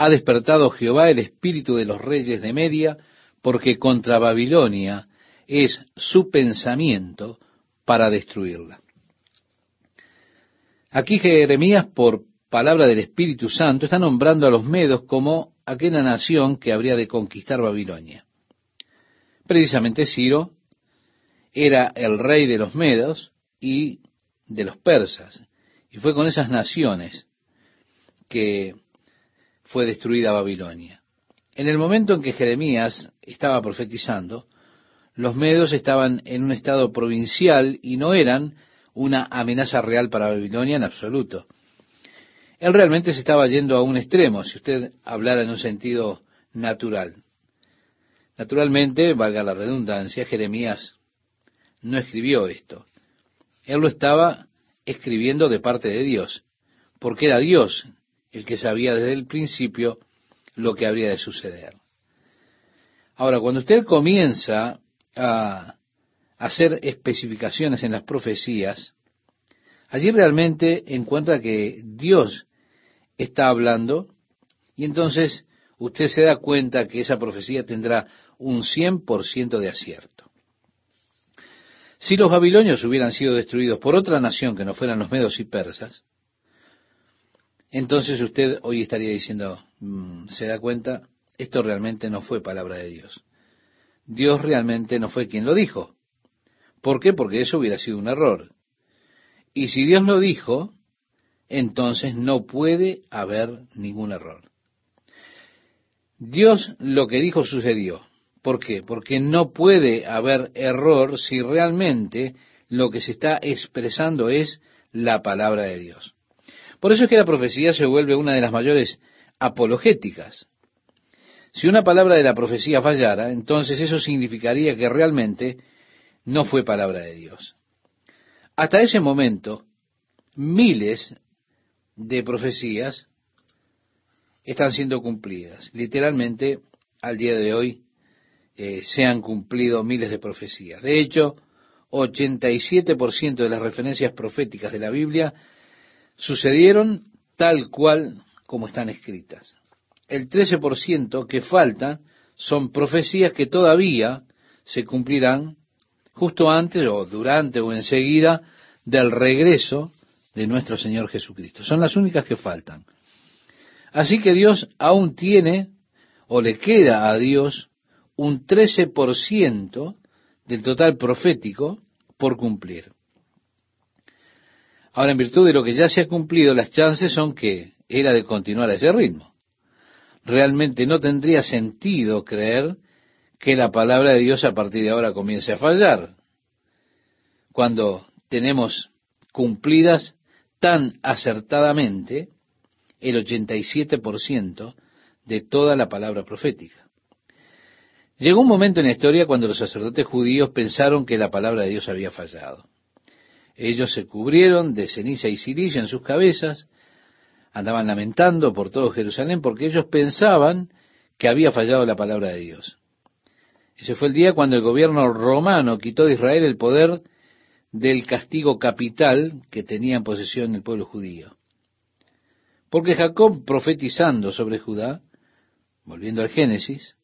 Ha 0.00 0.08
despertado 0.10 0.70
Jehová 0.70 1.10
el 1.10 1.18
espíritu 1.18 1.74
de 1.74 1.84
los 1.84 2.00
reyes 2.00 2.40
de 2.40 2.52
Media, 2.52 2.98
porque 3.42 3.80
contra 3.80 4.20
Babilonia 4.20 5.08
es 5.48 5.84
su 5.96 6.30
pensamiento 6.30 7.40
para 7.84 8.08
destruirla. 8.08 8.80
Aquí 10.92 11.18
Jeremías, 11.18 11.86
por 11.86 12.22
palabra 12.48 12.86
del 12.86 13.00
Espíritu 13.00 13.48
Santo, 13.48 13.86
está 13.86 13.98
nombrando 13.98 14.46
a 14.46 14.50
los 14.52 14.62
medos 14.62 15.02
como 15.02 15.54
aquella 15.66 16.00
nación 16.00 16.58
que 16.58 16.72
habría 16.72 16.94
de 16.94 17.08
conquistar 17.08 17.60
Babilonia. 17.60 18.24
Precisamente 19.48 20.06
Ciro 20.06 20.52
era 21.52 21.88
el 21.96 22.20
rey 22.20 22.46
de 22.46 22.58
los 22.58 22.76
medos 22.76 23.32
y 23.58 23.98
de 24.46 24.62
los 24.62 24.76
persas, 24.76 25.42
y 25.90 25.98
fue 25.98 26.14
con 26.14 26.28
esas 26.28 26.50
naciones 26.50 27.26
que 28.28 28.76
fue 29.68 29.84
destruida 29.84 30.32
Babilonia. 30.32 31.02
En 31.54 31.68
el 31.68 31.76
momento 31.76 32.14
en 32.14 32.22
que 32.22 32.32
Jeremías 32.32 33.10
estaba 33.20 33.60
profetizando, 33.60 34.46
los 35.14 35.36
medos 35.36 35.74
estaban 35.74 36.22
en 36.24 36.44
un 36.44 36.52
estado 36.52 36.90
provincial 36.90 37.78
y 37.82 37.98
no 37.98 38.14
eran 38.14 38.54
una 38.94 39.28
amenaza 39.30 39.82
real 39.82 40.08
para 40.08 40.28
Babilonia 40.28 40.76
en 40.76 40.84
absoluto. 40.84 41.46
Él 42.58 42.72
realmente 42.72 43.12
se 43.12 43.20
estaba 43.20 43.46
yendo 43.46 43.76
a 43.76 43.82
un 43.82 43.98
extremo, 43.98 44.42
si 44.42 44.56
usted 44.56 44.92
hablara 45.04 45.42
en 45.42 45.50
un 45.50 45.58
sentido 45.58 46.22
natural. 46.54 47.16
Naturalmente, 48.38 49.12
valga 49.12 49.42
la 49.42 49.54
redundancia, 49.54 50.24
Jeremías 50.24 50.94
no 51.82 51.98
escribió 51.98 52.48
esto. 52.48 52.86
Él 53.64 53.80
lo 53.80 53.88
estaba 53.88 54.46
escribiendo 54.86 55.50
de 55.50 55.60
parte 55.60 55.88
de 55.88 56.02
Dios, 56.04 56.42
porque 56.98 57.26
era 57.26 57.38
Dios 57.38 57.86
el 58.32 58.44
que 58.44 58.58
sabía 58.58 58.94
desde 58.94 59.12
el 59.12 59.26
principio 59.26 59.98
lo 60.54 60.74
que 60.74 60.86
habría 60.86 61.10
de 61.10 61.18
suceder. 61.18 61.74
Ahora, 63.16 63.40
cuando 63.40 63.60
usted 63.60 63.84
comienza 63.84 64.80
a 65.16 65.74
hacer 66.38 66.78
especificaciones 66.82 67.82
en 67.82 67.92
las 67.92 68.02
profecías, 68.02 68.94
allí 69.88 70.10
realmente 70.10 70.94
encuentra 70.94 71.40
que 71.40 71.82
Dios 71.84 72.46
está 73.16 73.48
hablando 73.48 74.08
y 74.76 74.84
entonces 74.84 75.44
usted 75.78 76.06
se 76.06 76.22
da 76.22 76.36
cuenta 76.36 76.86
que 76.86 77.00
esa 77.00 77.18
profecía 77.18 77.64
tendrá 77.64 78.06
un 78.38 78.62
100% 78.62 79.58
de 79.58 79.68
acierto. 79.68 80.30
Si 81.98 82.16
los 82.16 82.30
babilonios 82.30 82.84
hubieran 82.84 83.10
sido 83.10 83.34
destruidos 83.34 83.80
por 83.80 83.96
otra 83.96 84.20
nación 84.20 84.56
que 84.56 84.64
no 84.64 84.74
fueran 84.74 85.00
los 85.00 85.10
medos 85.10 85.40
y 85.40 85.44
persas, 85.44 86.04
entonces 87.70 88.20
usted 88.20 88.58
hoy 88.62 88.82
estaría 88.82 89.10
diciendo, 89.10 89.62
mm, 89.80 90.28
¿se 90.28 90.46
da 90.46 90.58
cuenta? 90.58 91.08
Esto 91.36 91.62
realmente 91.62 92.08
no 92.10 92.22
fue 92.22 92.42
palabra 92.42 92.76
de 92.76 92.88
Dios. 92.88 93.22
Dios 94.06 94.40
realmente 94.40 94.98
no 94.98 95.08
fue 95.10 95.28
quien 95.28 95.44
lo 95.44 95.54
dijo. 95.54 95.94
¿Por 96.80 97.00
qué? 97.00 97.12
Porque 97.12 97.40
eso 97.40 97.58
hubiera 97.58 97.78
sido 97.78 97.98
un 97.98 98.08
error. 98.08 98.52
Y 99.52 99.68
si 99.68 99.84
Dios 99.84 100.02
lo 100.04 100.18
dijo, 100.18 100.72
entonces 101.48 102.14
no 102.14 102.46
puede 102.46 103.02
haber 103.10 103.64
ningún 103.74 104.12
error. 104.12 104.50
Dios 106.18 106.74
lo 106.78 107.06
que 107.06 107.20
dijo 107.20 107.44
sucedió. 107.44 108.02
¿Por 108.42 108.60
qué? 108.60 108.82
Porque 108.82 109.20
no 109.20 109.52
puede 109.52 110.06
haber 110.06 110.50
error 110.54 111.18
si 111.18 111.42
realmente 111.42 112.34
lo 112.68 112.90
que 112.90 113.00
se 113.00 113.12
está 113.12 113.38
expresando 113.42 114.28
es 114.28 114.60
la 114.92 115.22
palabra 115.22 115.64
de 115.64 115.78
Dios. 115.78 116.14
Por 116.80 116.92
eso 116.92 117.04
es 117.04 117.10
que 117.10 117.16
la 117.16 117.24
profecía 117.24 117.72
se 117.72 117.86
vuelve 117.86 118.14
una 118.14 118.34
de 118.34 118.40
las 118.40 118.52
mayores 118.52 118.98
apologéticas. 119.38 120.46
Si 121.52 121.66
una 121.66 121.82
palabra 121.82 122.14
de 122.14 122.22
la 122.22 122.34
profecía 122.34 122.80
fallara, 122.80 123.32
entonces 123.32 123.80
eso 123.80 123.98
significaría 123.98 124.76
que 124.76 124.88
realmente 124.88 125.56
no 126.24 126.44
fue 126.44 126.64
palabra 126.64 127.00
de 127.00 127.14
Dios. 127.14 127.54
Hasta 128.54 128.80
ese 128.80 129.00
momento, 129.00 129.64
miles 130.34 131.16
de 131.96 132.22
profecías 132.22 133.06
están 134.44 134.72
siendo 134.72 135.00
cumplidas. 135.00 135.70
Literalmente, 135.74 136.60
al 137.02 137.16
día 137.16 137.36
de 137.36 137.54
hoy, 137.54 137.82
eh, 138.56 138.82
se 138.84 139.04
han 139.04 139.20
cumplido 139.20 139.84
miles 139.84 140.10
de 140.10 140.18
profecías. 140.18 140.82
De 140.82 141.00
hecho, 141.00 141.36
87% 141.90 143.36
de 143.36 143.48
las 143.48 143.62
referencias 143.62 144.12
proféticas 144.12 144.72
de 144.72 144.78
la 144.78 144.90
Biblia 144.90 145.34
sucedieron 146.18 147.04
tal 147.36 147.70
cual 147.70 148.20
como 148.46 148.66
están 148.66 148.90
escritas. 148.90 149.56
El 150.08 150.28
13% 150.28 151.26
que 151.26 151.40
falta 151.40 152.00
son 152.34 152.72
profecías 152.72 153.32
que 153.32 153.46
todavía 153.46 154.22
se 154.64 154.84
cumplirán 154.84 155.56
justo 156.12 156.50
antes 156.50 156.86
o 156.88 157.06
durante 157.06 157.60
o 157.60 157.72
enseguida 157.72 158.42
del 158.84 159.10
regreso 159.10 159.92
de 160.34 160.46
nuestro 160.46 160.76
Señor 160.76 161.08
Jesucristo. 161.08 161.64
Son 161.64 161.80
las 161.80 161.96
únicas 161.96 162.24
que 162.24 162.36
faltan. 162.36 162.84
Así 163.92 164.20
que 164.20 164.34
Dios 164.34 164.68
aún 164.78 165.14
tiene, 165.14 165.68
o 166.26 166.40
le 166.40 166.58
queda 166.58 167.08
a 167.08 167.16
Dios, 167.16 167.70
un 168.16 168.46
13% 168.46 169.96
del 170.46 170.62
total 170.62 170.96
profético 170.96 171.78
por 172.16 172.36
cumplir. 172.36 172.92
Ahora, 174.98 175.12
en 175.12 175.18
virtud 175.18 175.46
de 175.46 175.52
lo 175.52 175.62
que 175.62 175.74
ya 175.74 175.88
se 175.88 176.00
ha 176.00 176.08
cumplido, 176.08 176.54
las 176.54 176.72
chances 176.72 177.12
son 177.12 177.32
que 177.32 177.74
era 177.88 178.12
de 178.12 178.24
continuar 178.24 178.68
a 178.68 178.74
ese 178.74 178.90
ritmo. 178.90 179.32
Realmente 180.24 180.86
no 180.86 180.98
tendría 180.98 181.44
sentido 181.44 182.24
creer 182.24 182.78
que 183.38 183.54
la 183.54 183.70
palabra 183.70 184.14
de 184.14 184.18
Dios 184.18 184.42
a 184.42 184.54
partir 184.54 184.82
de 184.82 184.90
ahora 184.90 185.12
comience 185.12 185.52
a 185.52 185.56
fallar. 185.56 186.16
Cuando 187.52 188.08
tenemos 188.28 188.90
cumplidas 189.32 190.16
tan 190.58 190.98
acertadamente 191.04 192.30
el 192.98 193.24
87% 193.24 194.74
de 195.26 195.40
toda 195.42 195.76
la 195.76 195.88
palabra 195.88 196.24
profética. 196.24 196.88
Llegó 198.16 198.40
un 198.40 198.48
momento 198.48 198.80
en 198.80 198.86
la 198.86 198.92
historia 198.94 199.26
cuando 199.26 199.46
los 199.46 199.58
sacerdotes 199.58 200.04
judíos 200.04 200.50
pensaron 200.50 201.06
que 201.06 201.18
la 201.18 201.30
palabra 201.30 201.62
de 201.62 201.68
Dios 201.68 201.88
había 201.88 202.10
fallado. 202.10 202.64
Ellos 203.60 203.92
se 203.92 204.06
cubrieron 204.06 204.72
de 204.72 204.86
ceniza 204.86 205.26
y 205.26 205.36
silicia 205.36 205.80
en 205.80 205.88
sus 205.88 206.02
cabezas, 206.02 206.68
andaban 207.52 207.88
lamentando 207.88 208.52
por 208.52 208.70
todo 208.70 208.90
Jerusalén 208.90 209.40
porque 209.42 209.66
ellos 209.66 209.86
pensaban 209.86 210.68
que 211.18 211.28
había 211.28 211.50
fallado 211.50 211.84
la 211.84 211.96
palabra 211.96 212.28
de 212.28 212.38
Dios. 212.38 212.78
Ese 213.76 213.96
fue 213.96 214.08
el 214.08 214.14
día 214.14 214.32
cuando 214.32 214.54
el 214.54 214.62
gobierno 214.62 215.12
romano 215.12 215.76
quitó 215.78 216.04
de 216.04 216.14
Israel 216.14 216.44
el 216.44 216.56
poder 216.56 217.02
del 217.72 218.06
castigo 218.06 218.60
capital 218.60 219.42
que 219.50 219.64
tenía 219.64 219.96
en 219.96 220.04
posesión 220.04 220.54
el 220.54 220.62
pueblo 220.62 220.84
judío. 220.84 221.36
Porque 222.70 222.94
Jacob, 222.94 223.44
profetizando 223.44 224.30
sobre 224.30 224.60
Judá, 224.60 225.00
volviendo 225.84 226.22
al 226.22 226.28
Génesis, 226.28 226.94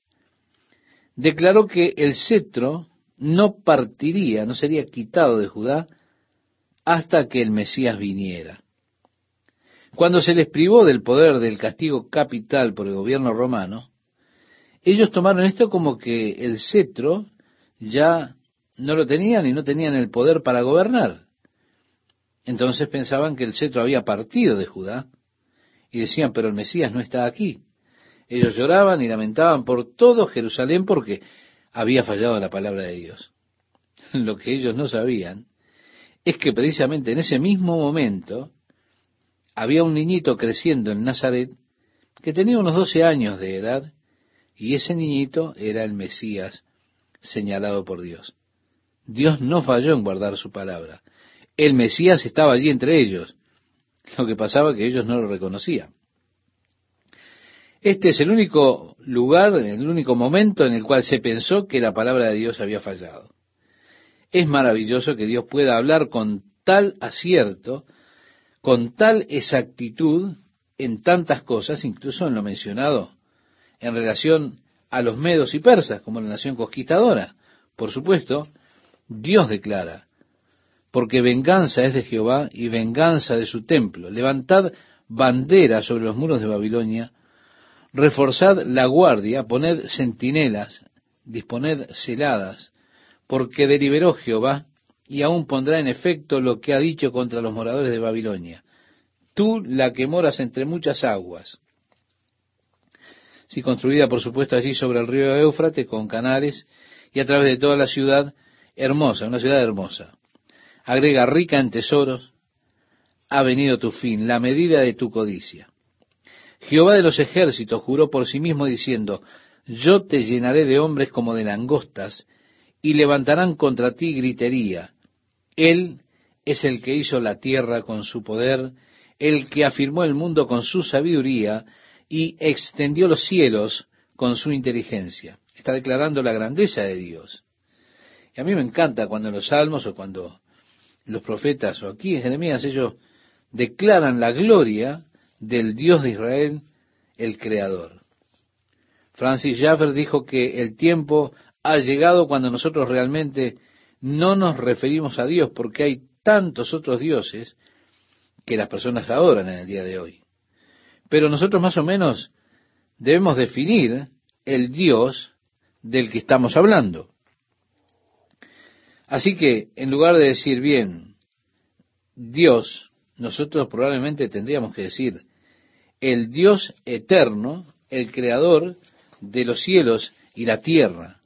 declaró 1.16 1.66
que 1.66 1.94
el 1.96 2.14
cetro 2.14 2.86
no 3.16 3.56
partiría, 3.64 4.46
no 4.46 4.54
sería 4.54 4.84
quitado 4.86 5.38
de 5.38 5.48
Judá 5.48 5.88
hasta 6.84 7.28
que 7.28 7.40
el 7.40 7.50
Mesías 7.50 7.98
viniera. 7.98 8.60
Cuando 9.94 10.20
se 10.20 10.34
les 10.34 10.48
privó 10.48 10.84
del 10.84 11.02
poder 11.02 11.38
del 11.38 11.58
castigo 11.58 12.08
capital 12.10 12.74
por 12.74 12.86
el 12.86 12.94
gobierno 12.94 13.32
romano, 13.32 13.90
ellos 14.82 15.10
tomaron 15.10 15.44
esto 15.44 15.70
como 15.70 15.96
que 15.96 16.32
el 16.32 16.58
cetro 16.58 17.26
ya 17.78 18.36
no 18.76 18.96
lo 18.96 19.06
tenían 19.06 19.46
y 19.46 19.52
no 19.52 19.62
tenían 19.62 19.94
el 19.94 20.10
poder 20.10 20.42
para 20.42 20.62
gobernar. 20.62 21.22
Entonces 22.44 22.88
pensaban 22.88 23.36
que 23.36 23.44
el 23.44 23.54
cetro 23.54 23.82
había 23.82 24.02
partido 24.02 24.56
de 24.56 24.66
Judá 24.66 25.06
y 25.90 26.00
decían, 26.00 26.32
pero 26.32 26.48
el 26.48 26.54
Mesías 26.54 26.92
no 26.92 27.00
está 27.00 27.24
aquí. 27.24 27.60
Ellos 28.28 28.56
lloraban 28.56 29.00
y 29.00 29.08
lamentaban 29.08 29.64
por 29.64 29.94
todo 29.94 30.26
Jerusalén 30.26 30.84
porque 30.84 31.22
había 31.72 32.02
fallado 32.02 32.38
la 32.40 32.50
palabra 32.50 32.82
de 32.82 32.92
Dios. 32.92 33.32
Lo 34.12 34.36
que 34.36 34.54
ellos 34.54 34.76
no 34.76 34.88
sabían 34.88 35.46
es 36.24 36.38
que 36.38 36.52
precisamente 36.52 37.12
en 37.12 37.18
ese 37.18 37.38
mismo 37.38 37.76
momento 37.76 38.50
había 39.54 39.84
un 39.84 39.94
niñito 39.94 40.36
creciendo 40.36 40.90
en 40.90 41.04
Nazaret 41.04 41.50
que 42.22 42.32
tenía 42.32 42.58
unos 42.58 42.74
doce 42.74 43.04
años 43.04 43.38
de 43.38 43.56
edad 43.56 43.92
y 44.56 44.74
ese 44.74 44.94
niñito 44.94 45.54
era 45.56 45.84
el 45.84 45.92
Mesías 45.92 46.64
señalado 47.20 47.84
por 47.84 48.00
Dios. 48.00 48.34
Dios 49.06 49.40
no 49.40 49.62
falló 49.62 49.92
en 49.92 50.02
guardar 50.02 50.36
su 50.36 50.50
palabra. 50.50 51.02
El 51.56 51.74
Mesías 51.74 52.24
estaba 52.24 52.54
allí 52.54 52.70
entre 52.70 53.00
ellos. 53.00 53.34
Lo 54.16 54.26
que 54.26 54.36
pasaba 54.36 54.74
que 54.74 54.86
ellos 54.86 55.06
no 55.06 55.20
lo 55.20 55.28
reconocían. 55.28 55.94
Este 57.80 58.08
es 58.08 58.20
el 58.20 58.30
único 58.30 58.96
lugar, 59.00 59.54
el 59.54 59.86
único 59.86 60.14
momento 60.14 60.64
en 60.64 60.72
el 60.72 60.84
cual 60.84 61.02
se 61.02 61.18
pensó 61.18 61.66
que 61.66 61.80
la 61.80 61.92
palabra 61.92 62.30
de 62.30 62.36
Dios 62.36 62.60
había 62.60 62.80
fallado. 62.80 63.33
Es 64.34 64.48
maravilloso 64.48 65.14
que 65.14 65.26
Dios 65.26 65.44
pueda 65.48 65.76
hablar 65.76 66.08
con 66.08 66.42
tal 66.64 66.96
acierto, 67.00 67.84
con 68.60 68.96
tal 68.96 69.26
exactitud 69.28 70.38
en 70.76 71.04
tantas 71.04 71.42
cosas, 71.42 71.84
incluso 71.84 72.26
en 72.26 72.34
lo 72.34 72.42
mencionado 72.42 73.12
en 73.78 73.94
relación 73.94 74.58
a 74.90 75.02
los 75.02 75.16
medos 75.16 75.54
y 75.54 75.60
persas 75.60 76.00
como 76.00 76.20
la 76.20 76.30
nación 76.30 76.56
conquistadora. 76.56 77.36
Por 77.76 77.92
supuesto, 77.92 78.48
Dios 79.06 79.48
declara, 79.48 80.08
porque 80.90 81.22
venganza 81.22 81.84
es 81.84 81.94
de 81.94 82.02
Jehová 82.02 82.48
y 82.50 82.66
venganza 82.66 83.36
de 83.36 83.46
su 83.46 83.64
templo. 83.64 84.10
Levantad 84.10 84.72
bandera 85.06 85.80
sobre 85.80 86.06
los 86.06 86.16
muros 86.16 86.40
de 86.40 86.48
Babilonia, 86.48 87.12
reforzad 87.92 88.64
la 88.66 88.86
guardia, 88.86 89.44
poned 89.44 89.86
centinelas, 89.86 90.84
disponed 91.24 91.86
celadas, 91.92 92.73
porque 93.26 93.66
deliberó 93.66 94.14
Jehová 94.14 94.66
y 95.06 95.22
aún 95.22 95.46
pondrá 95.46 95.78
en 95.80 95.88
efecto 95.88 96.40
lo 96.40 96.60
que 96.60 96.74
ha 96.74 96.78
dicho 96.78 97.12
contra 97.12 97.40
los 97.40 97.52
moradores 97.52 97.90
de 97.90 97.98
Babilonia. 97.98 98.64
Tú 99.34 99.60
la 99.64 99.92
que 99.92 100.06
moras 100.06 100.40
entre 100.40 100.64
muchas 100.64 101.04
aguas. 101.04 101.58
Sí, 103.46 103.62
construida 103.62 104.08
por 104.08 104.20
supuesto 104.20 104.56
allí 104.56 104.74
sobre 104.74 105.00
el 105.00 105.06
río 105.06 105.36
Éufrates 105.36 105.86
con 105.86 106.08
canales 106.08 106.66
y 107.12 107.20
a 107.20 107.24
través 107.24 107.52
de 107.52 107.58
toda 107.58 107.76
la 107.76 107.86
ciudad 107.86 108.34
hermosa, 108.76 109.26
una 109.26 109.38
ciudad 109.38 109.60
hermosa. 109.60 110.12
Agrega 110.84 111.26
rica 111.26 111.58
en 111.58 111.70
tesoros, 111.70 112.32
ha 113.28 113.42
venido 113.42 113.78
tu 113.78 113.90
fin, 113.90 114.26
la 114.26 114.40
medida 114.40 114.80
de 114.80 114.94
tu 114.94 115.10
codicia. 115.10 115.68
Jehová 116.60 116.94
de 116.94 117.02
los 117.02 117.18
ejércitos 117.18 117.82
juró 117.82 118.10
por 118.10 118.26
sí 118.26 118.40
mismo 118.40 118.66
diciendo, 118.66 119.22
yo 119.66 120.06
te 120.06 120.22
llenaré 120.22 120.64
de 120.64 120.78
hombres 120.78 121.10
como 121.10 121.34
de 121.34 121.44
langostas, 121.44 122.26
y 122.84 122.92
levantarán 122.92 123.54
contra 123.54 123.92
ti 123.92 124.12
gritería. 124.12 124.92
Él 125.56 126.02
es 126.44 126.64
el 126.64 126.82
que 126.82 126.94
hizo 126.94 127.18
la 127.18 127.40
tierra 127.40 127.80
con 127.80 128.04
su 128.04 128.22
poder, 128.22 128.72
el 129.18 129.48
que 129.48 129.64
afirmó 129.64 130.04
el 130.04 130.12
mundo 130.12 130.46
con 130.46 130.62
su 130.62 130.82
sabiduría, 130.82 131.64
y 132.10 132.36
extendió 132.38 133.08
los 133.08 133.24
cielos 133.24 133.88
con 134.16 134.36
su 134.36 134.52
inteligencia. 134.52 135.38
Está 135.56 135.72
declarando 135.72 136.22
la 136.22 136.34
grandeza 136.34 136.82
de 136.82 136.96
Dios. 136.96 137.44
Y 138.36 138.42
a 138.42 138.44
mí 138.44 138.54
me 138.54 138.60
encanta 138.60 139.06
cuando 139.06 139.28
en 139.28 139.36
los 139.36 139.46
salmos 139.46 139.86
o 139.86 139.94
cuando 139.94 140.38
los 141.06 141.22
profetas 141.22 141.82
o 141.82 141.88
aquí 141.88 142.16
en 142.16 142.22
Jeremías 142.22 142.62
ellos 142.64 142.96
declaran 143.50 144.20
la 144.20 144.30
gloria 144.32 145.06
del 145.40 145.74
Dios 145.74 146.02
de 146.02 146.10
Israel, 146.10 146.60
el 147.16 147.38
Creador. 147.38 148.04
Francis 149.14 149.58
Jaffer 149.58 149.92
dijo 149.92 150.26
que 150.26 150.60
el 150.60 150.76
tiempo 150.76 151.32
ha 151.64 151.78
llegado 151.78 152.28
cuando 152.28 152.50
nosotros 152.50 152.88
realmente 152.88 153.56
no 154.00 154.36
nos 154.36 154.58
referimos 154.58 155.18
a 155.18 155.26
Dios, 155.26 155.50
porque 155.54 155.82
hay 155.82 156.02
tantos 156.22 156.74
otros 156.74 157.00
dioses 157.00 157.56
que 158.44 158.56
las 158.56 158.68
personas 158.68 159.08
adoran 159.08 159.48
en 159.48 159.60
el 159.60 159.66
día 159.66 159.82
de 159.82 159.98
hoy. 159.98 160.20
Pero 161.08 161.28
nosotros 161.28 161.60
más 161.60 161.76
o 161.78 161.82
menos 161.82 162.30
debemos 162.98 163.36
definir 163.36 164.08
el 164.44 164.72
Dios 164.72 165.32
del 165.82 166.10
que 166.10 166.18
estamos 166.18 166.56
hablando. 166.56 167.08
Así 169.06 169.34
que, 169.34 169.68
en 169.74 169.90
lugar 169.90 170.16
de 170.16 170.28
decir 170.28 170.60
bien, 170.60 171.16
Dios, 172.14 172.90
nosotros 173.16 173.68
probablemente 173.68 174.28
tendríamos 174.28 174.74
que 174.74 174.82
decir, 174.82 175.22
el 176.00 176.30
Dios 176.30 176.74
eterno, 176.84 177.66
el 177.88 178.12
creador 178.12 178.76
de 179.20 179.44
los 179.46 179.62
cielos 179.62 180.12
y 180.34 180.44
la 180.44 180.60
tierra. 180.60 181.20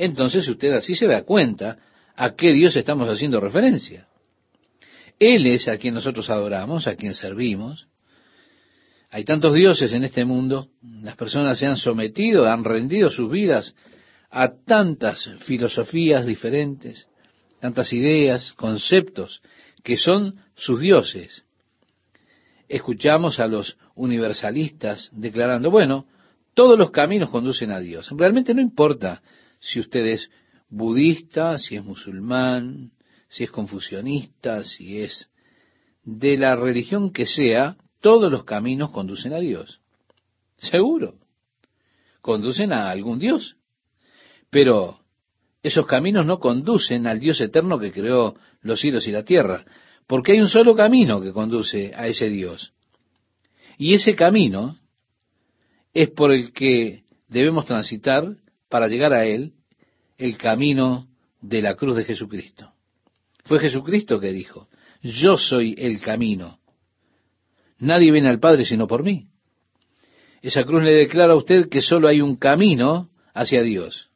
Entonces 0.00 0.46
usted 0.46 0.72
así 0.74 0.94
se 0.94 1.08
da 1.08 1.24
cuenta 1.24 1.76
a 2.14 2.36
qué 2.36 2.52
Dios 2.52 2.76
estamos 2.76 3.08
haciendo 3.08 3.40
referencia. 3.40 4.06
Él 5.18 5.44
es 5.48 5.66
a 5.66 5.76
quien 5.76 5.94
nosotros 5.94 6.30
adoramos, 6.30 6.86
a 6.86 6.94
quien 6.94 7.14
servimos, 7.14 7.88
hay 9.10 9.24
tantos 9.24 9.54
dioses 9.54 9.92
en 9.92 10.04
este 10.04 10.24
mundo, 10.24 10.68
las 11.02 11.16
personas 11.16 11.58
se 11.58 11.66
han 11.66 11.76
sometido, 11.76 12.46
han 12.46 12.62
rendido 12.62 13.10
sus 13.10 13.28
vidas 13.28 13.74
a 14.30 14.52
tantas 14.64 15.32
filosofías 15.40 16.26
diferentes, 16.26 17.08
tantas 17.58 17.92
ideas, 17.92 18.52
conceptos, 18.52 19.42
que 19.82 19.96
son 19.96 20.36
sus 20.54 20.80
dioses. 20.80 21.44
Escuchamos 22.68 23.40
a 23.40 23.48
los 23.48 23.78
universalistas 23.96 25.10
declarando, 25.12 25.72
bueno, 25.72 26.06
todos 26.54 26.78
los 26.78 26.92
caminos 26.92 27.30
conducen 27.30 27.72
a 27.72 27.80
Dios. 27.80 28.10
Realmente 28.16 28.54
no 28.54 28.60
importa 28.60 29.22
si 29.60 29.80
usted 29.80 30.06
es 30.06 30.30
budista, 30.68 31.58
si 31.58 31.76
es 31.76 31.84
musulmán, 31.84 32.92
si 33.28 33.44
es 33.44 33.50
confucionista, 33.50 34.64
si 34.64 35.00
es 35.00 35.28
de 36.04 36.36
la 36.36 36.56
religión 36.56 37.12
que 37.12 37.26
sea, 37.26 37.76
todos 38.00 38.30
los 38.30 38.44
caminos 38.44 38.90
conducen 38.90 39.32
a 39.32 39.38
Dios. 39.38 39.80
Seguro. 40.58 41.14
Conducen 42.20 42.72
a 42.72 42.90
algún 42.90 43.18
Dios. 43.18 43.56
Pero 44.50 45.00
esos 45.62 45.86
caminos 45.86 46.24
no 46.24 46.38
conducen 46.38 47.06
al 47.06 47.20
Dios 47.20 47.40
eterno 47.40 47.78
que 47.78 47.92
creó 47.92 48.36
los 48.62 48.80
cielos 48.80 49.06
y 49.06 49.12
la 49.12 49.24
tierra, 49.24 49.64
porque 50.06 50.32
hay 50.32 50.40
un 50.40 50.48
solo 50.48 50.74
camino 50.74 51.20
que 51.20 51.32
conduce 51.32 51.92
a 51.94 52.06
ese 52.06 52.28
Dios. 52.28 52.72
Y 53.76 53.94
ese 53.94 54.14
camino 54.14 54.76
es 55.92 56.10
por 56.10 56.32
el 56.32 56.52
que 56.52 57.04
debemos 57.28 57.66
transitar 57.66 58.36
para 58.68 58.88
llegar 58.88 59.12
a 59.12 59.26
Él, 59.26 59.52
el 60.16 60.36
camino 60.36 61.08
de 61.40 61.62
la 61.62 61.74
cruz 61.74 61.96
de 61.96 62.04
Jesucristo. 62.04 62.72
Fue 63.44 63.58
Jesucristo 63.58 64.20
que 64.20 64.32
dijo, 64.32 64.68
yo 65.02 65.36
soy 65.36 65.74
el 65.78 66.00
camino, 66.00 66.58
Nadie 67.78 68.10
viene 68.10 68.28
al 68.28 68.40
Padre 68.40 68.64
sino 68.64 68.86
por 68.86 69.02
mí. 69.02 69.26
Esa 70.42 70.64
cruz 70.64 70.82
le 70.82 70.92
declara 70.92 71.32
a 71.32 71.36
usted 71.36 71.68
que 71.68 71.82
solo 71.82 72.08
hay 72.08 72.20
un 72.20 72.36
camino 72.36 73.10
hacia 73.34 73.62
Dios. 73.62 74.10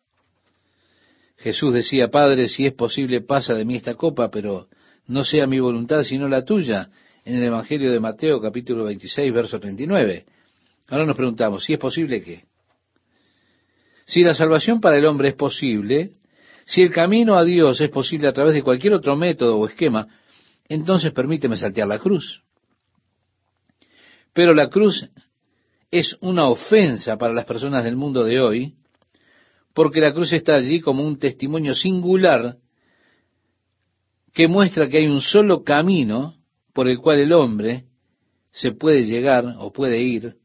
Jesús 1.36 1.72
decía, 1.72 2.08
Padre, 2.08 2.48
si 2.48 2.66
es 2.66 2.72
posible, 2.72 3.20
pasa 3.20 3.54
de 3.54 3.64
mí 3.64 3.74
esta 3.74 3.94
copa, 3.94 4.30
pero 4.30 4.68
no 5.06 5.24
sea 5.24 5.46
mi 5.46 5.58
voluntad 5.58 6.04
sino 6.04 6.28
la 6.28 6.44
tuya, 6.44 6.90
en 7.24 7.36
el 7.36 7.44
Evangelio 7.44 7.90
de 7.90 8.00
Mateo 8.00 8.40
capítulo 8.40 8.84
26, 8.84 9.32
verso 9.32 9.58
39. 9.58 10.26
Ahora 10.88 11.06
nos 11.06 11.16
preguntamos, 11.16 11.64
¿si 11.64 11.72
es 11.72 11.78
posible 11.78 12.22
qué? 12.22 12.44
Si 14.12 14.22
la 14.22 14.34
salvación 14.34 14.78
para 14.78 14.98
el 14.98 15.06
hombre 15.06 15.28
es 15.28 15.34
posible, 15.34 16.10
si 16.66 16.82
el 16.82 16.90
camino 16.90 17.34
a 17.34 17.44
Dios 17.44 17.80
es 17.80 17.88
posible 17.88 18.28
a 18.28 18.34
través 18.34 18.52
de 18.52 18.62
cualquier 18.62 18.92
otro 18.92 19.16
método 19.16 19.56
o 19.56 19.66
esquema, 19.66 20.06
entonces 20.68 21.12
permíteme 21.12 21.56
saltear 21.56 21.88
la 21.88 21.98
cruz. 21.98 22.42
Pero 24.34 24.52
la 24.52 24.68
cruz 24.68 25.08
es 25.90 26.18
una 26.20 26.46
ofensa 26.46 27.16
para 27.16 27.32
las 27.32 27.46
personas 27.46 27.84
del 27.84 27.96
mundo 27.96 28.22
de 28.22 28.38
hoy, 28.38 28.74
porque 29.72 30.02
la 30.02 30.12
cruz 30.12 30.34
está 30.34 30.56
allí 30.56 30.82
como 30.82 31.02
un 31.02 31.18
testimonio 31.18 31.74
singular 31.74 32.56
que 34.34 34.46
muestra 34.46 34.90
que 34.90 34.98
hay 34.98 35.06
un 35.06 35.22
solo 35.22 35.64
camino 35.64 36.34
por 36.74 36.86
el 36.86 36.98
cual 36.98 37.18
el 37.18 37.32
hombre 37.32 37.86
se 38.50 38.72
puede 38.72 39.06
llegar 39.06 39.54
o 39.56 39.72
puede 39.72 40.02
ir 40.02 40.36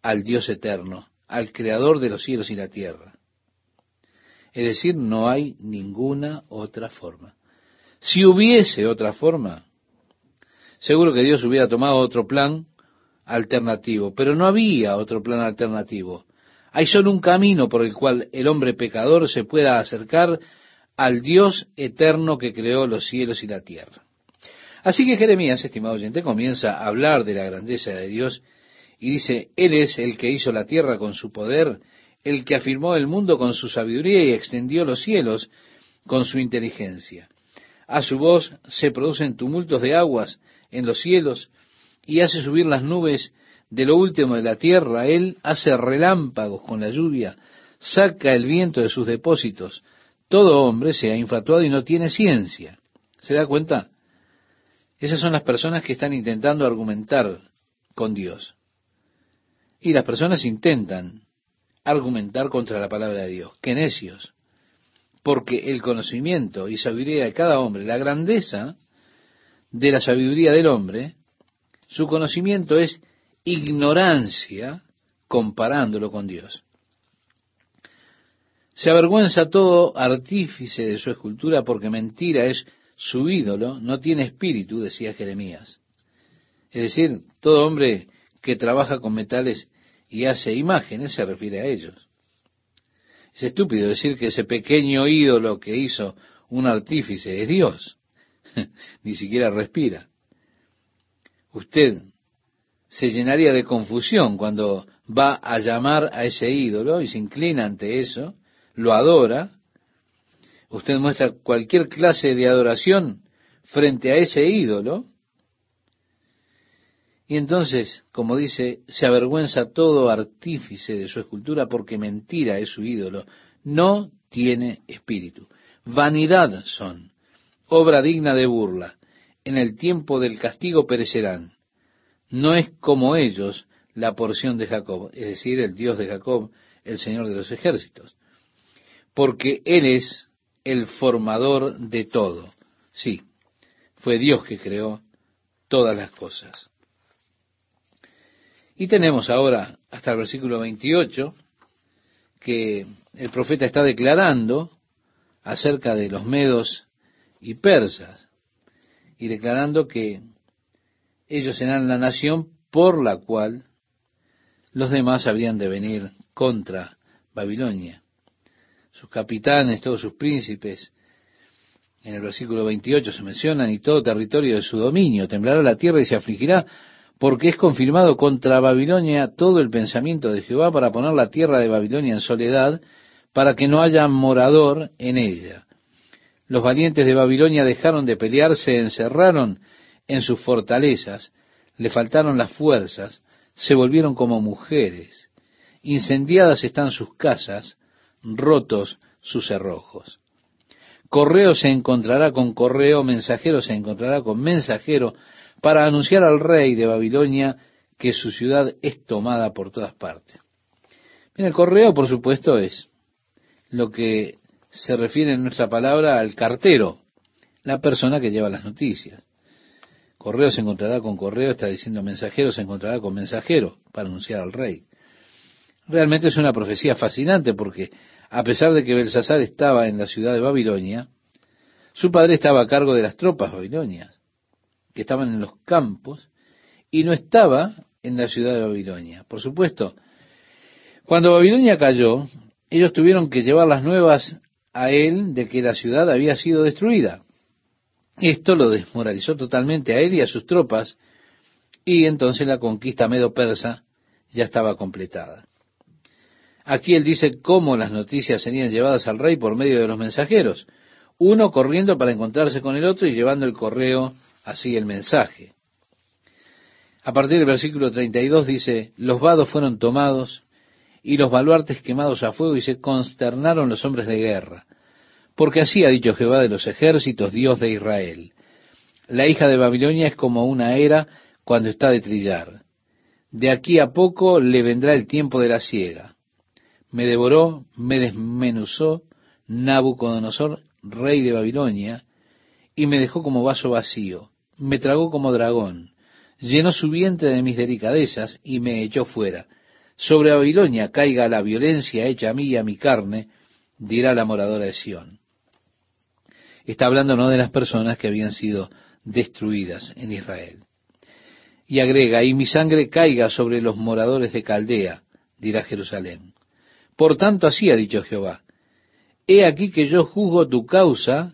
al 0.00 0.22
Dios 0.22 0.48
eterno, 0.48 1.06
al 1.28 1.52
Creador 1.52 2.00
de 2.00 2.08
los 2.08 2.24
cielos 2.24 2.50
y 2.50 2.56
la 2.56 2.68
tierra. 2.68 3.14
Es 4.52 4.64
decir, 4.64 4.96
no 4.96 5.28
hay 5.28 5.54
ninguna 5.60 6.42
otra 6.48 6.88
forma. 6.88 7.34
Si 8.00 8.24
hubiese 8.24 8.86
otra 8.86 9.12
forma, 9.12 9.64
seguro 10.78 11.12
que 11.12 11.22
Dios 11.22 11.44
hubiera 11.44 11.68
tomado 11.68 11.96
otro 11.96 12.26
plan 12.26 12.66
alternativo, 13.24 14.14
pero 14.14 14.34
no 14.34 14.46
había 14.46 14.96
otro 14.96 15.22
plan 15.22 15.40
alternativo. 15.40 16.24
Hay 16.72 16.86
solo 16.86 17.10
un 17.10 17.20
camino 17.20 17.68
por 17.68 17.84
el 17.84 17.92
cual 17.92 18.28
el 18.32 18.48
hombre 18.48 18.74
pecador 18.74 19.28
se 19.28 19.44
pueda 19.44 19.78
acercar 19.78 20.38
al 20.96 21.20
Dios 21.20 21.68
eterno 21.76 22.38
que 22.38 22.52
creó 22.54 22.86
los 22.86 23.06
cielos 23.06 23.42
y 23.44 23.46
la 23.46 23.60
tierra. 23.60 24.02
Así 24.82 25.04
que 25.04 25.16
Jeremías, 25.16 25.64
estimado 25.64 25.94
oyente, 25.94 26.22
comienza 26.22 26.72
a 26.72 26.86
hablar 26.86 27.24
de 27.24 27.34
la 27.34 27.44
grandeza 27.44 27.90
de 27.90 28.08
Dios 28.08 28.42
y 28.98 29.12
dice, 29.12 29.48
Él 29.56 29.74
es 29.74 29.98
el 29.98 30.16
que 30.16 30.30
hizo 30.30 30.52
la 30.52 30.66
tierra 30.66 30.98
con 30.98 31.14
su 31.14 31.30
poder, 31.32 31.80
el 32.24 32.44
que 32.44 32.56
afirmó 32.56 32.96
el 32.96 33.06
mundo 33.06 33.38
con 33.38 33.54
su 33.54 33.68
sabiduría 33.68 34.24
y 34.24 34.32
extendió 34.32 34.84
los 34.84 35.02
cielos 35.02 35.50
con 36.06 36.24
su 36.24 36.38
inteligencia. 36.38 37.28
A 37.86 38.02
su 38.02 38.18
voz 38.18 38.52
se 38.68 38.90
producen 38.90 39.36
tumultos 39.36 39.80
de 39.80 39.94
aguas 39.94 40.40
en 40.70 40.84
los 40.84 41.00
cielos, 41.00 41.50
y 42.08 42.20
hace 42.20 42.42
subir 42.42 42.64
las 42.64 42.82
nubes 42.82 43.34
de 43.68 43.84
lo 43.84 43.96
último 43.96 44.34
de 44.34 44.42
la 44.42 44.56
tierra. 44.56 45.06
Él 45.06 45.36
hace 45.42 45.76
relámpagos 45.76 46.62
con 46.62 46.80
la 46.80 46.88
lluvia, 46.88 47.36
saca 47.78 48.32
el 48.32 48.46
viento 48.46 48.80
de 48.80 48.88
sus 48.88 49.06
depósitos. 49.06 49.84
Todo 50.28 50.62
hombre 50.62 50.94
se 50.94 51.12
ha 51.12 51.16
infatuado 51.16 51.62
y 51.62 51.68
no 51.68 51.84
tiene 51.84 52.08
ciencia. 52.08 52.78
¿Se 53.20 53.34
da 53.34 53.46
cuenta? 53.46 53.90
Esas 54.98 55.20
son 55.20 55.32
las 55.32 55.42
personas 55.42 55.84
que 55.84 55.92
están 55.92 56.14
intentando 56.14 56.66
argumentar 56.66 57.40
con 57.94 58.14
Dios. 58.14 58.54
Y 59.80 59.92
las 59.92 60.04
personas 60.04 60.44
intentan 60.44 61.22
argumentar 61.84 62.48
contra 62.48 62.80
la 62.80 62.88
palabra 62.88 63.20
de 63.20 63.28
Dios. 63.28 63.52
¡Qué 63.60 63.74
necios! 63.74 64.34
Porque 65.22 65.70
el 65.70 65.82
conocimiento 65.82 66.68
y 66.68 66.76
sabiduría 66.76 67.24
de 67.24 67.32
cada 67.32 67.60
hombre, 67.60 67.84
la 67.84 67.98
grandeza 67.98 68.76
de 69.70 69.90
la 69.90 70.00
sabiduría 70.00 70.52
del 70.52 70.66
hombre, 70.66 71.14
su 71.86 72.06
conocimiento 72.06 72.78
es 72.78 73.00
ignorancia 73.44 74.82
comparándolo 75.26 76.10
con 76.10 76.26
Dios. 76.26 76.62
Se 78.74 78.90
avergüenza 78.90 79.48
todo 79.48 79.96
artífice 79.96 80.86
de 80.86 80.98
su 80.98 81.10
escultura 81.10 81.62
porque 81.62 81.90
mentira 81.90 82.44
es 82.46 82.64
su 82.96 83.28
ídolo, 83.28 83.80
no 83.80 84.00
tiene 84.00 84.24
espíritu, 84.24 84.80
decía 84.80 85.14
Jeremías. 85.14 85.80
Es 86.70 86.82
decir, 86.82 87.22
todo 87.40 87.66
hombre 87.66 88.08
que 88.48 88.56
trabaja 88.56 88.98
con 88.98 89.12
metales 89.12 89.68
y 90.08 90.24
hace 90.24 90.54
imágenes 90.54 91.12
se 91.12 91.22
refiere 91.22 91.60
a 91.60 91.66
ellos. 91.66 92.08
Es 93.34 93.42
estúpido 93.42 93.88
decir 93.88 94.16
que 94.16 94.28
ese 94.28 94.44
pequeño 94.44 95.06
ídolo 95.06 95.60
que 95.60 95.76
hizo 95.76 96.16
un 96.48 96.66
artífice 96.66 97.42
es 97.42 97.46
Dios. 97.46 97.98
Ni 99.02 99.12
siquiera 99.16 99.50
respira. 99.50 100.08
Usted 101.52 101.98
se 102.88 103.10
llenaría 103.12 103.52
de 103.52 103.64
confusión 103.64 104.38
cuando 104.38 104.86
va 105.06 105.34
a 105.34 105.58
llamar 105.58 106.08
a 106.10 106.24
ese 106.24 106.48
ídolo 106.50 107.02
y 107.02 107.08
se 107.08 107.18
inclina 107.18 107.66
ante 107.66 108.00
eso, 108.00 108.34
lo 108.76 108.94
adora. 108.94 109.50
Usted 110.70 110.96
muestra 110.96 111.32
cualquier 111.32 111.88
clase 111.90 112.34
de 112.34 112.48
adoración 112.48 113.20
frente 113.64 114.10
a 114.10 114.16
ese 114.16 114.46
ídolo 114.46 115.04
y 117.30 117.36
entonces, 117.36 118.04
como 118.10 118.36
dice, 118.36 118.80
se 118.88 119.06
avergüenza 119.06 119.70
todo 119.70 120.08
artífice 120.08 120.94
de 120.94 121.08
su 121.08 121.20
escultura 121.20 121.66
porque 121.66 121.98
mentira 121.98 122.58
es 122.58 122.70
su 122.70 122.82
ídolo. 122.82 123.26
No 123.64 124.10
tiene 124.30 124.80
espíritu. 124.88 125.46
Vanidad 125.84 126.64
son, 126.64 127.12
obra 127.66 128.00
digna 128.00 128.34
de 128.34 128.46
burla. 128.46 128.96
En 129.44 129.58
el 129.58 129.76
tiempo 129.76 130.18
del 130.18 130.38
castigo 130.38 130.86
perecerán. 130.86 131.52
No 132.30 132.54
es 132.54 132.70
como 132.80 133.14
ellos 133.14 133.66
la 133.92 134.14
porción 134.14 134.56
de 134.56 134.66
Jacob, 134.66 135.10
es 135.12 135.26
decir, 135.26 135.60
el 135.60 135.74
Dios 135.74 135.98
de 135.98 136.06
Jacob, 136.06 136.50
el 136.82 136.98
Señor 136.98 137.28
de 137.28 137.34
los 137.34 137.52
ejércitos. 137.52 138.16
Porque 139.12 139.60
Él 139.66 139.84
es 139.84 140.28
el 140.64 140.86
formador 140.86 141.78
de 141.78 142.06
todo. 142.06 142.54
Sí, 142.94 143.20
fue 143.96 144.18
Dios 144.18 144.44
que 144.44 144.58
creó 144.58 145.02
todas 145.68 145.94
las 145.94 146.10
cosas. 146.10 146.70
Y 148.80 148.86
tenemos 148.86 149.28
ahora 149.28 149.76
hasta 149.90 150.12
el 150.12 150.18
versículo 150.18 150.60
28 150.60 151.34
que 152.38 152.86
el 153.14 153.30
profeta 153.30 153.64
está 153.64 153.82
declarando 153.82 154.70
acerca 155.42 155.96
de 155.96 156.08
los 156.08 156.24
medos 156.24 156.86
y 157.40 157.54
persas 157.54 158.28
y 159.18 159.26
declarando 159.26 159.88
que 159.88 160.20
ellos 161.26 161.56
serán 161.56 161.88
la 161.88 161.98
nación 161.98 162.50
por 162.70 163.02
la 163.02 163.16
cual 163.16 163.64
los 164.70 164.92
demás 164.92 165.26
habrían 165.26 165.58
de 165.58 165.66
venir 165.66 166.10
contra 166.32 166.98
Babilonia. 167.34 168.04
Sus 168.92 169.10
capitanes, 169.10 169.80
todos 169.80 170.00
sus 170.00 170.12
príncipes, 170.12 170.92
en 172.04 172.14
el 172.14 172.22
versículo 172.22 172.64
28 172.64 173.10
se 173.10 173.22
mencionan, 173.22 173.70
y 173.70 173.80
todo 173.80 174.04
territorio 174.04 174.54
de 174.54 174.62
su 174.62 174.78
dominio, 174.78 175.26
temblará 175.26 175.64
la 175.64 175.76
tierra 175.76 176.00
y 176.00 176.06
se 176.06 176.14
afligirá 176.14 176.64
porque 177.18 177.48
es 177.48 177.56
confirmado 177.56 178.16
contra 178.16 178.60
Babilonia 178.60 179.34
todo 179.36 179.60
el 179.60 179.70
pensamiento 179.70 180.30
de 180.30 180.42
Jehová 180.42 180.70
para 180.70 180.92
poner 180.92 181.12
la 181.12 181.30
tierra 181.30 181.58
de 181.58 181.68
Babilonia 181.68 182.14
en 182.14 182.20
soledad, 182.20 182.80
para 183.32 183.54
que 183.54 183.68
no 183.68 183.82
haya 183.82 184.06
morador 184.08 184.90
en 184.98 185.18
ella. 185.18 185.66
Los 186.46 186.62
valientes 186.62 187.04
de 187.04 187.14
Babilonia 187.14 187.64
dejaron 187.64 188.06
de 188.06 188.16
pelear, 188.16 188.56
se 188.56 188.78
encerraron 188.78 189.60
en 190.06 190.22
sus 190.22 190.40
fortalezas, 190.40 191.32
le 191.76 191.90
faltaron 191.90 192.38
las 192.38 192.52
fuerzas, 192.52 193.22
se 193.54 193.74
volvieron 193.74 194.14
como 194.14 194.40
mujeres. 194.40 195.28
Incendiadas 195.82 196.64
están 196.64 196.90
sus 196.90 197.14
casas, 197.16 197.76
rotos 198.22 198.98
sus 199.20 199.46
cerrojos. 199.46 200.20
Correo 201.08 201.54
se 201.54 201.68
encontrará 201.68 202.32
con 202.32 202.54
correo, 202.54 203.02
mensajero 203.02 203.60
se 203.60 203.74
encontrará 203.74 204.22
con 204.22 204.40
mensajero, 204.40 205.14
para 205.60 205.86
anunciar 205.86 206.22
al 206.22 206.40
rey 206.40 206.74
de 206.74 206.86
Babilonia 206.86 207.56
que 207.98 208.12
su 208.12 208.30
ciudad 208.30 208.74
es 208.80 209.04
tomada 209.04 209.52
por 209.52 209.70
todas 209.70 209.94
partes. 209.94 210.38
El 211.34 211.52
correo, 211.52 211.94
por 211.94 212.08
supuesto, 212.08 212.58
es 212.58 212.88
lo 213.70 213.90
que 213.90 214.38
se 214.70 214.96
refiere 214.96 215.34
en 215.34 215.42
nuestra 215.42 215.68
palabra 215.68 216.20
al 216.20 216.34
cartero, 216.34 216.98
la 217.62 217.80
persona 217.80 218.20
que 218.20 218.30
lleva 218.30 218.48
las 218.48 218.64
noticias. 218.64 219.22
Correo 220.16 220.50
se 220.50 220.60
encontrará 220.60 221.00
con 221.00 221.16
correo, 221.16 221.52
está 221.52 221.66
diciendo 221.66 222.02
mensajero 222.02 222.50
se 222.50 222.62
encontrará 222.62 223.00
con 223.00 223.14
mensajero 223.14 223.78
para 223.92 224.08
anunciar 224.08 224.40
al 224.40 224.52
rey. 224.52 224.84
Realmente 225.86 226.28
es 226.28 226.36
una 226.36 226.52
profecía 226.52 226.96
fascinante 226.96 227.54
porque 227.54 227.90
a 228.30 228.42
pesar 228.42 228.74
de 228.74 228.84
que 228.84 228.94
Belsasar 228.94 229.40
estaba 229.40 229.88
en 229.88 229.96
la 229.96 230.06
ciudad 230.06 230.34
de 230.34 230.40
Babilonia, 230.40 231.08
su 231.92 232.10
padre 232.10 232.34
estaba 232.34 232.62
a 232.62 232.66
cargo 232.66 232.94
de 232.94 233.02
las 233.02 233.16
tropas 233.16 233.52
babilonias 233.52 234.17
que 234.94 235.02
estaban 235.02 235.28
en 235.28 235.40
los 235.40 235.56
campos 235.64 236.28
y 236.90 237.04
no 237.04 237.12
estaba 237.12 237.74
en 238.02 238.16
la 238.16 238.28
ciudad 238.28 238.54
de 238.54 238.62
Babilonia. 238.62 239.24
Por 239.28 239.40
supuesto, 239.40 239.94
cuando 241.04 241.32
Babilonia 241.32 241.78
cayó, 241.78 242.26
ellos 242.70 242.92
tuvieron 242.92 243.30
que 243.30 243.42
llevar 243.42 243.66
las 243.66 243.82
nuevas 243.82 244.40
a 244.72 244.90
él 244.90 245.34
de 245.34 245.48
que 245.48 245.62
la 245.62 245.74
ciudad 245.74 246.10
había 246.10 246.36
sido 246.36 246.62
destruida. 246.62 247.22
Esto 248.20 248.54
lo 248.54 248.70
desmoralizó 248.70 249.36
totalmente 249.36 249.94
a 249.94 250.00
él 250.00 250.14
y 250.14 250.20
a 250.20 250.26
sus 250.26 250.46
tropas, 250.46 250.96
y 251.84 252.06
entonces 252.06 252.46
la 252.46 252.58
conquista 252.58 253.08
medo-persa 253.08 253.84
ya 254.30 254.44
estaba 254.44 254.76
completada. 254.76 255.46
Aquí 256.64 256.94
él 256.94 257.04
dice 257.04 257.40
cómo 257.40 257.76
las 257.76 257.90
noticias 257.90 258.42
serían 258.42 258.70
llevadas 258.70 259.08
al 259.08 259.18
rey 259.18 259.36
por 259.36 259.56
medio 259.56 259.80
de 259.80 259.88
los 259.88 259.98
mensajeros, 259.98 260.66
uno 261.16 261.50
corriendo 261.50 261.96
para 261.96 262.12
encontrarse 262.12 262.60
con 262.60 262.76
el 262.76 262.84
otro 262.84 263.06
y 263.06 263.12
llevando 263.12 263.46
el 263.46 263.54
correo 263.54 264.12
así 264.48 264.76
el 264.76 264.86
mensaje. 264.86 265.52
A 267.02 267.12
partir 267.12 267.38
del 267.38 267.46
versículo 267.46 267.90
32 267.90 268.46
dice, 268.46 268.92
los 268.96 269.20
vados 269.20 269.50
fueron 269.50 269.78
tomados 269.78 270.42
y 271.02 271.18
los 271.18 271.30
baluartes 271.30 271.82
quemados 271.82 272.22
a 272.22 272.32
fuego 272.32 272.56
y 272.56 272.62
se 272.62 272.80
consternaron 272.80 273.68
los 273.68 273.84
hombres 273.84 274.06
de 274.06 274.16
guerra, 274.16 274.66
porque 275.36 275.60
así 275.60 275.84
ha 275.84 275.90
dicho 275.90 276.14
Jehová 276.14 276.40
de 276.40 276.48
los 276.48 276.66
ejércitos, 276.66 277.32
Dios 277.32 277.60
de 277.60 277.72
Israel. 277.72 278.32
La 279.06 279.26
hija 279.26 279.48
de 279.48 279.58
Babilonia 279.58 280.08
es 280.08 280.16
como 280.16 280.46
una 280.46 280.76
era 280.76 281.06
cuando 281.44 281.68
está 281.68 281.90
de 281.90 282.00
trillar. 282.00 282.62
De 283.30 283.50
aquí 283.50 283.78
a 283.78 283.88
poco 283.88 284.40
le 284.40 284.62
vendrá 284.62 284.94
el 284.94 285.06
tiempo 285.06 285.40
de 285.40 285.48
la 285.48 285.60
siega. 285.60 286.16
Me 286.90 287.04
devoró, 287.04 287.64
me 287.76 288.00
desmenuzó 288.00 289.02
Nabucodonosor, 289.46 290.60
rey 290.82 291.22
de 291.22 291.32
Babilonia, 291.32 292.04
y 292.74 292.86
me 292.86 292.98
dejó 292.98 293.22
como 293.22 293.42
vaso 293.42 293.70
vacío 293.70 294.30
me 294.58 294.78
tragó 294.78 295.10
como 295.10 295.32
dragón, 295.32 295.90
llenó 296.38 296.72
su 296.72 296.90
vientre 296.90 297.30
de 297.30 297.42
mis 297.42 297.56
delicadezas 297.56 298.40
y 298.42 298.60
me 298.60 298.82
echó 298.82 299.04
fuera. 299.04 299.46
Sobre 299.96 300.30
Babilonia 300.30 300.90
caiga 300.90 301.28
la 301.28 301.42
violencia 301.42 302.06
hecha 302.06 302.30
a 302.30 302.34
mí 302.34 302.44
y 302.44 302.56
a 302.56 302.62
mi 302.62 302.76
carne, 302.76 303.28
dirá 303.78 304.14
la 304.14 304.24
moradora 304.24 304.64
de 304.64 304.72
Sión. 304.72 305.18
Está 306.64 306.86
hablando 306.86 307.16
no 307.16 307.28
de 307.28 307.38
las 307.38 307.50
personas 307.50 307.98
que 307.98 308.08
habían 308.08 308.32
sido 308.32 308.70
destruidas 309.04 309.92
en 309.96 310.12
Israel. 310.12 310.58
Y 311.66 311.80
agrega, 311.80 312.22
y 312.22 312.34
mi 312.34 312.46
sangre 312.46 312.88
caiga 312.88 313.28
sobre 313.30 313.60
los 313.60 313.76
moradores 313.76 314.32
de 314.32 314.42
Caldea, 314.42 315.02
dirá 315.38 315.62
Jerusalén. 315.62 316.34
Por 316.96 317.16
tanto 317.16 317.46
así 317.46 317.70
ha 317.70 317.76
dicho 317.76 318.02
Jehová, 318.02 318.42
he 319.26 319.44
aquí 319.44 319.70
que 319.70 319.86
yo 319.86 320.04
juzgo 320.04 320.48
tu 320.48 320.66
causa 320.66 321.32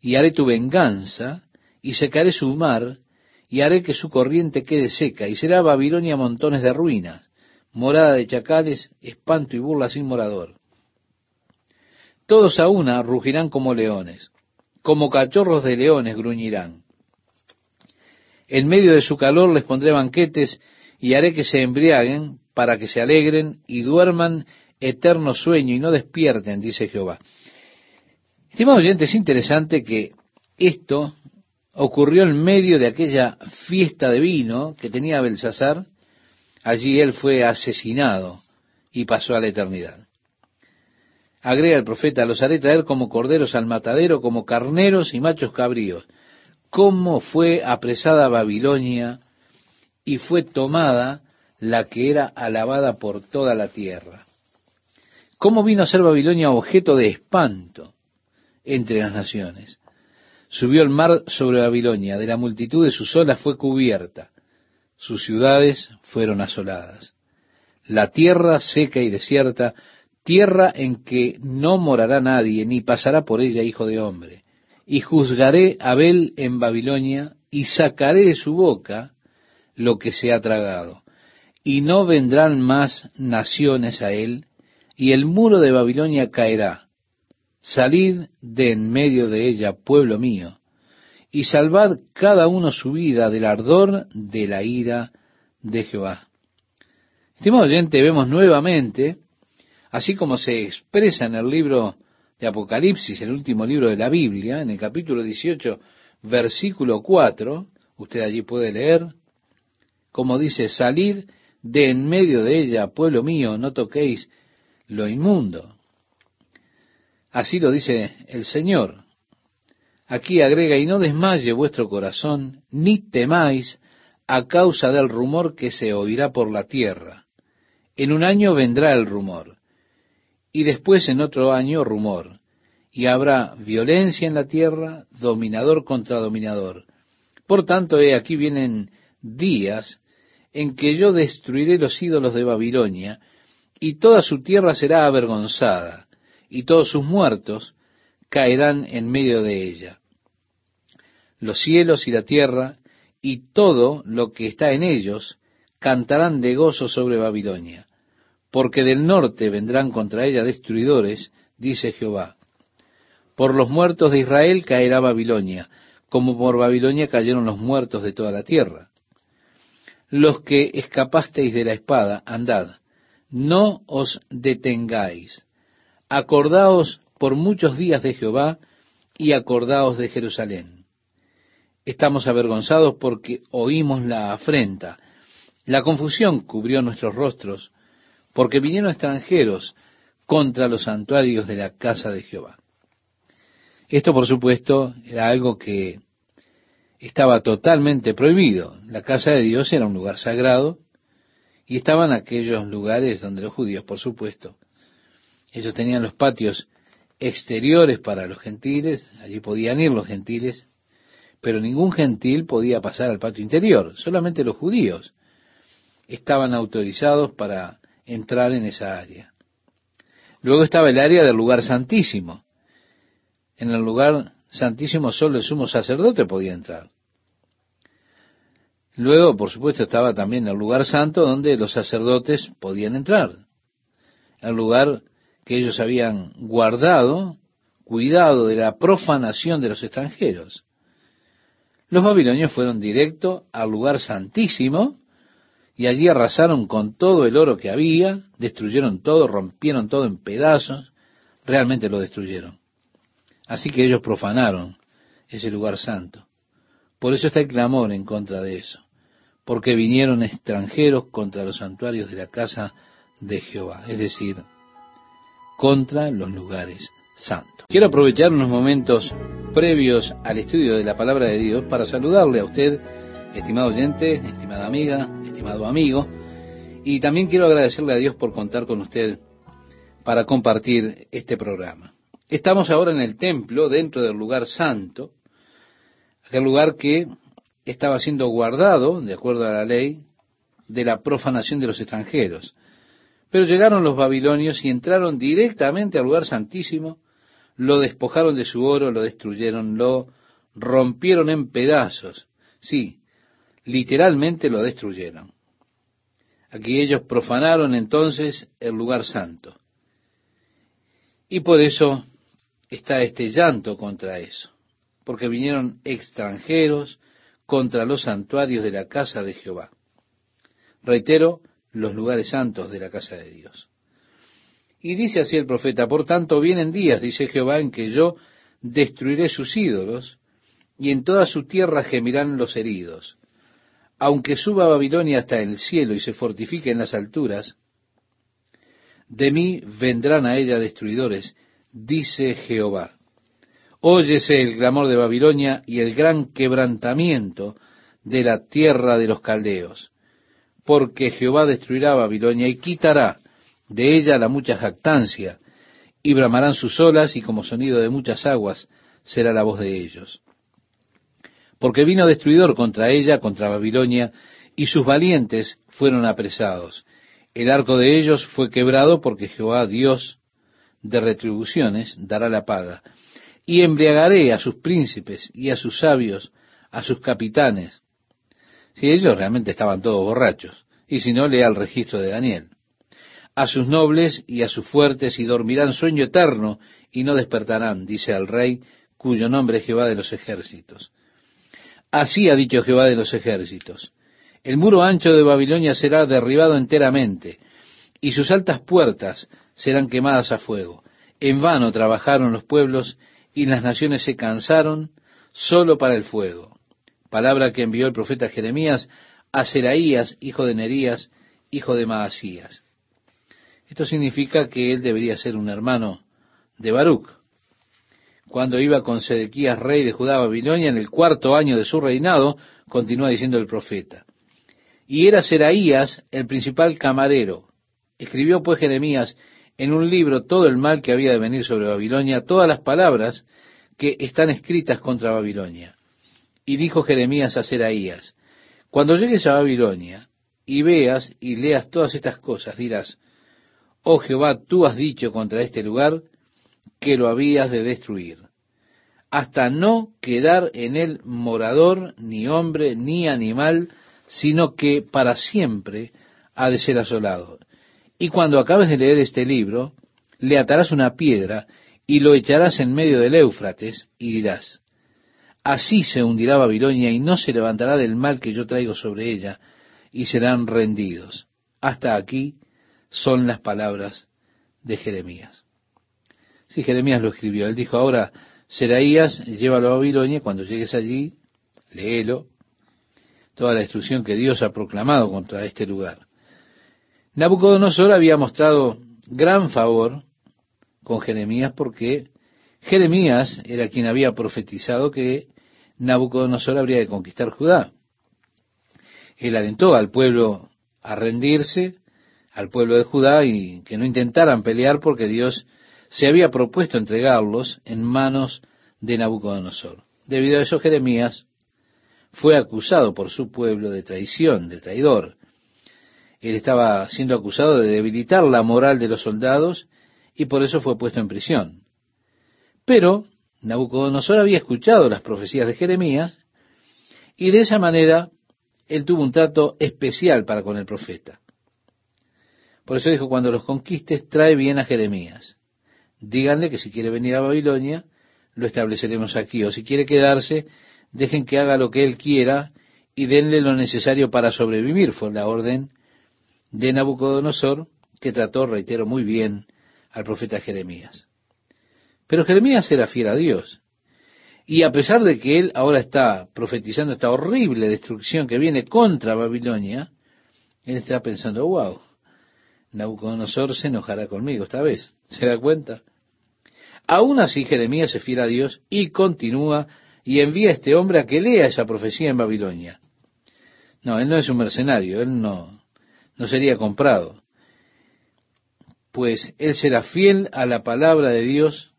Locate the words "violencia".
133.56-134.28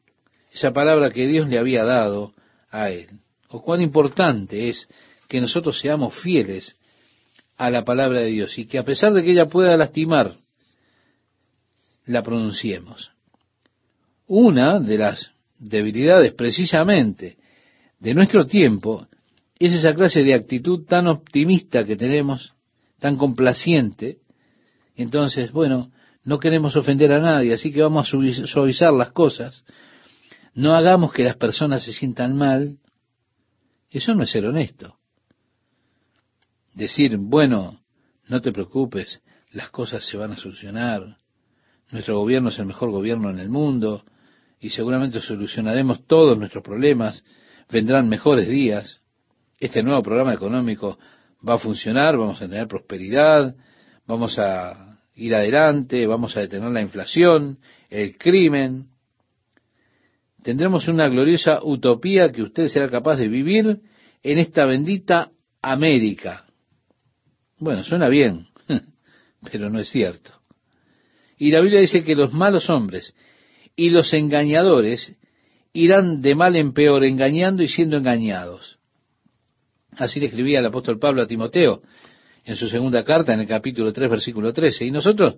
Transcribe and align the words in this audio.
esa 0.54 0.72
palabra 0.72 1.10
que 1.10 1.28
Dios 1.28 1.48
le 1.48 1.58
había 1.58 1.84
dado 1.84 2.34
a 2.70 2.90
él. 2.90 3.08
O 3.50 3.62
cuán 3.62 3.82
importante 3.82 4.70
es 4.70 4.88
que 5.28 5.42
nosotros 5.42 5.80
seamos 5.80 6.16
fieles 6.16 6.76
a 7.58 7.70
la 7.70 7.84
palabra 7.84 8.22
de 8.22 8.28
Dios 8.28 8.58
y 8.58 8.66
que 8.66 8.78
a 8.78 8.84
pesar 8.84 9.14
de 9.14 9.24
que 9.24 9.32
ella 9.32 9.48
pueda 9.48 9.76
lastimar 9.78 10.34
la 12.06 12.22
pronunciemos. 12.22 13.12
Una 14.28 14.80
de 14.80 14.98
las 14.98 15.32
debilidades 15.58 16.34
precisamente 16.34 17.38
de 18.00 18.14
nuestro 18.14 18.46
tiempo 18.46 19.08
es 19.60 19.74
esa 19.74 19.94
clase 19.94 20.24
de 20.24 20.34
actitud 20.34 20.86
tan 20.86 21.08
optimista 21.08 21.86
que 21.86 21.96
tenemos, 21.96 22.54
tan 23.00 23.18
complaciente. 23.18 24.18
Entonces, 24.96 25.52
bueno, 25.52 25.92
no 26.26 26.40
queremos 26.40 26.76
ofender 26.76 27.12
a 27.12 27.20
nadie, 27.20 27.54
así 27.54 27.72
que 27.72 27.82
vamos 27.82 28.14
a 28.14 28.48
suavizar 28.48 28.94
las 28.94 29.12
cosas. 29.12 29.64
No 30.54 30.76
hagamos 30.76 31.14
que 31.14 31.24
las 31.24 31.36
personas 31.36 31.84
se 31.84 31.94
sientan 31.94 32.36
mal. 32.36 32.78
Eso 33.90 34.14
no 34.14 34.24
es 34.24 34.32
ser 34.32 34.46
honesto. 34.46 34.98
Decir, 36.74 37.18
bueno, 37.18 37.80
no 38.28 38.42
te 38.42 38.52
preocupes, 38.52 39.22
las 39.52 39.70
cosas 39.70 40.06
se 40.06 40.18
van 40.18 40.32
a 40.32 40.38
solucionar. 40.38 41.18
Nuestro 41.92 42.20
gobierno 42.20 42.50
es 42.50 42.60
el 42.60 42.66
mejor 42.66 42.92
gobierno 42.92 43.30
en 43.30 43.40
el 43.40 43.50
mundo 43.50 44.04
y 44.60 44.70
seguramente 44.70 45.22
solucionaremos 45.22 46.06
todos 46.08 46.38
nuestros 46.38 46.64
problemas. 46.64 47.24
Vendrán 47.70 48.10
mejores 48.10 48.48
días. 48.48 49.02
Este 49.60 49.84
nuevo 49.84 50.02
programa 50.02 50.34
económico 50.34 50.98
va 51.48 51.56
a 51.56 51.60
funcionar, 51.60 52.18
vamos 52.18 52.42
a 52.42 52.48
tener 52.48 52.68
prosperidad, 52.68 53.56
vamos 54.08 54.40
a 54.40 55.00
ir 55.16 55.36
adelante, 55.36 56.08
vamos 56.08 56.36
a 56.36 56.40
detener 56.40 56.72
la 56.72 56.82
inflación, 56.82 57.60
el 57.90 58.18
crimen. 58.18 58.93
Tendremos 60.44 60.90
una 60.90 61.08
gloriosa 61.08 61.64
utopía 61.64 62.32
que 62.32 62.42
usted 62.42 62.68
será 62.68 62.90
capaz 62.90 63.16
de 63.16 63.30
vivir 63.30 63.80
en 64.22 64.38
esta 64.38 64.66
bendita 64.66 65.32
América. 65.62 66.46
Bueno, 67.60 67.84
suena 67.86 68.10
bien, 68.10 68.48
pero 69.52 69.70
no 69.70 69.80
es 69.80 69.90
cierto. 69.90 70.32
Y 71.38 71.52
la 71.52 71.62
Biblia 71.62 71.80
dice 71.80 72.04
que 72.04 72.16
los 72.16 72.34
malos 72.34 72.70
hombres 72.70 73.16
y 73.76 73.90
los 73.90 74.14
engañadores 74.14 75.16
irán 75.72 76.22
de 76.22 76.36
mal 76.36 76.58
en 76.58 76.74
peor, 76.74 77.06
engañando 77.06 77.64
y 77.64 77.70
siendo 77.70 77.98
engañados. 77.98 78.80
Así 79.92 80.20
le 80.20 80.26
escribía 80.26 80.60
el 80.60 80.66
apóstol 80.66 81.00
Pablo 81.00 81.22
a 81.22 81.28
Timoteo 81.28 81.82
en 82.44 82.58
su 82.58 82.68
segunda 82.68 83.06
carta, 83.06 83.34
en 83.34 83.40
el 83.40 83.48
capítulo 83.48 83.94
3, 83.94 84.10
versículo 84.10 84.52
13. 84.52 84.86
Y 84.86 84.92
nosotros 84.92 85.36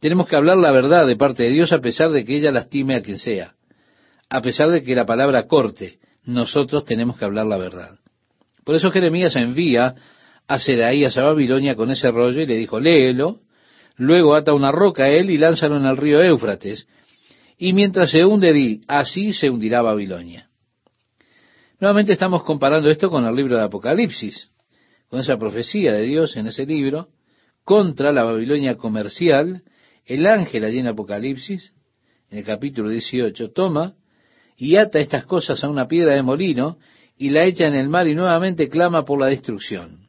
tenemos 0.00 0.26
que 0.26 0.36
hablar 0.36 0.56
la 0.56 0.72
verdad 0.72 1.06
de 1.06 1.16
parte 1.16 1.42
de 1.42 1.50
Dios 1.50 1.70
a 1.72 1.80
pesar 1.80 2.10
de 2.10 2.24
que 2.24 2.36
ella 2.36 2.50
lastime 2.50 2.94
a 2.94 3.02
quien 3.02 3.18
sea. 3.18 3.54
A 4.30 4.42
pesar 4.42 4.70
de 4.70 4.82
que 4.82 4.94
la 4.94 5.06
palabra 5.06 5.46
corte, 5.46 5.98
nosotros 6.24 6.84
tenemos 6.84 7.18
que 7.18 7.24
hablar 7.24 7.46
la 7.46 7.56
verdad. 7.56 7.98
Por 8.64 8.74
eso 8.74 8.90
Jeremías 8.90 9.34
envía 9.36 9.94
a 10.46 10.58
Seraías 10.58 11.16
a 11.16 11.22
Babilonia 11.22 11.74
con 11.74 11.90
ese 11.90 12.10
rollo 12.10 12.42
y 12.42 12.46
le 12.46 12.56
dijo, 12.56 12.80
léelo, 12.80 13.40
luego 13.96 14.34
ata 14.34 14.52
una 14.52 14.70
roca 14.72 15.04
a 15.04 15.08
él 15.08 15.30
y 15.30 15.38
lánzalo 15.38 15.76
en 15.76 15.86
el 15.86 15.96
río 15.96 16.22
Éufrates, 16.22 16.86
y 17.56 17.72
mientras 17.72 18.10
se 18.10 18.24
hunde 18.24 18.52
di, 18.52 18.82
así 18.86 19.32
se 19.32 19.50
hundirá 19.50 19.82
Babilonia. 19.82 20.48
Nuevamente 21.80 22.12
estamos 22.12 22.44
comparando 22.44 22.90
esto 22.90 23.10
con 23.10 23.24
el 23.24 23.34
libro 23.34 23.56
de 23.56 23.62
Apocalipsis, 23.62 24.50
con 25.08 25.20
esa 25.20 25.38
profecía 25.38 25.92
de 25.92 26.02
Dios 26.02 26.36
en 26.36 26.46
ese 26.48 26.66
libro, 26.66 27.08
contra 27.64 28.12
la 28.12 28.24
Babilonia 28.24 28.76
comercial, 28.76 29.62
el 30.04 30.26
ángel 30.26 30.64
allí 30.64 30.78
en 30.78 30.88
Apocalipsis, 30.88 31.72
en 32.30 32.38
el 32.38 32.44
capítulo 32.44 32.90
18, 32.90 33.52
toma 33.52 33.94
y 34.58 34.76
ata 34.76 34.98
estas 34.98 35.24
cosas 35.24 35.62
a 35.62 35.70
una 35.70 35.86
piedra 35.86 36.14
de 36.14 36.22
molino 36.22 36.78
y 37.16 37.30
la 37.30 37.44
echa 37.44 37.66
en 37.66 37.74
el 37.74 37.88
mar 37.88 38.08
y 38.08 38.14
nuevamente 38.14 38.68
clama 38.68 39.04
por 39.04 39.20
la 39.20 39.26
destrucción. 39.26 40.08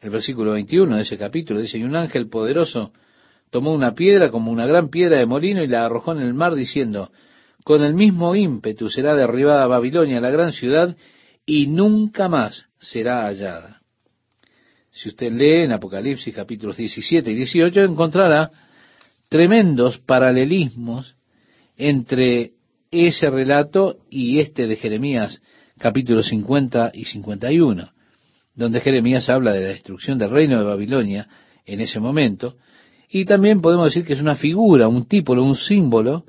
El 0.00 0.10
versículo 0.10 0.52
21 0.52 0.96
de 0.96 1.02
ese 1.02 1.16
capítulo 1.16 1.60
dice, 1.60 1.78
y 1.78 1.82
un 1.82 1.96
ángel 1.96 2.28
poderoso 2.28 2.92
tomó 3.50 3.72
una 3.72 3.94
piedra 3.94 4.30
como 4.30 4.50
una 4.50 4.66
gran 4.66 4.90
piedra 4.90 5.16
de 5.18 5.26
molino 5.26 5.62
y 5.62 5.66
la 5.66 5.86
arrojó 5.86 6.12
en 6.12 6.20
el 6.20 6.34
mar 6.34 6.54
diciendo, 6.54 7.10
con 7.64 7.82
el 7.82 7.94
mismo 7.94 8.34
ímpetu 8.34 8.90
será 8.90 9.14
derribada 9.14 9.66
Babilonia, 9.66 10.20
la 10.20 10.30
gran 10.30 10.52
ciudad, 10.52 10.96
y 11.46 11.68
nunca 11.68 12.28
más 12.28 12.66
será 12.78 13.24
hallada. 13.26 13.80
Si 14.90 15.08
usted 15.08 15.32
lee 15.32 15.64
en 15.64 15.72
Apocalipsis 15.72 16.34
capítulos 16.34 16.76
17 16.76 17.30
y 17.30 17.34
18, 17.34 17.80
encontrará 17.80 18.50
tremendos 19.28 19.98
paralelismos 19.98 21.14
entre 21.76 22.52
ese 22.92 23.30
relato 23.30 23.96
y 24.10 24.38
este 24.38 24.66
de 24.66 24.76
Jeremías 24.76 25.42
capítulos 25.78 26.28
50 26.28 26.92
y 26.94 27.06
51, 27.06 27.90
donde 28.54 28.80
Jeremías 28.80 29.28
habla 29.30 29.52
de 29.52 29.62
la 29.62 29.68
destrucción 29.68 30.18
del 30.18 30.30
reino 30.30 30.58
de 30.58 30.64
Babilonia 30.64 31.26
en 31.64 31.80
ese 31.80 31.98
momento, 31.98 32.56
y 33.08 33.24
también 33.24 33.60
podemos 33.60 33.86
decir 33.86 34.04
que 34.04 34.12
es 34.12 34.20
una 34.20 34.36
figura, 34.36 34.88
un 34.88 35.06
tipo, 35.06 35.32
un 35.32 35.56
símbolo 35.56 36.24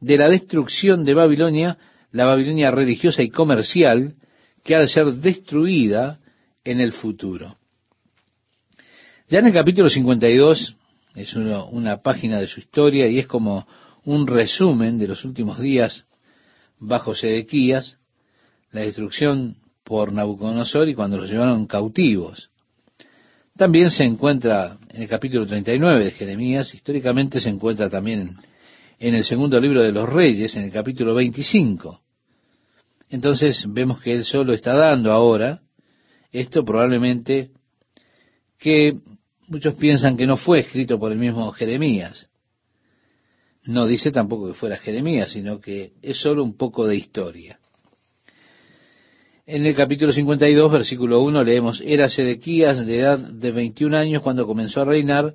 de 0.00 0.16
la 0.16 0.28
destrucción 0.28 1.04
de 1.04 1.14
Babilonia, 1.14 1.76
la 2.12 2.26
Babilonia 2.26 2.70
religiosa 2.70 3.22
y 3.22 3.28
comercial, 3.28 4.14
que 4.64 4.76
ha 4.76 4.80
de 4.80 4.88
ser 4.88 5.12
destruida 5.14 6.20
en 6.64 6.80
el 6.80 6.92
futuro. 6.92 7.56
Ya 9.28 9.40
en 9.40 9.46
el 9.46 9.52
capítulo 9.52 9.90
52 9.90 10.76
es 11.16 11.34
una 11.34 11.98
página 12.02 12.40
de 12.40 12.46
su 12.46 12.60
historia 12.60 13.08
y 13.08 13.18
es 13.18 13.26
como 13.26 13.66
un 14.08 14.26
resumen 14.26 14.98
de 14.98 15.06
los 15.06 15.26
últimos 15.26 15.60
días 15.60 16.06
bajo 16.78 17.14
Sedequías, 17.14 17.98
la 18.70 18.80
destrucción 18.80 19.56
por 19.84 20.14
Nabucodonosor 20.14 20.88
y 20.88 20.94
cuando 20.94 21.18
los 21.18 21.30
llevaron 21.30 21.66
cautivos. 21.66 22.48
También 23.54 23.90
se 23.90 24.04
encuentra 24.04 24.78
en 24.88 25.02
el 25.02 25.08
capítulo 25.10 25.46
39 25.46 26.04
de 26.04 26.10
Jeremías, 26.12 26.72
históricamente 26.72 27.38
se 27.38 27.50
encuentra 27.50 27.90
también 27.90 28.36
en 28.98 29.14
el 29.14 29.24
segundo 29.26 29.60
libro 29.60 29.82
de 29.82 29.92
los 29.92 30.08
reyes, 30.08 30.56
en 30.56 30.64
el 30.64 30.72
capítulo 30.72 31.14
25. 31.14 32.00
Entonces 33.10 33.66
vemos 33.68 34.00
que 34.00 34.14
él 34.14 34.24
solo 34.24 34.54
está 34.54 34.72
dando 34.74 35.12
ahora 35.12 35.60
esto 36.32 36.64
probablemente 36.64 37.50
que 38.58 38.96
muchos 39.48 39.74
piensan 39.74 40.16
que 40.16 40.26
no 40.26 40.38
fue 40.38 40.60
escrito 40.60 40.98
por 40.98 41.12
el 41.12 41.18
mismo 41.18 41.52
Jeremías. 41.52 42.27
No 43.68 43.86
dice 43.86 44.10
tampoco 44.10 44.48
que 44.48 44.54
fuera 44.54 44.78
Jeremías, 44.78 45.30
sino 45.30 45.60
que 45.60 45.92
es 46.00 46.18
solo 46.18 46.42
un 46.42 46.56
poco 46.56 46.86
de 46.86 46.96
historia. 46.96 47.58
En 49.44 49.66
el 49.66 49.74
capítulo 49.74 50.10
52, 50.10 50.72
versículo 50.72 51.20
1, 51.20 51.44
leemos, 51.44 51.82
era 51.84 52.08
Sedequías 52.08 52.86
de 52.86 53.00
edad 53.00 53.18
de 53.18 53.50
21 53.50 53.94
años 53.94 54.22
cuando 54.22 54.46
comenzó 54.46 54.80
a 54.80 54.84
reinar 54.86 55.34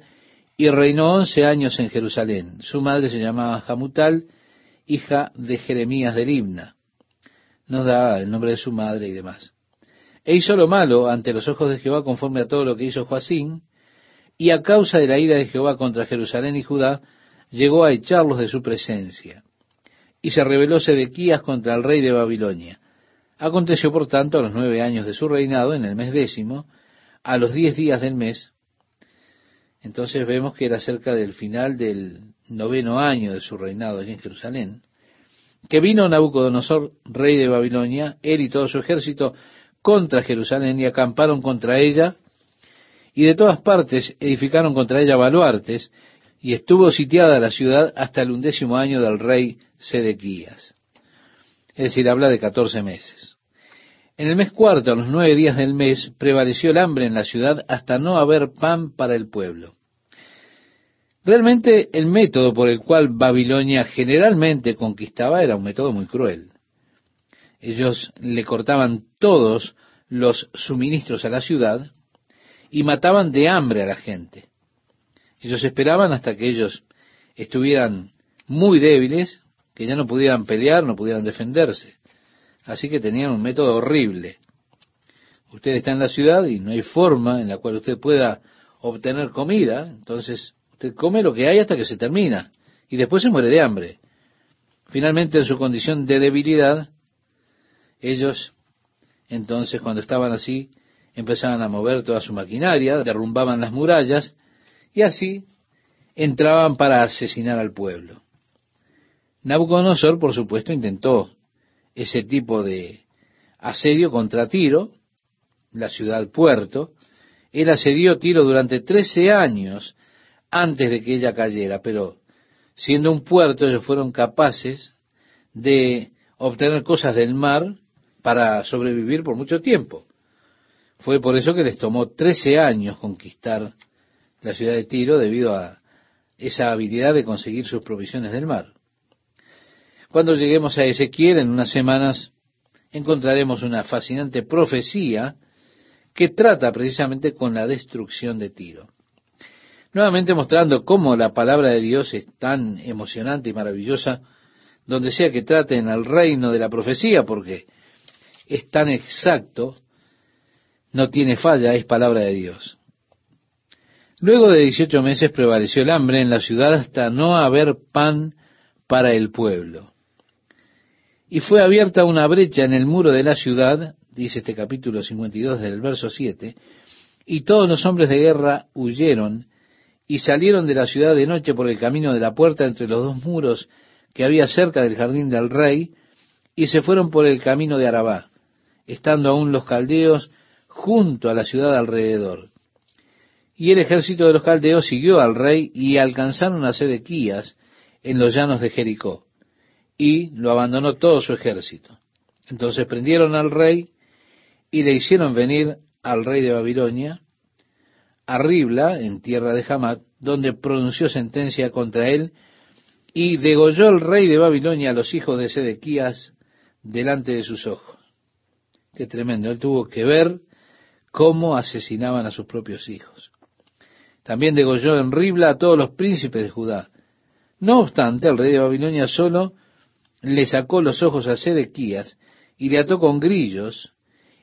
y 0.58 0.68
reinó 0.70 1.14
11 1.14 1.46
años 1.46 1.80
en 1.80 1.92
Jerusalén. 1.92 2.56
Su 2.60 2.82
madre 2.82 3.12
se 3.12 3.20
llamaba 3.20 3.62
Jamutal, 3.62 4.26
hija 4.88 5.32
de 5.36 5.60
Jeremías 5.60 6.16
de 6.16 6.26
Libna. 6.26 6.76
Nos 7.68 7.86
da 7.86 8.20
el 8.20 8.32
nombre 8.32 8.50
de 8.50 8.58
su 8.58 8.72
madre 8.72 9.10
y 9.10 9.12
demás. 9.12 9.54
E 10.26 10.36
hizo 10.36 10.56
lo 10.56 10.68
malo 10.68 11.08
ante 11.08 11.34
los 11.34 11.48
ojos 11.48 11.70
de 11.70 11.78
Jehová 11.78 12.04
conforme 12.04 12.42
a 12.42 12.48
todo 12.48 12.66
lo 12.66 12.76
que 12.76 12.86
hizo 12.86 13.06
Joacín, 13.06 13.62
y 14.40 14.50
a 14.50 14.64
causa 14.64 14.98
de 14.98 15.06
la 15.06 15.20
ira 15.20 15.36
de 15.36 15.46
Jehová 15.46 15.78
contra 15.78 16.08
Jerusalén 16.08 16.56
y 16.56 16.64
Judá, 16.64 17.04
llegó 17.54 17.86
a 17.86 17.94
echarlos 17.94 18.40
de 18.40 18.50
su 18.50 18.62
presencia. 18.62 19.44
Y 20.22 20.32
se 20.32 20.44
rebeló 20.44 20.80
Sedequías 20.80 21.42
contra 21.42 21.76
el 21.76 21.84
rey 21.84 22.02
de 22.02 22.12
Babilonia. 22.12 22.80
Aconteció, 23.38 23.92
por 23.92 24.08
tanto, 24.08 24.40
a 24.40 24.42
los 24.42 24.54
nueve 24.54 24.82
años 24.82 25.06
de 25.06 25.14
su 25.14 25.28
reinado, 25.28 25.74
en 25.74 25.86
el 25.86 25.96
mes 25.96 26.12
décimo, 26.12 26.66
a 27.24 27.38
los 27.38 27.54
diez 27.54 27.76
días 27.76 28.02
del 28.02 28.16
mes, 28.16 28.54
entonces 29.84 30.26
vemos 30.26 30.56
que 30.56 30.66
era 30.66 30.80
cerca 30.80 31.14
del 31.14 31.34
final 31.34 31.78
del 31.78 32.22
noveno 32.48 33.00
año 33.00 33.34
de 33.34 33.42
su 33.42 33.58
reinado 33.58 34.00
allí 34.00 34.14
en 34.14 34.20
Jerusalén, 34.20 34.82
que 35.70 35.82
vino 35.82 36.08
Nabucodonosor, 36.08 36.92
rey 37.06 37.38
de 37.38 37.50
Babilonia, 37.50 38.18
él 38.24 38.42
y 38.42 38.50
todo 38.50 38.68
su 38.68 38.80
ejército, 38.80 39.34
contra 39.82 40.24
Jerusalén 40.24 40.80
y 40.80 40.86
acamparon 40.86 41.42
contra 41.42 41.80
ella, 41.80 42.16
y 43.14 43.24
de 43.24 43.36
todas 43.36 43.60
partes 43.60 44.16
edificaron 44.22 44.74
contra 44.74 45.02
ella 45.02 45.18
baluartes, 45.18 45.92
y 46.44 46.54
estuvo 46.54 46.92
sitiada 46.92 47.40
la 47.40 47.52
ciudad 47.52 47.94
hasta 47.96 48.22
el 48.22 48.30
undécimo 48.30 48.76
año 48.76 49.02
del 49.02 49.18
rey 49.18 49.60
Sedequías. 49.78 50.76
Es 51.74 51.86
decir, 51.86 52.10
habla 52.10 52.30
de 52.30 52.38
catorce 52.38 52.84
meses. 52.84 53.38
En 54.18 54.28
el 54.28 54.36
mes 54.36 54.52
cuarto, 54.52 54.92
a 54.92 54.96
los 54.96 55.08
nueve 55.08 55.36
días 55.36 55.56
del 55.56 55.74
mes, 55.74 56.12
prevaleció 56.18 56.72
el 56.72 56.80
hambre 56.80 57.06
en 57.06 57.14
la 57.14 57.24
ciudad 57.24 57.64
hasta 57.70 57.98
no 57.98 58.18
haber 58.18 58.52
pan 58.52 58.94
para 58.94 59.16
el 59.16 59.30
pueblo. 59.30 59.76
Realmente 61.24 61.88
el 61.98 62.08
método 62.08 62.54
por 62.54 62.68
el 62.68 62.82
cual 62.82 63.08
Babilonia 63.08 63.86
generalmente 63.86 64.76
conquistaba 64.76 65.44
era 65.44 65.56
un 65.56 65.64
método 65.64 65.94
muy 65.94 66.08
cruel. 66.08 66.50
Ellos 67.62 68.12
le 68.20 68.44
cortaban 68.44 69.06
todos 69.18 69.78
los 70.10 70.50
suministros 70.54 71.24
a 71.24 71.30
la 71.30 71.40
ciudad 71.40 71.88
y 72.70 72.84
mataban 72.84 73.32
de 73.32 73.48
hambre 73.48 73.84
a 73.84 73.86
la 73.86 73.96
gente. 73.96 74.50
Ellos 75.44 75.62
esperaban 75.64 76.14
hasta 76.14 76.36
que 76.38 76.48
ellos 76.48 76.84
estuvieran 77.36 78.12
muy 78.48 78.80
débiles, 78.80 79.42
que 79.76 79.86
ya 79.86 79.96
no 79.96 80.08
pudieran 80.08 80.46
pelear, 80.46 80.84
no 80.86 80.96
pudieran 80.96 81.26
defenderse. 81.26 81.96
Así 82.64 82.88
que 82.88 83.02
tenían 83.02 83.32
un 83.32 83.42
método 83.42 83.76
horrible. 83.76 84.38
Usted 85.52 85.74
está 85.74 85.92
en 85.92 86.00
la 86.00 86.08
ciudad 86.08 86.46
y 86.46 86.60
no 86.60 86.72
hay 86.72 86.82
forma 86.82 87.42
en 87.42 87.50
la 87.50 87.58
cual 87.58 87.76
usted 87.76 88.00
pueda 88.00 88.42
obtener 88.80 89.32
comida, 89.32 89.90
entonces 89.90 90.54
usted 90.72 90.96
come 90.96 91.22
lo 91.22 91.34
que 91.34 91.48
hay 91.48 91.60
hasta 91.60 91.76
que 91.76 91.86
se 91.86 91.98
termina 91.98 92.52
y 92.90 92.96
después 92.96 93.22
se 93.22 93.30
muere 93.30 93.50
de 93.50 93.62
hambre. 93.62 94.00
Finalmente, 94.88 95.40
en 95.40 95.46
su 95.46 95.58
condición 95.58 96.06
de 96.06 96.20
debilidad, 96.20 96.90
ellos, 98.00 98.54
entonces, 99.28 99.82
cuando 99.82 100.02
estaban 100.02 100.32
así, 100.32 100.70
empezaban 101.16 101.62
a 101.62 101.68
mover 101.68 102.04
toda 102.04 102.22
su 102.22 102.34
maquinaria, 102.34 103.04
derrumbaban 103.04 103.60
las 103.60 103.72
murallas 103.72 104.36
y 104.94 105.02
así 105.02 105.48
entraban 106.16 106.76
para 106.76 107.04
asesinar 107.04 107.60
al 107.60 107.74
pueblo. 107.74 108.22
Nabucodonosor, 109.44 110.20
por 110.20 110.34
supuesto, 110.34 110.72
intentó 110.72 111.32
ese 111.96 112.24
tipo 112.24 112.64
de 112.64 113.02
asedio 113.60 114.12
contra 114.12 114.48
Tiro, 114.48 114.92
la 115.72 115.90
ciudad 115.90 116.30
puerto. 116.30 116.92
Él 117.52 117.70
asedió 117.70 118.20
Tiro 118.20 118.44
durante 118.44 118.82
trece 118.82 119.32
años 119.32 119.96
antes 120.50 120.90
de 120.90 121.04
que 121.04 121.16
ella 121.16 121.34
cayera, 121.34 121.82
pero 121.82 122.18
siendo 122.76 123.12
un 123.12 123.24
puerto 123.24 123.68
ellos 123.68 123.86
fueron 123.86 124.12
capaces 124.12 124.94
de 125.54 126.12
obtener 126.38 126.84
cosas 126.84 127.16
del 127.16 127.34
mar 127.34 127.76
para 128.22 128.64
sobrevivir 128.64 129.24
por 129.24 129.36
mucho 129.36 129.62
tiempo. 129.62 130.06
Fue 131.00 131.20
por 131.20 131.36
eso 131.36 131.54
que 131.54 131.64
les 131.64 131.78
tomó 131.78 132.10
13 132.10 132.60
años 132.60 132.98
conquistar 132.98 133.74
la 134.44 134.54
ciudad 134.54 134.74
de 134.74 134.84
Tiro 134.84 135.18
debido 135.18 135.56
a 135.56 135.80
esa 136.38 136.72
habilidad 136.72 137.14
de 137.14 137.24
conseguir 137.24 137.66
sus 137.66 137.82
provisiones 137.82 138.32
del 138.32 138.46
mar. 138.46 138.74
Cuando 140.10 140.36
lleguemos 140.36 140.78
a 140.78 140.84
Ezequiel 140.84 141.40
en 141.40 141.50
unas 141.50 141.72
semanas, 141.72 142.32
encontraremos 142.92 143.64
una 143.64 143.84
fascinante 143.84 144.44
profecía 144.44 145.36
que 146.14 146.30
trata 146.30 146.72
precisamente 146.72 147.34
con 147.34 147.54
la 147.54 147.66
destrucción 147.66 148.38
de 148.38 148.52
Tiro. 148.52 148.90
Nuevamente 149.94 150.34
mostrando 150.34 150.84
cómo 150.84 151.16
la 151.16 151.34
palabra 151.34 151.70
de 151.70 151.80
Dios 151.80 152.14
es 152.14 152.28
tan 152.38 152.78
emocionante 152.80 153.50
y 153.50 153.54
maravillosa, 153.54 154.22
donde 154.86 155.12
sea 155.12 155.32
que 155.32 155.44
trate 155.44 155.78
en 155.78 155.88
el 155.88 156.06
reino 156.06 156.52
de 156.52 156.60
la 156.60 156.70
profecía, 156.70 157.24
porque 157.24 157.66
es 158.46 158.70
tan 158.70 158.90
exacto, 158.90 159.78
no 160.92 161.10
tiene 161.10 161.38
falla, 161.38 161.74
es 161.74 161.86
palabra 161.86 162.22
de 162.22 162.34
Dios. 162.34 162.78
Luego 164.24 164.50
de 164.50 164.62
18 164.62 165.02
meses 165.02 165.32
prevaleció 165.32 165.82
el 165.84 165.90
hambre 165.90 166.22
en 166.22 166.30
la 166.30 166.40
ciudad 166.40 166.76
hasta 166.76 167.10
no 167.10 167.36
haber 167.36 167.76
pan 167.92 168.36
para 168.88 169.12
el 169.12 169.32
pueblo. 169.32 169.92
Y 171.30 171.42
fue 171.42 171.62
abierta 171.62 172.06
una 172.06 172.26
brecha 172.28 172.64
en 172.64 172.72
el 172.72 172.86
muro 172.86 173.12
de 173.12 173.22
la 173.22 173.36
ciudad, 173.36 173.96
dice 174.12 174.40
este 174.40 174.56
capítulo 174.56 175.04
52 175.04 175.60
del 175.60 175.82
verso 175.82 176.10
7, 176.10 176.56
y 177.26 177.42
todos 177.42 177.68
los 177.68 177.86
hombres 177.86 178.08
de 178.08 178.20
guerra 178.20 178.68
huyeron 178.74 179.48
y 180.08 180.20
salieron 180.20 180.68
de 180.68 180.76
la 180.76 180.88
ciudad 180.88 181.16
de 181.16 181.28
noche 181.28 181.54
por 181.54 181.68
el 181.68 181.78
camino 181.78 182.14
de 182.14 182.22
la 182.22 182.34
puerta 182.34 182.64
entre 182.64 182.88
los 182.88 183.04
dos 183.04 183.26
muros 183.26 183.68
que 184.14 184.24
había 184.24 184.48
cerca 184.48 184.84
del 184.84 184.96
jardín 184.96 185.30
del 185.30 185.50
rey, 185.50 185.92
y 186.56 186.68
se 186.68 186.82
fueron 186.82 187.12
por 187.12 187.26
el 187.26 187.42
camino 187.42 187.78
de 187.78 187.90
Arabá, 187.90 188.30
estando 188.88 189.28
aún 189.28 189.52
los 189.52 189.66
caldeos 189.66 190.30
junto 190.70 191.30
a 191.30 191.34
la 191.34 191.44
ciudad 191.44 191.78
alrededor. 191.78 192.53
Y 193.56 193.72
el 193.72 193.80
ejército 193.80 194.26
de 194.26 194.34
los 194.34 194.44
caldeos 194.44 194.88
siguió 194.88 195.20
al 195.20 195.36
rey 195.36 195.72
y 195.74 195.98
alcanzaron 195.98 196.66
a 196.66 196.74
Sedequías 196.74 197.56
en 198.02 198.20
los 198.20 198.34
llanos 198.34 198.60
de 198.60 198.70
Jericó, 198.70 199.26
y 199.98 200.32
lo 200.32 200.52
abandonó 200.52 200.96
todo 200.96 201.22
su 201.22 201.34
ejército. 201.34 202.00
Entonces 202.50 202.86
prendieron 202.88 203.36
al 203.36 203.52
rey 203.52 203.90
y 204.72 204.84
le 204.84 204.94
hicieron 204.94 205.34
venir 205.34 205.78
al 206.02 206.26
rey 206.26 206.42
de 206.42 206.52
Babilonia, 206.52 207.22
a 208.26 208.38
Ribla, 208.38 209.00
en 209.00 209.22
tierra 209.22 209.54
de 209.54 209.66
Hamat, 209.68 210.02
donde 210.20 210.54
pronunció 210.54 211.10
sentencia 211.10 211.70
contra 211.72 212.10
él, 212.10 212.34
y 213.14 213.38
degolló 213.38 213.90
el 213.90 214.02
rey 214.02 214.28
de 214.28 214.38
Babilonia 214.38 214.90
a 214.90 214.94
los 214.94 215.14
hijos 215.14 215.40
de 215.40 215.50
Sedequías 215.50 216.34
delante 216.82 217.34
de 217.34 217.44
sus 217.44 217.68
ojos. 217.68 217.98
Qué 218.96 219.08
tremendo, 219.08 219.52
él 219.52 219.60
tuvo 219.60 219.88
que 219.88 220.04
ver 220.04 220.40
cómo 221.12 221.56
asesinaban 221.56 222.26
a 222.26 222.32
sus 222.32 222.46
propios 222.46 222.90
hijos. 222.90 223.32
También 224.24 224.56
degolló 224.56 224.98
en 225.00 225.12
Ribla 225.12 225.50
a 225.50 225.58
todos 225.58 225.78
los 225.78 225.92
príncipes 225.92 226.44
de 226.44 226.50
Judá. 226.50 226.90
No 227.60 227.80
obstante, 227.80 228.28
el 228.28 228.38
rey 228.38 228.52
de 228.52 228.60
Babilonia 228.60 229.08
solo 229.08 229.54
le 230.22 230.46
sacó 230.46 230.82
los 230.82 231.04
ojos 231.04 231.28
a 231.28 231.38
Sedequías 231.38 232.18
y 232.58 232.70
le 232.70 232.80
ató 232.80 233.00
con 233.00 233.20
grillos 233.20 233.94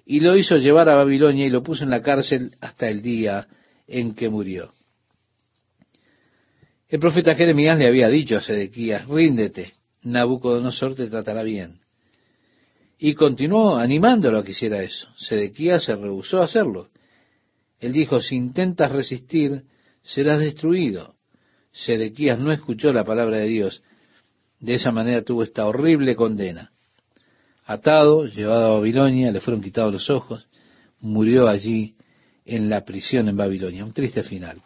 y 0.04 0.20
lo 0.20 0.36
hizo 0.36 0.56
llevar 0.56 0.88
a 0.88 0.96
Babilonia 0.96 1.46
y 1.46 1.50
lo 1.50 1.62
puso 1.62 1.84
en 1.84 1.90
la 1.90 2.02
cárcel 2.02 2.56
hasta 2.60 2.88
el 2.88 3.00
día 3.00 3.48
en 3.86 4.14
que 4.14 4.28
murió. 4.28 4.72
El 6.88 6.98
profeta 6.98 7.34
Jeremías 7.34 7.78
le 7.78 7.86
había 7.86 8.08
dicho 8.08 8.36
a 8.36 8.42
Sedequías, 8.42 9.06
ríndete, 9.06 9.74
Nabucodonosor 10.02 10.94
te 10.94 11.08
tratará 11.08 11.42
bien. 11.42 11.80
Y 12.98 13.14
continuó 13.14 13.76
animándolo 13.76 14.38
a 14.38 14.44
que 14.44 14.50
hiciera 14.50 14.82
eso. 14.82 15.08
Sedequías 15.16 15.84
se 15.84 15.96
rehusó 15.96 16.40
a 16.40 16.44
hacerlo. 16.44 16.88
Él 17.80 17.92
dijo, 17.92 18.20
si 18.20 18.36
intentas 18.36 18.92
resistir, 18.92 19.64
serás 20.02 20.40
destruido. 20.40 21.14
Sedequías 21.72 22.38
no 22.38 22.52
escuchó 22.52 22.92
la 22.92 23.04
palabra 23.04 23.38
de 23.38 23.46
Dios. 23.46 23.82
De 24.58 24.74
esa 24.74 24.92
manera 24.92 25.22
tuvo 25.22 25.42
esta 25.42 25.66
horrible 25.66 26.14
condena. 26.14 26.70
Atado, 27.64 28.26
llevado 28.26 28.66
a 28.66 28.78
Babilonia, 28.78 29.30
le 29.30 29.40
fueron 29.40 29.62
quitados 29.62 29.92
los 29.92 30.10
ojos, 30.10 30.46
murió 31.00 31.48
allí 31.48 31.94
en 32.44 32.68
la 32.68 32.84
prisión 32.84 33.28
en 33.28 33.36
Babilonia. 33.36 33.84
Un 33.84 33.92
triste 33.92 34.22
final. 34.22 34.60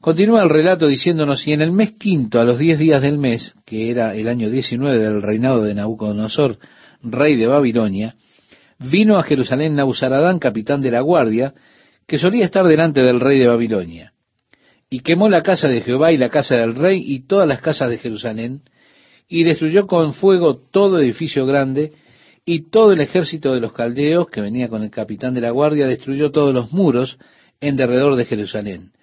Continúa 0.00 0.42
el 0.42 0.50
relato 0.50 0.86
diciéndonos, 0.86 1.46
y 1.46 1.52
en 1.52 1.62
el 1.62 1.72
mes 1.72 1.92
quinto, 1.92 2.40
a 2.40 2.44
los 2.44 2.58
diez 2.58 2.78
días 2.78 3.00
del 3.00 3.18
mes, 3.18 3.54
que 3.64 3.90
era 3.90 4.14
el 4.14 4.28
año 4.28 4.50
diecinueve 4.50 4.98
del 4.98 5.22
reinado 5.22 5.62
de 5.62 5.74
Nabucodonosor, 5.74 6.58
rey 7.02 7.36
de 7.36 7.46
Babilonia, 7.46 8.16
vino 8.90 9.18
a 9.18 9.22
Jerusalén 9.22 9.74
Nabuzaradán, 9.74 10.38
capitán 10.38 10.82
de 10.82 10.90
la 10.90 11.00
guardia, 11.00 11.54
que 12.06 12.18
solía 12.18 12.44
estar 12.44 12.66
delante 12.66 13.00
del 13.00 13.20
rey 13.20 13.38
de 13.38 13.46
Babilonia, 13.46 14.12
y 14.90 15.00
quemó 15.00 15.28
la 15.28 15.42
casa 15.42 15.68
de 15.68 15.80
Jehová 15.80 16.12
y 16.12 16.16
la 16.16 16.28
casa 16.28 16.56
del 16.56 16.74
rey 16.74 17.02
y 17.04 17.26
todas 17.26 17.48
las 17.48 17.60
casas 17.60 17.90
de 17.90 17.98
Jerusalén, 17.98 18.62
y 19.28 19.44
destruyó 19.44 19.86
con 19.86 20.14
fuego 20.14 20.56
todo 20.56 21.00
edificio 21.00 21.46
grande, 21.46 21.92
y 22.46 22.70
todo 22.70 22.92
el 22.92 23.00
ejército 23.00 23.54
de 23.54 23.60
los 23.60 23.72
caldeos, 23.72 24.28
que 24.28 24.42
venía 24.42 24.68
con 24.68 24.82
el 24.82 24.90
capitán 24.90 25.32
de 25.32 25.40
la 25.40 25.50
guardia, 25.50 25.86
destruyó 25.86 26.30
todos 26.30 26.52
los 26.52 26.72
muros 26.72 27.18
en 27.60 27.76
derredor 27.76 28.16
de 28.16 28.26
Jerusalén 28.26 28.94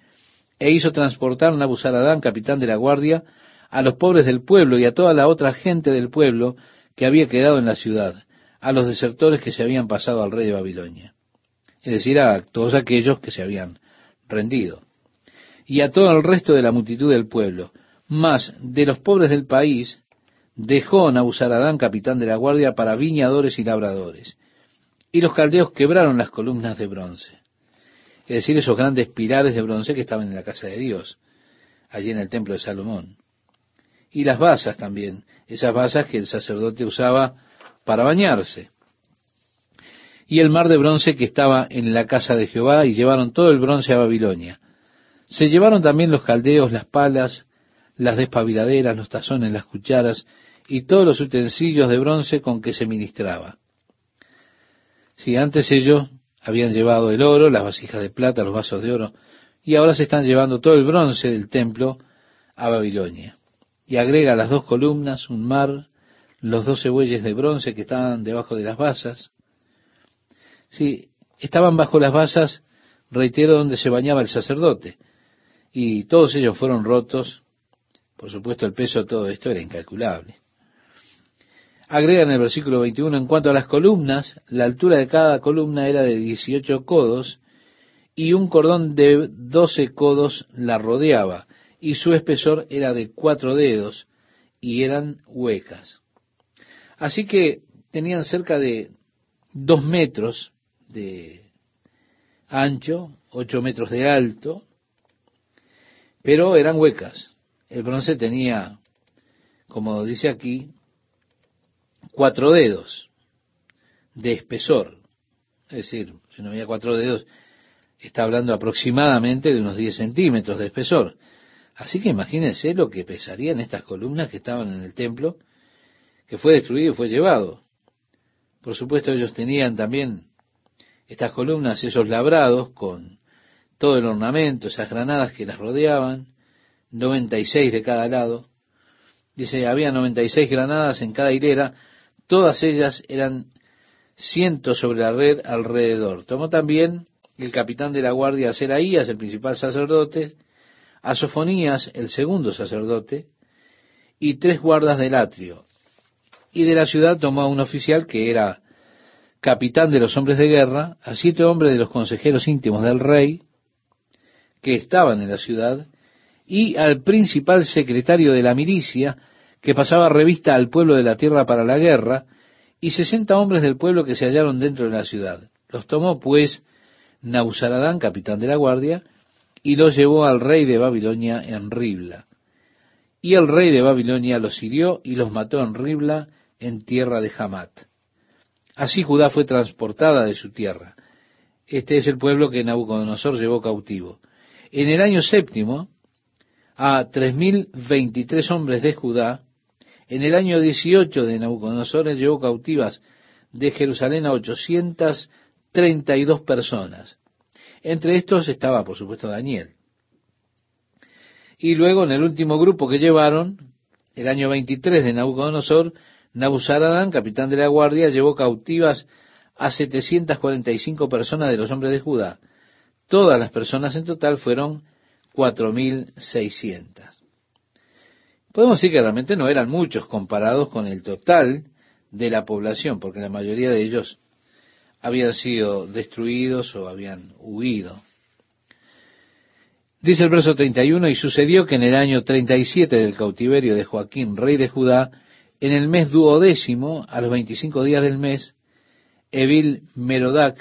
e 0.62 0.70
hizo 0.70 0.92
transportar 0.92 1.52
Nabuzaradán, 1.54 2.20
capitán 2.20 2.60
de 2.60 2.68
la 2.68 2.76
guardia, 2.76 3.24
a 3.68 3.82
los 3.82 3.94
pobres 3.94 4.26
del 4.26 4.44
pueblo 4.44 4.78
y 4.78 4.84
a 4.84 4.94
toda 4.94 5.12
la 5.12 5.26
otra 5.26 5.54
gente 5.54 5.90
del 5.90 6.08
pueblo 6.08 6.54
que 6.94 7.04
había 7.04 7.26
quedado 7.26 7.58
en 7.58 7.64
la 7.64 7.74
ciudad, 7.74 8.14
a 8.62 8.72
los 8.72 8.86
desertores 8.86 9.42
que 9.42 9.52
se 9.52 9.62
habían 9.62 9.86
pasado 9.88 10.22
al 10.22 10.30
rey 10.30 10.46
de 10.46 10.52
Babilonia, 10.52 11.14
es 11.82 11.92
decir, 11.92 12.18
a 12.18 12.42
todos 12.42 12.72
aquellos 12.72 13.20
que 13.20 13.30
se 13.30 13.42
habían 13.42 13.78
rendido, 14.26 14.80
y 15.66 15.82
a 15.82 15.90
todo 15.90 16.10
el 16.10 16.22
resto 16.22 16.54
de 16.54 16.62
la 16.62 16.72
multitud 16.72 17.10
del 17.10 17.28
pueblo. 17.28 17.72
Mas 18.08 18.54
de 18.60 18.86
los 18.86 18.98
pobres 18.98 19.28
del 19.30 19.46
país 19.46 20.02
dejó 20.56 21.12
Nabuzaradán, 21.12 21.76
capitán 21.76 22.18
de 22.18 22.26
la 22.26 22.36
guardia, 22.36 22.74
para 22.74 22.96
viñadores 22.96 23.58
y 23.58 23.64
labradores. 23.64 24.38
Y 25.12 25.20
los 25.20 25.34
caldeos 25.34 25.72
quebraron 25.72 26.18
las 26.18 26.30
columnas 26.30 26.78
de 26.78 26.86
bronce 26.86 27.42
es 28.26 28.36
decir, 28.36 28.56
esos 28.56 28.76
grandes 28.76 29.08
pilares 29.08 29.54
de 29.54 29.62
bronce 29.62 29.94
que 29.94 30.00
estaban 30.00 30.28
en 30.28 30.34
la 30.34 30.42
casa 30.42 30.66
de 30.66 30.78
Dios, 30.78 31.18
allí 31.90 32.10
en 32.10 32.18
el 32.18 32.28
templo 32.28 32.54
de 32.54 32.60
Salomón. 32.60 33.16
Y 34.10 34.24
las 34.24 34.38
basas 34.38 34.76
también, 34.76 35.24
esas 35.48 35.74
basas 35.74 36.06
que 36.06 36.18
el 36.18 36.26
sacerdote 36.26 36.84
usaba 36.84 37.34
para 37.84 38.04
bañarse. 38.04 38.70
Y 40.26 40.40
el 40.40 40.50
mar 40.50 40.68
de 40.68 40.78
bronce 40.78 41.16
que 41.16 41.24
estaba 41.24 41.66
en 41.68 41.92
la 41.92 42.06
casa 42.06 42.36
de 42.36 42.46
Jehová, 42.46 42.86
y 42.86 42.94
llevaron 42.94 43.32
todo 43.32 43.50
el 43.50 43.58
bronce 43.58 43.92
a 43.92 43.98
Babilonia. 43.98 44.60
Se 45.26 45.48
llevaron 45.48 45.82
también 45.82 46.10
los 46.10 46.22
caldeos 46.22 46.72
las 46.72 46.84
palas, 46.84 47.46
las 47.96 48.16
despabiladeras, 48.16 48.96
los 48.96 49.08
tazones, 49.08 49.52
las 49.52 49.64
cucharas, 49.64 50.26
y 50.68 50.82
todos 50.82 51.04
los 51.04 51.20
utensilios 51.20 51.88
de 51.90 51.98
bronce 51.98 52.40
con 52.40 52.62
que 52.62 52.72
se 52.72 52.86
ministraba. 52.86 53.58
Si 55.16 55.36
antes 55.36 55.70
ellos 55.70 56.08
habían 56.40 56.72
llevado 56.72 57.10
el 57.10 57.22
oro, 57.22 57.50
las 57.50 57.62
vasijas 57.62 58.00
de 58.00 58.10
plata, 58.10 58.42
los 58.42 58.54
vasos 58.54 58.82
de 58.82 58.92
oro, 58.92 59.12
y 59.62 59.76
ahora 59.76 59.94
se 59.94 60.04
están 60.04 60.24
llevando 60.24 60.60
todo 60.60 60.74
el 60.74 60.84
bronce 60.84 61.30
del 61.30 61.48
templo 61.48 61.98
a 62.56 62.68
Babilonia. 62.68 63.38
Y 63.86 63.96
agrega 63.96 64.34
las 64.34 64.50
dos 64.50 64.64
columnas, 64.64 65.30
un 65.30 65.44
mar, 65.44 65.86
los 66.42 66.66
doce 66.66 66.90
bueyes 66.90 67.22
de 67.22 67.32
bronce 67.32 67.74
que 67.74 67.82
estaban 67.82 68.24
debajo 68.24 68.56
de 68.56 68.64
las 68.64 68.76
basas. 68.76 69.30
Sí, 70.68 71.08
estaban 71.38 71.76
bajo 71.76 71.98
las 71.98 72.12
basas, 72.12 72.62
reitero, 73.10 73.54
donde 73.54 73.76
se 73.76 73.88
bañaba 73.88 74.20
el 74.20 74.28
sacerdote. 74.28 74.98
Y 75.72 76.04
todos 76.04 76.34
ellos 76.34 76.58
fueron 76.58 76.84
rotos. 76.84 77.42
Por 78.16 78.30
supuesto, 78.30 78.66
el 78.66 78.74
peso 78.74 79.00
de 79.00 79.06
todo 79.06 79.28
esto 79.28 79.50
era 79.50 79.60
incalculable. 79.60 80.36
Agrega 81.88 82.22
en 82.22 82.30
el 82.30 82.40
versículo 82.40 82.80
21, 82.80 83.16
en 83.16 83.26
cuanto 83.26 83.50
a 83.50 83.54
las 83.54 83.66
columnas, 83.66 84.40
la 84.48 84.64
altura 84.64 84.98
de 84.98 85.06
cada 85.06 85.40
columna 85.40 85.88
era 85.88 86.02
de 86.02 86.16
18 86.16 86.84
codos 86.84 87.38
y 88.14 88.32
un 88.32 88.48
cordón 88.48 88.94
de 88.94 89.28
12 89.30 89.94
codos 89.94 90.46
la 90.52 90.78
rodeaba 90.78 91.46
y 91.80 91.94
su 91.94 92.14
espesor 92.14 92.66
era 92.70 92.92
de 92.94 93.12
cuatro 93.12 93.54
dedos 93.54 94.06
y 94.60 94.84
eran 94.84 95.18
huecas. 95.26 96.01
Así 97.02 97.26
que 97.26 97.64
tenían 97.90 98.22
cerca 98.22 98.60
de 98.60 98.92
dos 99.52 99.82
metros 99.82 100.52
de 100.88 101.42
ancho, 102.46 103.18
ocho 103.30 103.60
metros 103.60 103.90
de 103.90 104.08
alto, 104.08 104.62
pero 106.22 106.54
eran 106.54 106.78
huecas. 106.78 107.34
El 107.68 107.82
bronce 107.82 108.14
tenía, 108.14 108.78
como 109.66 110.04
dice 110.04 110.28
aquí, 110.28 110.70
cuatro 112.12 112.52
dedos 112.52 113.10
de 114.14 114.34
espesor. 114.34 114.96
Es 115.70 115.78
decir, 115.78 116.14
si 116.36 116.42
no 116.42 116.50
había 116.50 116.66
cuatro 116.66 116.96
dedos, 116.96 117.26
está 117.98 118.22
hablando 118.22 118.54
aproximadamente 118.54 119.52
de 119.52 119.60
unos 119.60 119.76
10 119.76 119.96
centímetros 119.96 120.56
de 120.56 120.66
espesor. 120.66 121.16
Así 121.74 122.00
que 122.00 122.10
imagínense 122.10 122.74
lo 122.74 122.88
que 122.88 123.02
pesarían 123.02 123.58
estas 123.58 123.82
columnas 123.82 124.28
que 124.28 124.36
estaban 124.36 124.72
en 124.72 124.84
el 124.84 124.94
templo, 124.94 125.38
que 126.32 126.38
fue 126.38 126.54
destruido 126.54 126.94
y 126.94 126.96
fue 126.96 127.10
llevado. 127.10 127.60
Por 128.62 128.74
supuesto, 128.74 129.12
ellos 129.12 129.34
tenían 129.34 129.76
también 129.76 130.28
estas 131.06 131.32
columnas, 131.32 131.84
esos 131.84 132.08
labrados 132.08 132.70
con 132.70 133.18
todo 133.76 133.98
el 133.98 134.06
ornamento, 134.06 134.68
esas 134.68 134.88
granadas 134.88 135.34
que 135.34 135.44
las 135.44 135.58
rodeaban, 135.58 136.28
96 136.90 137.70
de 137.70 137.82
cada 137.82 138.08
lado. 138.08 138.48
Dice, 139.36 139.66
había 139.66 139.92
96 139.92 140.50
granadas 140.50 141.02
en 141.02 141.12
cada 141.12 141.32
hilera, 141.32 141.74
todas 142.26 142.62
ellas 142.62 143.02
eran 143.10 143.52
cientos 144.16 144.78
sobre 144.78 145.00
la 145.00 145.12
red 145.12 145.42
alrededor. 145.44 146.24
Tomó 146.24 146.48
también 146.48 147.04
el 147.36 147.52
capitán 147.52 147.92
de 147.92 148.00
la 148.00 148.12
guardia 148.12 148.54
Seraías, 148.54 149.06
el 149.06 149.18
principal 149.18 149.54
sacerdote, 149.54 150.36
a 151.02 151.12
el 151.92 152.08
segundo 152.08 152.54
sacerdote, 152.54 153.26
y 154.18 154.36
tres 154.36 154.62
guardas 154.62 154.96
del 154.96 155.14
atrio. 155.14 155.66
Y 156.52 156.64
de 156.64 156.74
la 156.74 156.86
ciudad 156.86 157.18
tomó 157.18 157.40
a 157.40 157.48
un 157.48 157.60
oficial 157.60 158.06
que 158.06 158.30
era 158.30 158.60
capitán 159.40 159.90
de 159.90 159.98
los 159.98 160.16
hombres 160.16 160.38
de 160.38 160.46
guerra, 160.46 160.96
a 161.02 161.16
siete 161.16 161.42
hombres 161.44 161.72
de 161.72 161.78
los 161.78 161.90
consejeros 161.90 162.46
íntimos 162.46 162.82
del 162.84 163.00
rey, 163.00 163.42
que 164.62 164.74
estaban 164.74 165.20
en 165.20 165.30
la 165.30 165.38
ciudad, 165.38 165.88
y 166.46 166.76
al 166.76 167.02
principal 167.02 167.64
secretario 167.64 168.32
de 168.32 168.42
la 168.42 168.54
milicia, 168.54 169.16
que 169.60 169.74
pasaba 169.74 170.08
revista 170.08 170.54
al 170.54 170.68
pueblo 170.68 170.94
de 170.94 171.02
la 171.02 171.16
tierra 171.16 171.44
para 171.46 171.64
la 171.64 171.78
guerra, 171.78 172.26
y 172.80 172.90
sesenta 172.90 173.38
hombres 173.38 173.62
del 173.62 173.76
pueblo 173.76 174.04
que 174.04 174.14
se 174.14 174.26
hallaron 174.26 174.58
dentro 174.58 174.84
de 174.84 174.92
la 174.92 175.04
ciudad. 175.04 175.50
Los 175.68 175.86
tomó, 175.86 176.20
pues, 176.20 176.62
Nausaradán, 177.22 177.98
capitán 177.98 178.38
de 178.38 178.48
la 178.48 178.56
guardia, 178.56 179.02
y 179.62 179.76
los 179.76 179.96
llevó 179.96 180.24
al 180.24 180.40
rey 180.40 180.64
de 180.64 180.78
Babilonia 180.78 181.42
en 181.42 181.70
Ribla. 181.70 182.26
Y 183.20 183.34
el 183.34 183.46
rey 183.46 183.70
de 183.70 183.80
Babilonia 183.80 184.38
los 184.38 184.60
hirió 184.62 185.00
y 185.04 185.14
los 185.14 185.30
mató 185.30 185.62
en 185.62 185.74
Ribla, 185.74 186.28
en 186.62 186.84
tierra 186.84 187.20
de 187.20 187.32
Hamat. 187.36 187.70
Así 188.76 189.02
Judá 189.02 189.30
fue 189.30 189.44
transportada 189.44 190.24
de 190.24 190.34
su 190.34 190.52
tierra. 190.52 190.94
Este 191.66 191.96
es 191.96 192.06
el 192.06 192.18
pueblo 192.18 192.50
que 192.50 192.64
Nabucodonosor 192.64 193.38
llevó 193.38 193.60
cautivo. 193.60 194.20
En 194.70 194.88
el 194.88 195.00
año 195.02 195.22
séptimo, 195.22 195.88
a 196.76 197.08
tres 197.10 197.34
mil 197.34 197.68
veintitrés 197.88 198.50
hombres 198.50 198.82
de 198.82 198.94
Judá, 198.94 199.42
en 200.08 200.22
el 200.22 200.34
año 200.34 200.60
dieciocho 200.60 201.24
de 201.24 201.38
Nabucodonosor 201.38 202.08
él 202.08 202.18
llevó 202.18 202.40
cautivas 202.40 203.02
de 203.52 203.70
Jerusalén 203.70 204.26
a 204.26 204.32
ochocientas 204.32 205.28
treinta 205.72 206.16
y 206.16 206.24
dos 206.24 206.42
personas. 206.42 207.18
Entre 207.82 208.16
estos 208.16 208.48
estaba, 208.48 208.84
por 208.84 208.96
supuesto, 208.96 209.28
Daniel. 209.28 209.70
Y 211.58 211.74
luego, 211.74 212.04
en 212.04 212.12
el 212.12 212.22
último 212.22 212.58
grupo 212.58 212.88
que 212.88 212.98
llevaron, 212.98 213.56
el 214.14 214.28
año 214.28 214.48
23 214.48 215.04
de 215.04 215.12
Nabucodonosor, 215.12 215.92
Nabuzaradán, 216.34 217.10
capitán 217.10 217.50
de 217.50 217.56
la 217.56 217.66
guardia, 217.66 218.08
llevó 218.08 218.34
cautivas 218.34 219.06
a 219.56 219.70
745 219.70 221.08
personas 221.08 221.50
de 221.50 221.56
los 221.56 221.70
hombres 221.70 221.92
de 221.92 222.00
Judá. 222.00 222.38
Todas 223.08 223.38
las 223.38 223.50
personas 223.50 223.94
en 223.96 224.04
total 224.04 224.38
fueron 224.38 224.82
4.600. 225.34 227.22
Podemos 228.52 228.78
decir 228.78 228.92
que 228.92 229.00
realmente 229.00 229.36
no 229.36 229.48
eran 229.48 229.68
muchos 229.68 230.06
comparados 230.06 230.68
con 230.68 230.86
el 230.86 231.02
total 231.02 231.64
de 232.10 232.30
la 232.30 232.44
población, 232.44 233.00
porque 233.00 233.20
la 233.20 233.30
mayoría 233.30 233.70
de 233.70 233.82
ellos 233.82 234.18
habían 235.00 235.34
sido 235.34 235.86
destruidos 235.86 236.74
o 236.76 236.88
habían 236.88 237.32
huido. 237.38 238.00
Dice 240.00 240.24
el 240.24 240.30
verso 240.30 240.54
31, 240.54 241.08
y 241.08 241.14
sucedió 241.14 241.64
que 241.64 241.76
en 241.76 241.84
el 241.84 241.94
año 241.94 242.24
37 242.24 242.96
del 242.96 243.14
cautiverio 243.14 243.74
de 243.74 243.84
Joaquín, 243.84 244.36
rey 244.36 244.56
de 244.56 244.68
Judá, 244.68 245.10
en 245.62 245.70
el 245.70 245.86
mes 245.86 246.10
duodécimo, 246.10 247.06
a 247.08 247.20
los 247.20 247.30
25 247.30 247.84
días 247.84 248.02
del 248.02 248.18
mes, 248.18 248.56
Evil 249.30 249.82
Merodac, 249.94 250.58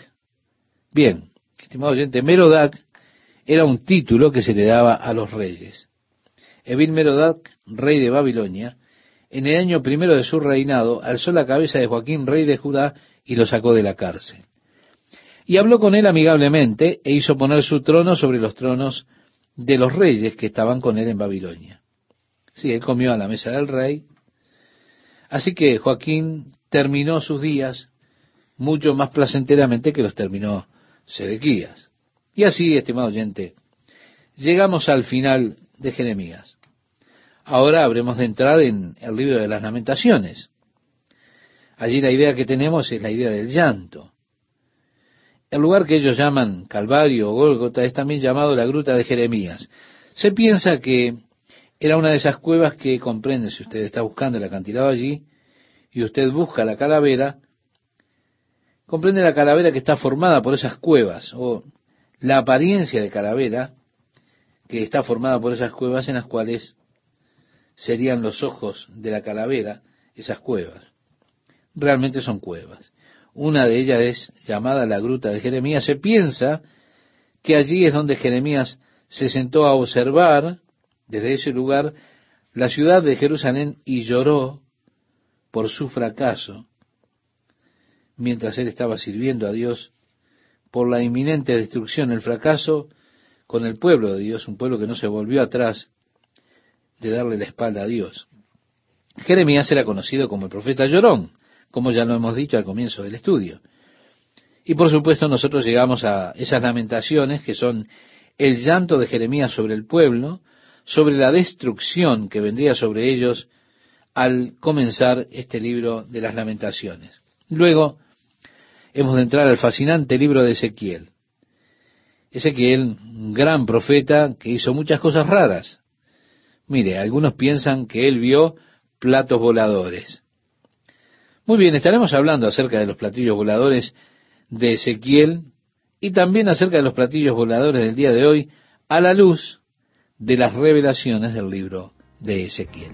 bien, 0.91 1.31
estimado 1.59 1.93
oyente, 1.93 2.21
Merodac 2.21 2.85
era 3.47 3.65
un 3.65 3.83
título 3.83 4.31
que 4.31 4.43
se 4.43 4.53
le 4.53 4.63
daba 4.63 4.93
a 4.93 5.11
los 5.15 5.31
reyes. 5.31 5.89
Evil 6.63 6.91
Merodac, 6.91 7.49
rey 7.65 7.99
de 7.99 8.11
Babilonia, 8.11 8.77
en 9.31 9.47
el 9.47 9.57
año 9.57 9.81
primero 9.81 10.15
de 10.15 10.23
su 10.23 10.39
reinado, 10.39 11.01
alzó 11.01 11.31
la 11.31 11.47
cabeza 11.47 11.79
de 11.79 11.87
Joaquín, 11.87 12.27
rey 12.27 12.45
de 12.45 12.57
Judá, 12.57 12.93
y 13.25 13.35
lo 13.35 13.47
sacó 13.47 13.73
de 13.73 13.81
la 13.81 13.95
cárcel. 13.95 14.41
Y 15.47 15.57
habló 15.57 15.79
con 15.79 15.95
él 15.95 16.05
amigablemente 16.05 17.01
e 17.03 17.11
hizo 17.11 17.35
poner 17.35 17.63
su 17.63 17.81
trono 17.81 18.15
sobre 18.15 18.39
los 18.39 18.53
tronos 18.53 19.07
de 19.55 19.79
los 19.79 19.95
reyes 19.95 20.35
que 20.35 20.45
estaban 20.45 20.79
con 20.79 20.99
él 20.99 21.07
en 21.07 21.17
Babilonia. 21.17 21.81
Sí, 22.53 22.71
él 22.71 22.81
comió 22.81 23.11
a 23.11 23.17
la 23.17 23.27
mesa 23.27 23.49
del 23.49 23.67
rey. 23.67 24.05
Así 25.31 25.53
que 25.53 25.77
Joaquín 25.77 26.51
terminó 26.69 27.21
sus 27.21 27.41
días 27.41 27.87
mucho 28.57 28.93
más 28.93 29.11
placenteramente 29.11 29.93
que 29.93 30.03
los 30.03 30.13
terminó 30.13 30.67
Sedequías. 31.05 31.89
Y 32.35 32.43
así, 32.43 32.75
estimado 32.75 33.07
oyente, 33.07 33.55
llegamos 34.35 34.89
al 34.89 35.05
final 35.05 35.55
de 35.77 35.93
Jeremías. 35.93 36.57
Ahora 37.45 37.85
habremos 37.85 38.17
de 38.17 38.25
entrar 38.25 38.59
en 38.59 38.97
el 38.99 39.15
libro 39.15 39.39
de 39.39 39.47
las 39.47 39.61
lamentaciones. 39.61 40.49
Allí 41.77 42.01
la 42.01 42.11
idea 42.11 42.35
que 42.35 42.45
tenemos 42.45 42.91
es 42.91 43.01
la 43.01 43.09
idea 43.09 43.29
del 43.29 43.47
llanto. 43.47 44.11
El 45.49 45.61
lugar 45.61 45.85
que 45.85 45.95
ellos 45.95 46.17
llaman 46.17 46.65
Calvario 46.65 47.31
o 47.31 47.35
Gólgota 47.35 47.85
es 47.85 47.93
también 47.93 48.19
llamado 48.19 48.53
la 48.53 48.65
Gruta 48.65 48.95
de 48.95 49.05
Jeremías. 49.05 49.69
Se 50.13 50.33
piensa 50.33 50.79
que 50.79 51.15
era 51.81 51.97
una 51.97 52.11
de 52.11 52.17
esas 52.17 52.37
cuevas 52.37 52.75
que 52.75 52.99
comprende, 52.99 53.49
si 53.49 53.63
usted 53.63 53.81
está 53.81 54.01
buscando 54.01 54.37
el 54.37 54.43
acantilado 54.43 54.87
allí, 54.87 55.25
y 55.91 56.03
usted 56.03 56.31
busca 56.31 56.63
la 56.63 56.77
calavera, 56.77 57.39
comprende 58.85 59.21
la 59.21 59.33
calavera 59.33 59.71
que 59.71 59.79
está 59.79 59.97
formada 59.97 60.41
por 60.41 60.53
esas 60.53 60.77
cuevas, 60.77 61.33
o 61.35 61.63
la 62.19 62.37
apariencia 62.37 63.01
de 63.01 63.09
calavera 63.09 63.73
que 64.69 64.83
está 64.83 65.03
formada 65.03 65.39
por 65.41 65.51
esas 65.51 65.71
cuevas 65.71 66.07
en 66.07 66.15
las 66.15 66.27
cuales 66.27 66.75
serían 67.75 68.21
los 68.21 68.43
ojos 68.43 68.87
de 68.95 69.11
la 69.11 69.21
calavera, 69.21 69.81
esas 70.15 70.39
cuevas 70.39 70.91
realmente 71.75 72.21
son 72.21 72.39
cuevas. 72.39 72.91
Una 73.33 73.65
de 73.65 73.79
ellas 73.79 74.01
es 74.01 74.33
llamada 74.45 74.85
la 74.85 74.99
Gruta 74.99 75.29
de 75.29 75.39
Jeremías. 75.39 75.85
Se 75.85 75.95
piensa 75.95 76.61
que 77.41 77.55
allí 77.55 77.85
es 77.85 77.93
donde 77.93 78.15
Jeremías 78.15 78.77
se 79.07 79.29
sentó 79.29 79.65
a 79.65 79.73
observar 79.73 80.57
desde 81.11 81.33
ese 81.33 81.51
lugar 81.51 81.93
la 82.53 82.69
ciudad 82.69 83.03
de 83.03 83.15
Jerusalén 83.15 83.77
y 83.85 84.03
lloró 84.03 84.61
por 85.51 85.69
su 85.69 85.89
fracaso 85.89 86.67
mientras 88.17 88.57
él 88.57 88.67
estaba 88.67 88.97
sirviendo 88.97 89.47
a 89.47 89.51
Dios 89.51 89.91
por 90.69 90.89
la 90.89 91.01
inminente 91.01 91.55
destrucción, 91.55 92.11
el 92.11 92.21
fracaso 92.21 92.87
con 93.45 93.65
el 93.65 93.77
pueblo 93.77 94.13
de 94.13 94.21
Dios, 94.21 94.47
un 94.47 94.57
pueblo 94.57 94.79
que 94.79 94.87
no 94.87 94.95
se 94.95 95.07
volvió 95.07 95.41
atrás 95.41 95.89
de 96.99 97.09
darle 97.09 97.37
la 97.37 97.45
espalda 97.45 97.83
a 97.83 97.87
Dios. 97.87 98.27
Jeremías 99.25 99.71
era 99.71 99.83
conocido 99.83 100.29
como 100.29 100.45
el 100.45 100.51
profeta 100.51 100.85
llorón 100.85 101.31
como 101.71 101.91
ya 101.91 102.05
lo 102.05 102.15
hemos 102.15 102.35
dicho 102.35 102.57
al 102.57 102.65
comienzo 102.65 103.01
del 103.01 103.15
estudio. 103.15 103.61
Y 104.63 104.75
por 104.75 104.91
supuesto 104.91 105.27
nosotros 105.27 105.65
llegamos 105.65 106.03
a 106.03 106.31
esas 106.31 106.61
lamentaciones 106.61 107.41
que 107.41 107.55
son 107.55 107.87
el 108.37 108.57
llanto 108.57 108.97
de 108.97 109.07
Jeremías 109.07 109.51
sobre 109.51 109.73
el 109.73 109.87
pueblo, 109.87 110.41
sobre 110.91 111.15
la 111.15 111.31
destrucción 111.31 112.27
que 112.27 112.41
vendría 112.41 112.75
sobre 112.75 113.13
ellos 113.13 113.47
al 114.13 114.55
comenzar 114.59 115.25
este 115.31 115.61
libro 115.61 116.03
de 116.03 116.19
las 116.19 116.35
lamentaciones. 116.35 117.21
Luego 117.47 117.97
hemos 118.93 119.15
de 119.15 119.21
entrar 119.21 119.47
al 119.47 119.57
fascinante 119.57 120.17
libro 120.17 120.43
de 120.43 120.51
Ezequiel. 120.51 121.07
Ezequiel, 122.29 122.81
un 122.81 123.31
gran 123.31 123.65
profeta 123.65 124.35
que 124.37 124.49
hizo 124.49 124.73
muchas 124.73 124.99
cosas 124.99 125.27
raras. 125.27 125.79
Mire, 126.67 126.97
algunos 126.97 127.35
piensan 127.35 127.87
que 127.87 128.09
él 128.09 128.19
vio 128.19 128.55
platos 128.99 129.39
voladores. 129.39 130.23
Muy 131.45 131.57
bien, 131.57 131.73
estaremos 131.73 132.13
hablando 132.13 132.47
acerca 132.47 132.79
de 132.79 132.85
los 132.85 132.97
platillos 132.97 133.37
voladores 133.37 133.95
de 134.49 134.73
Ezequiel 134.73 135.39
y 136.01 136.11
también 136.11 136.49
acerca 136.49 136.75
de 136.75 136.83
los 136.83 136.93
platillos 136.93 137.33
voladores 137.33 137.81
del 137.81 137.95
día 137.95 138.11
de 138.11 138.25
hoy 138.25 138.49
a 138.89 138.99
la 138.99 139.13
luz 139.13 139.60
de 140.21 140.37
las 140.37 140.53
revelaciones 140.53 141.33
del 141.33 141.49
libro 141.49 141.93
de 142.19 142.45
Ezequiel. 142.45 142.91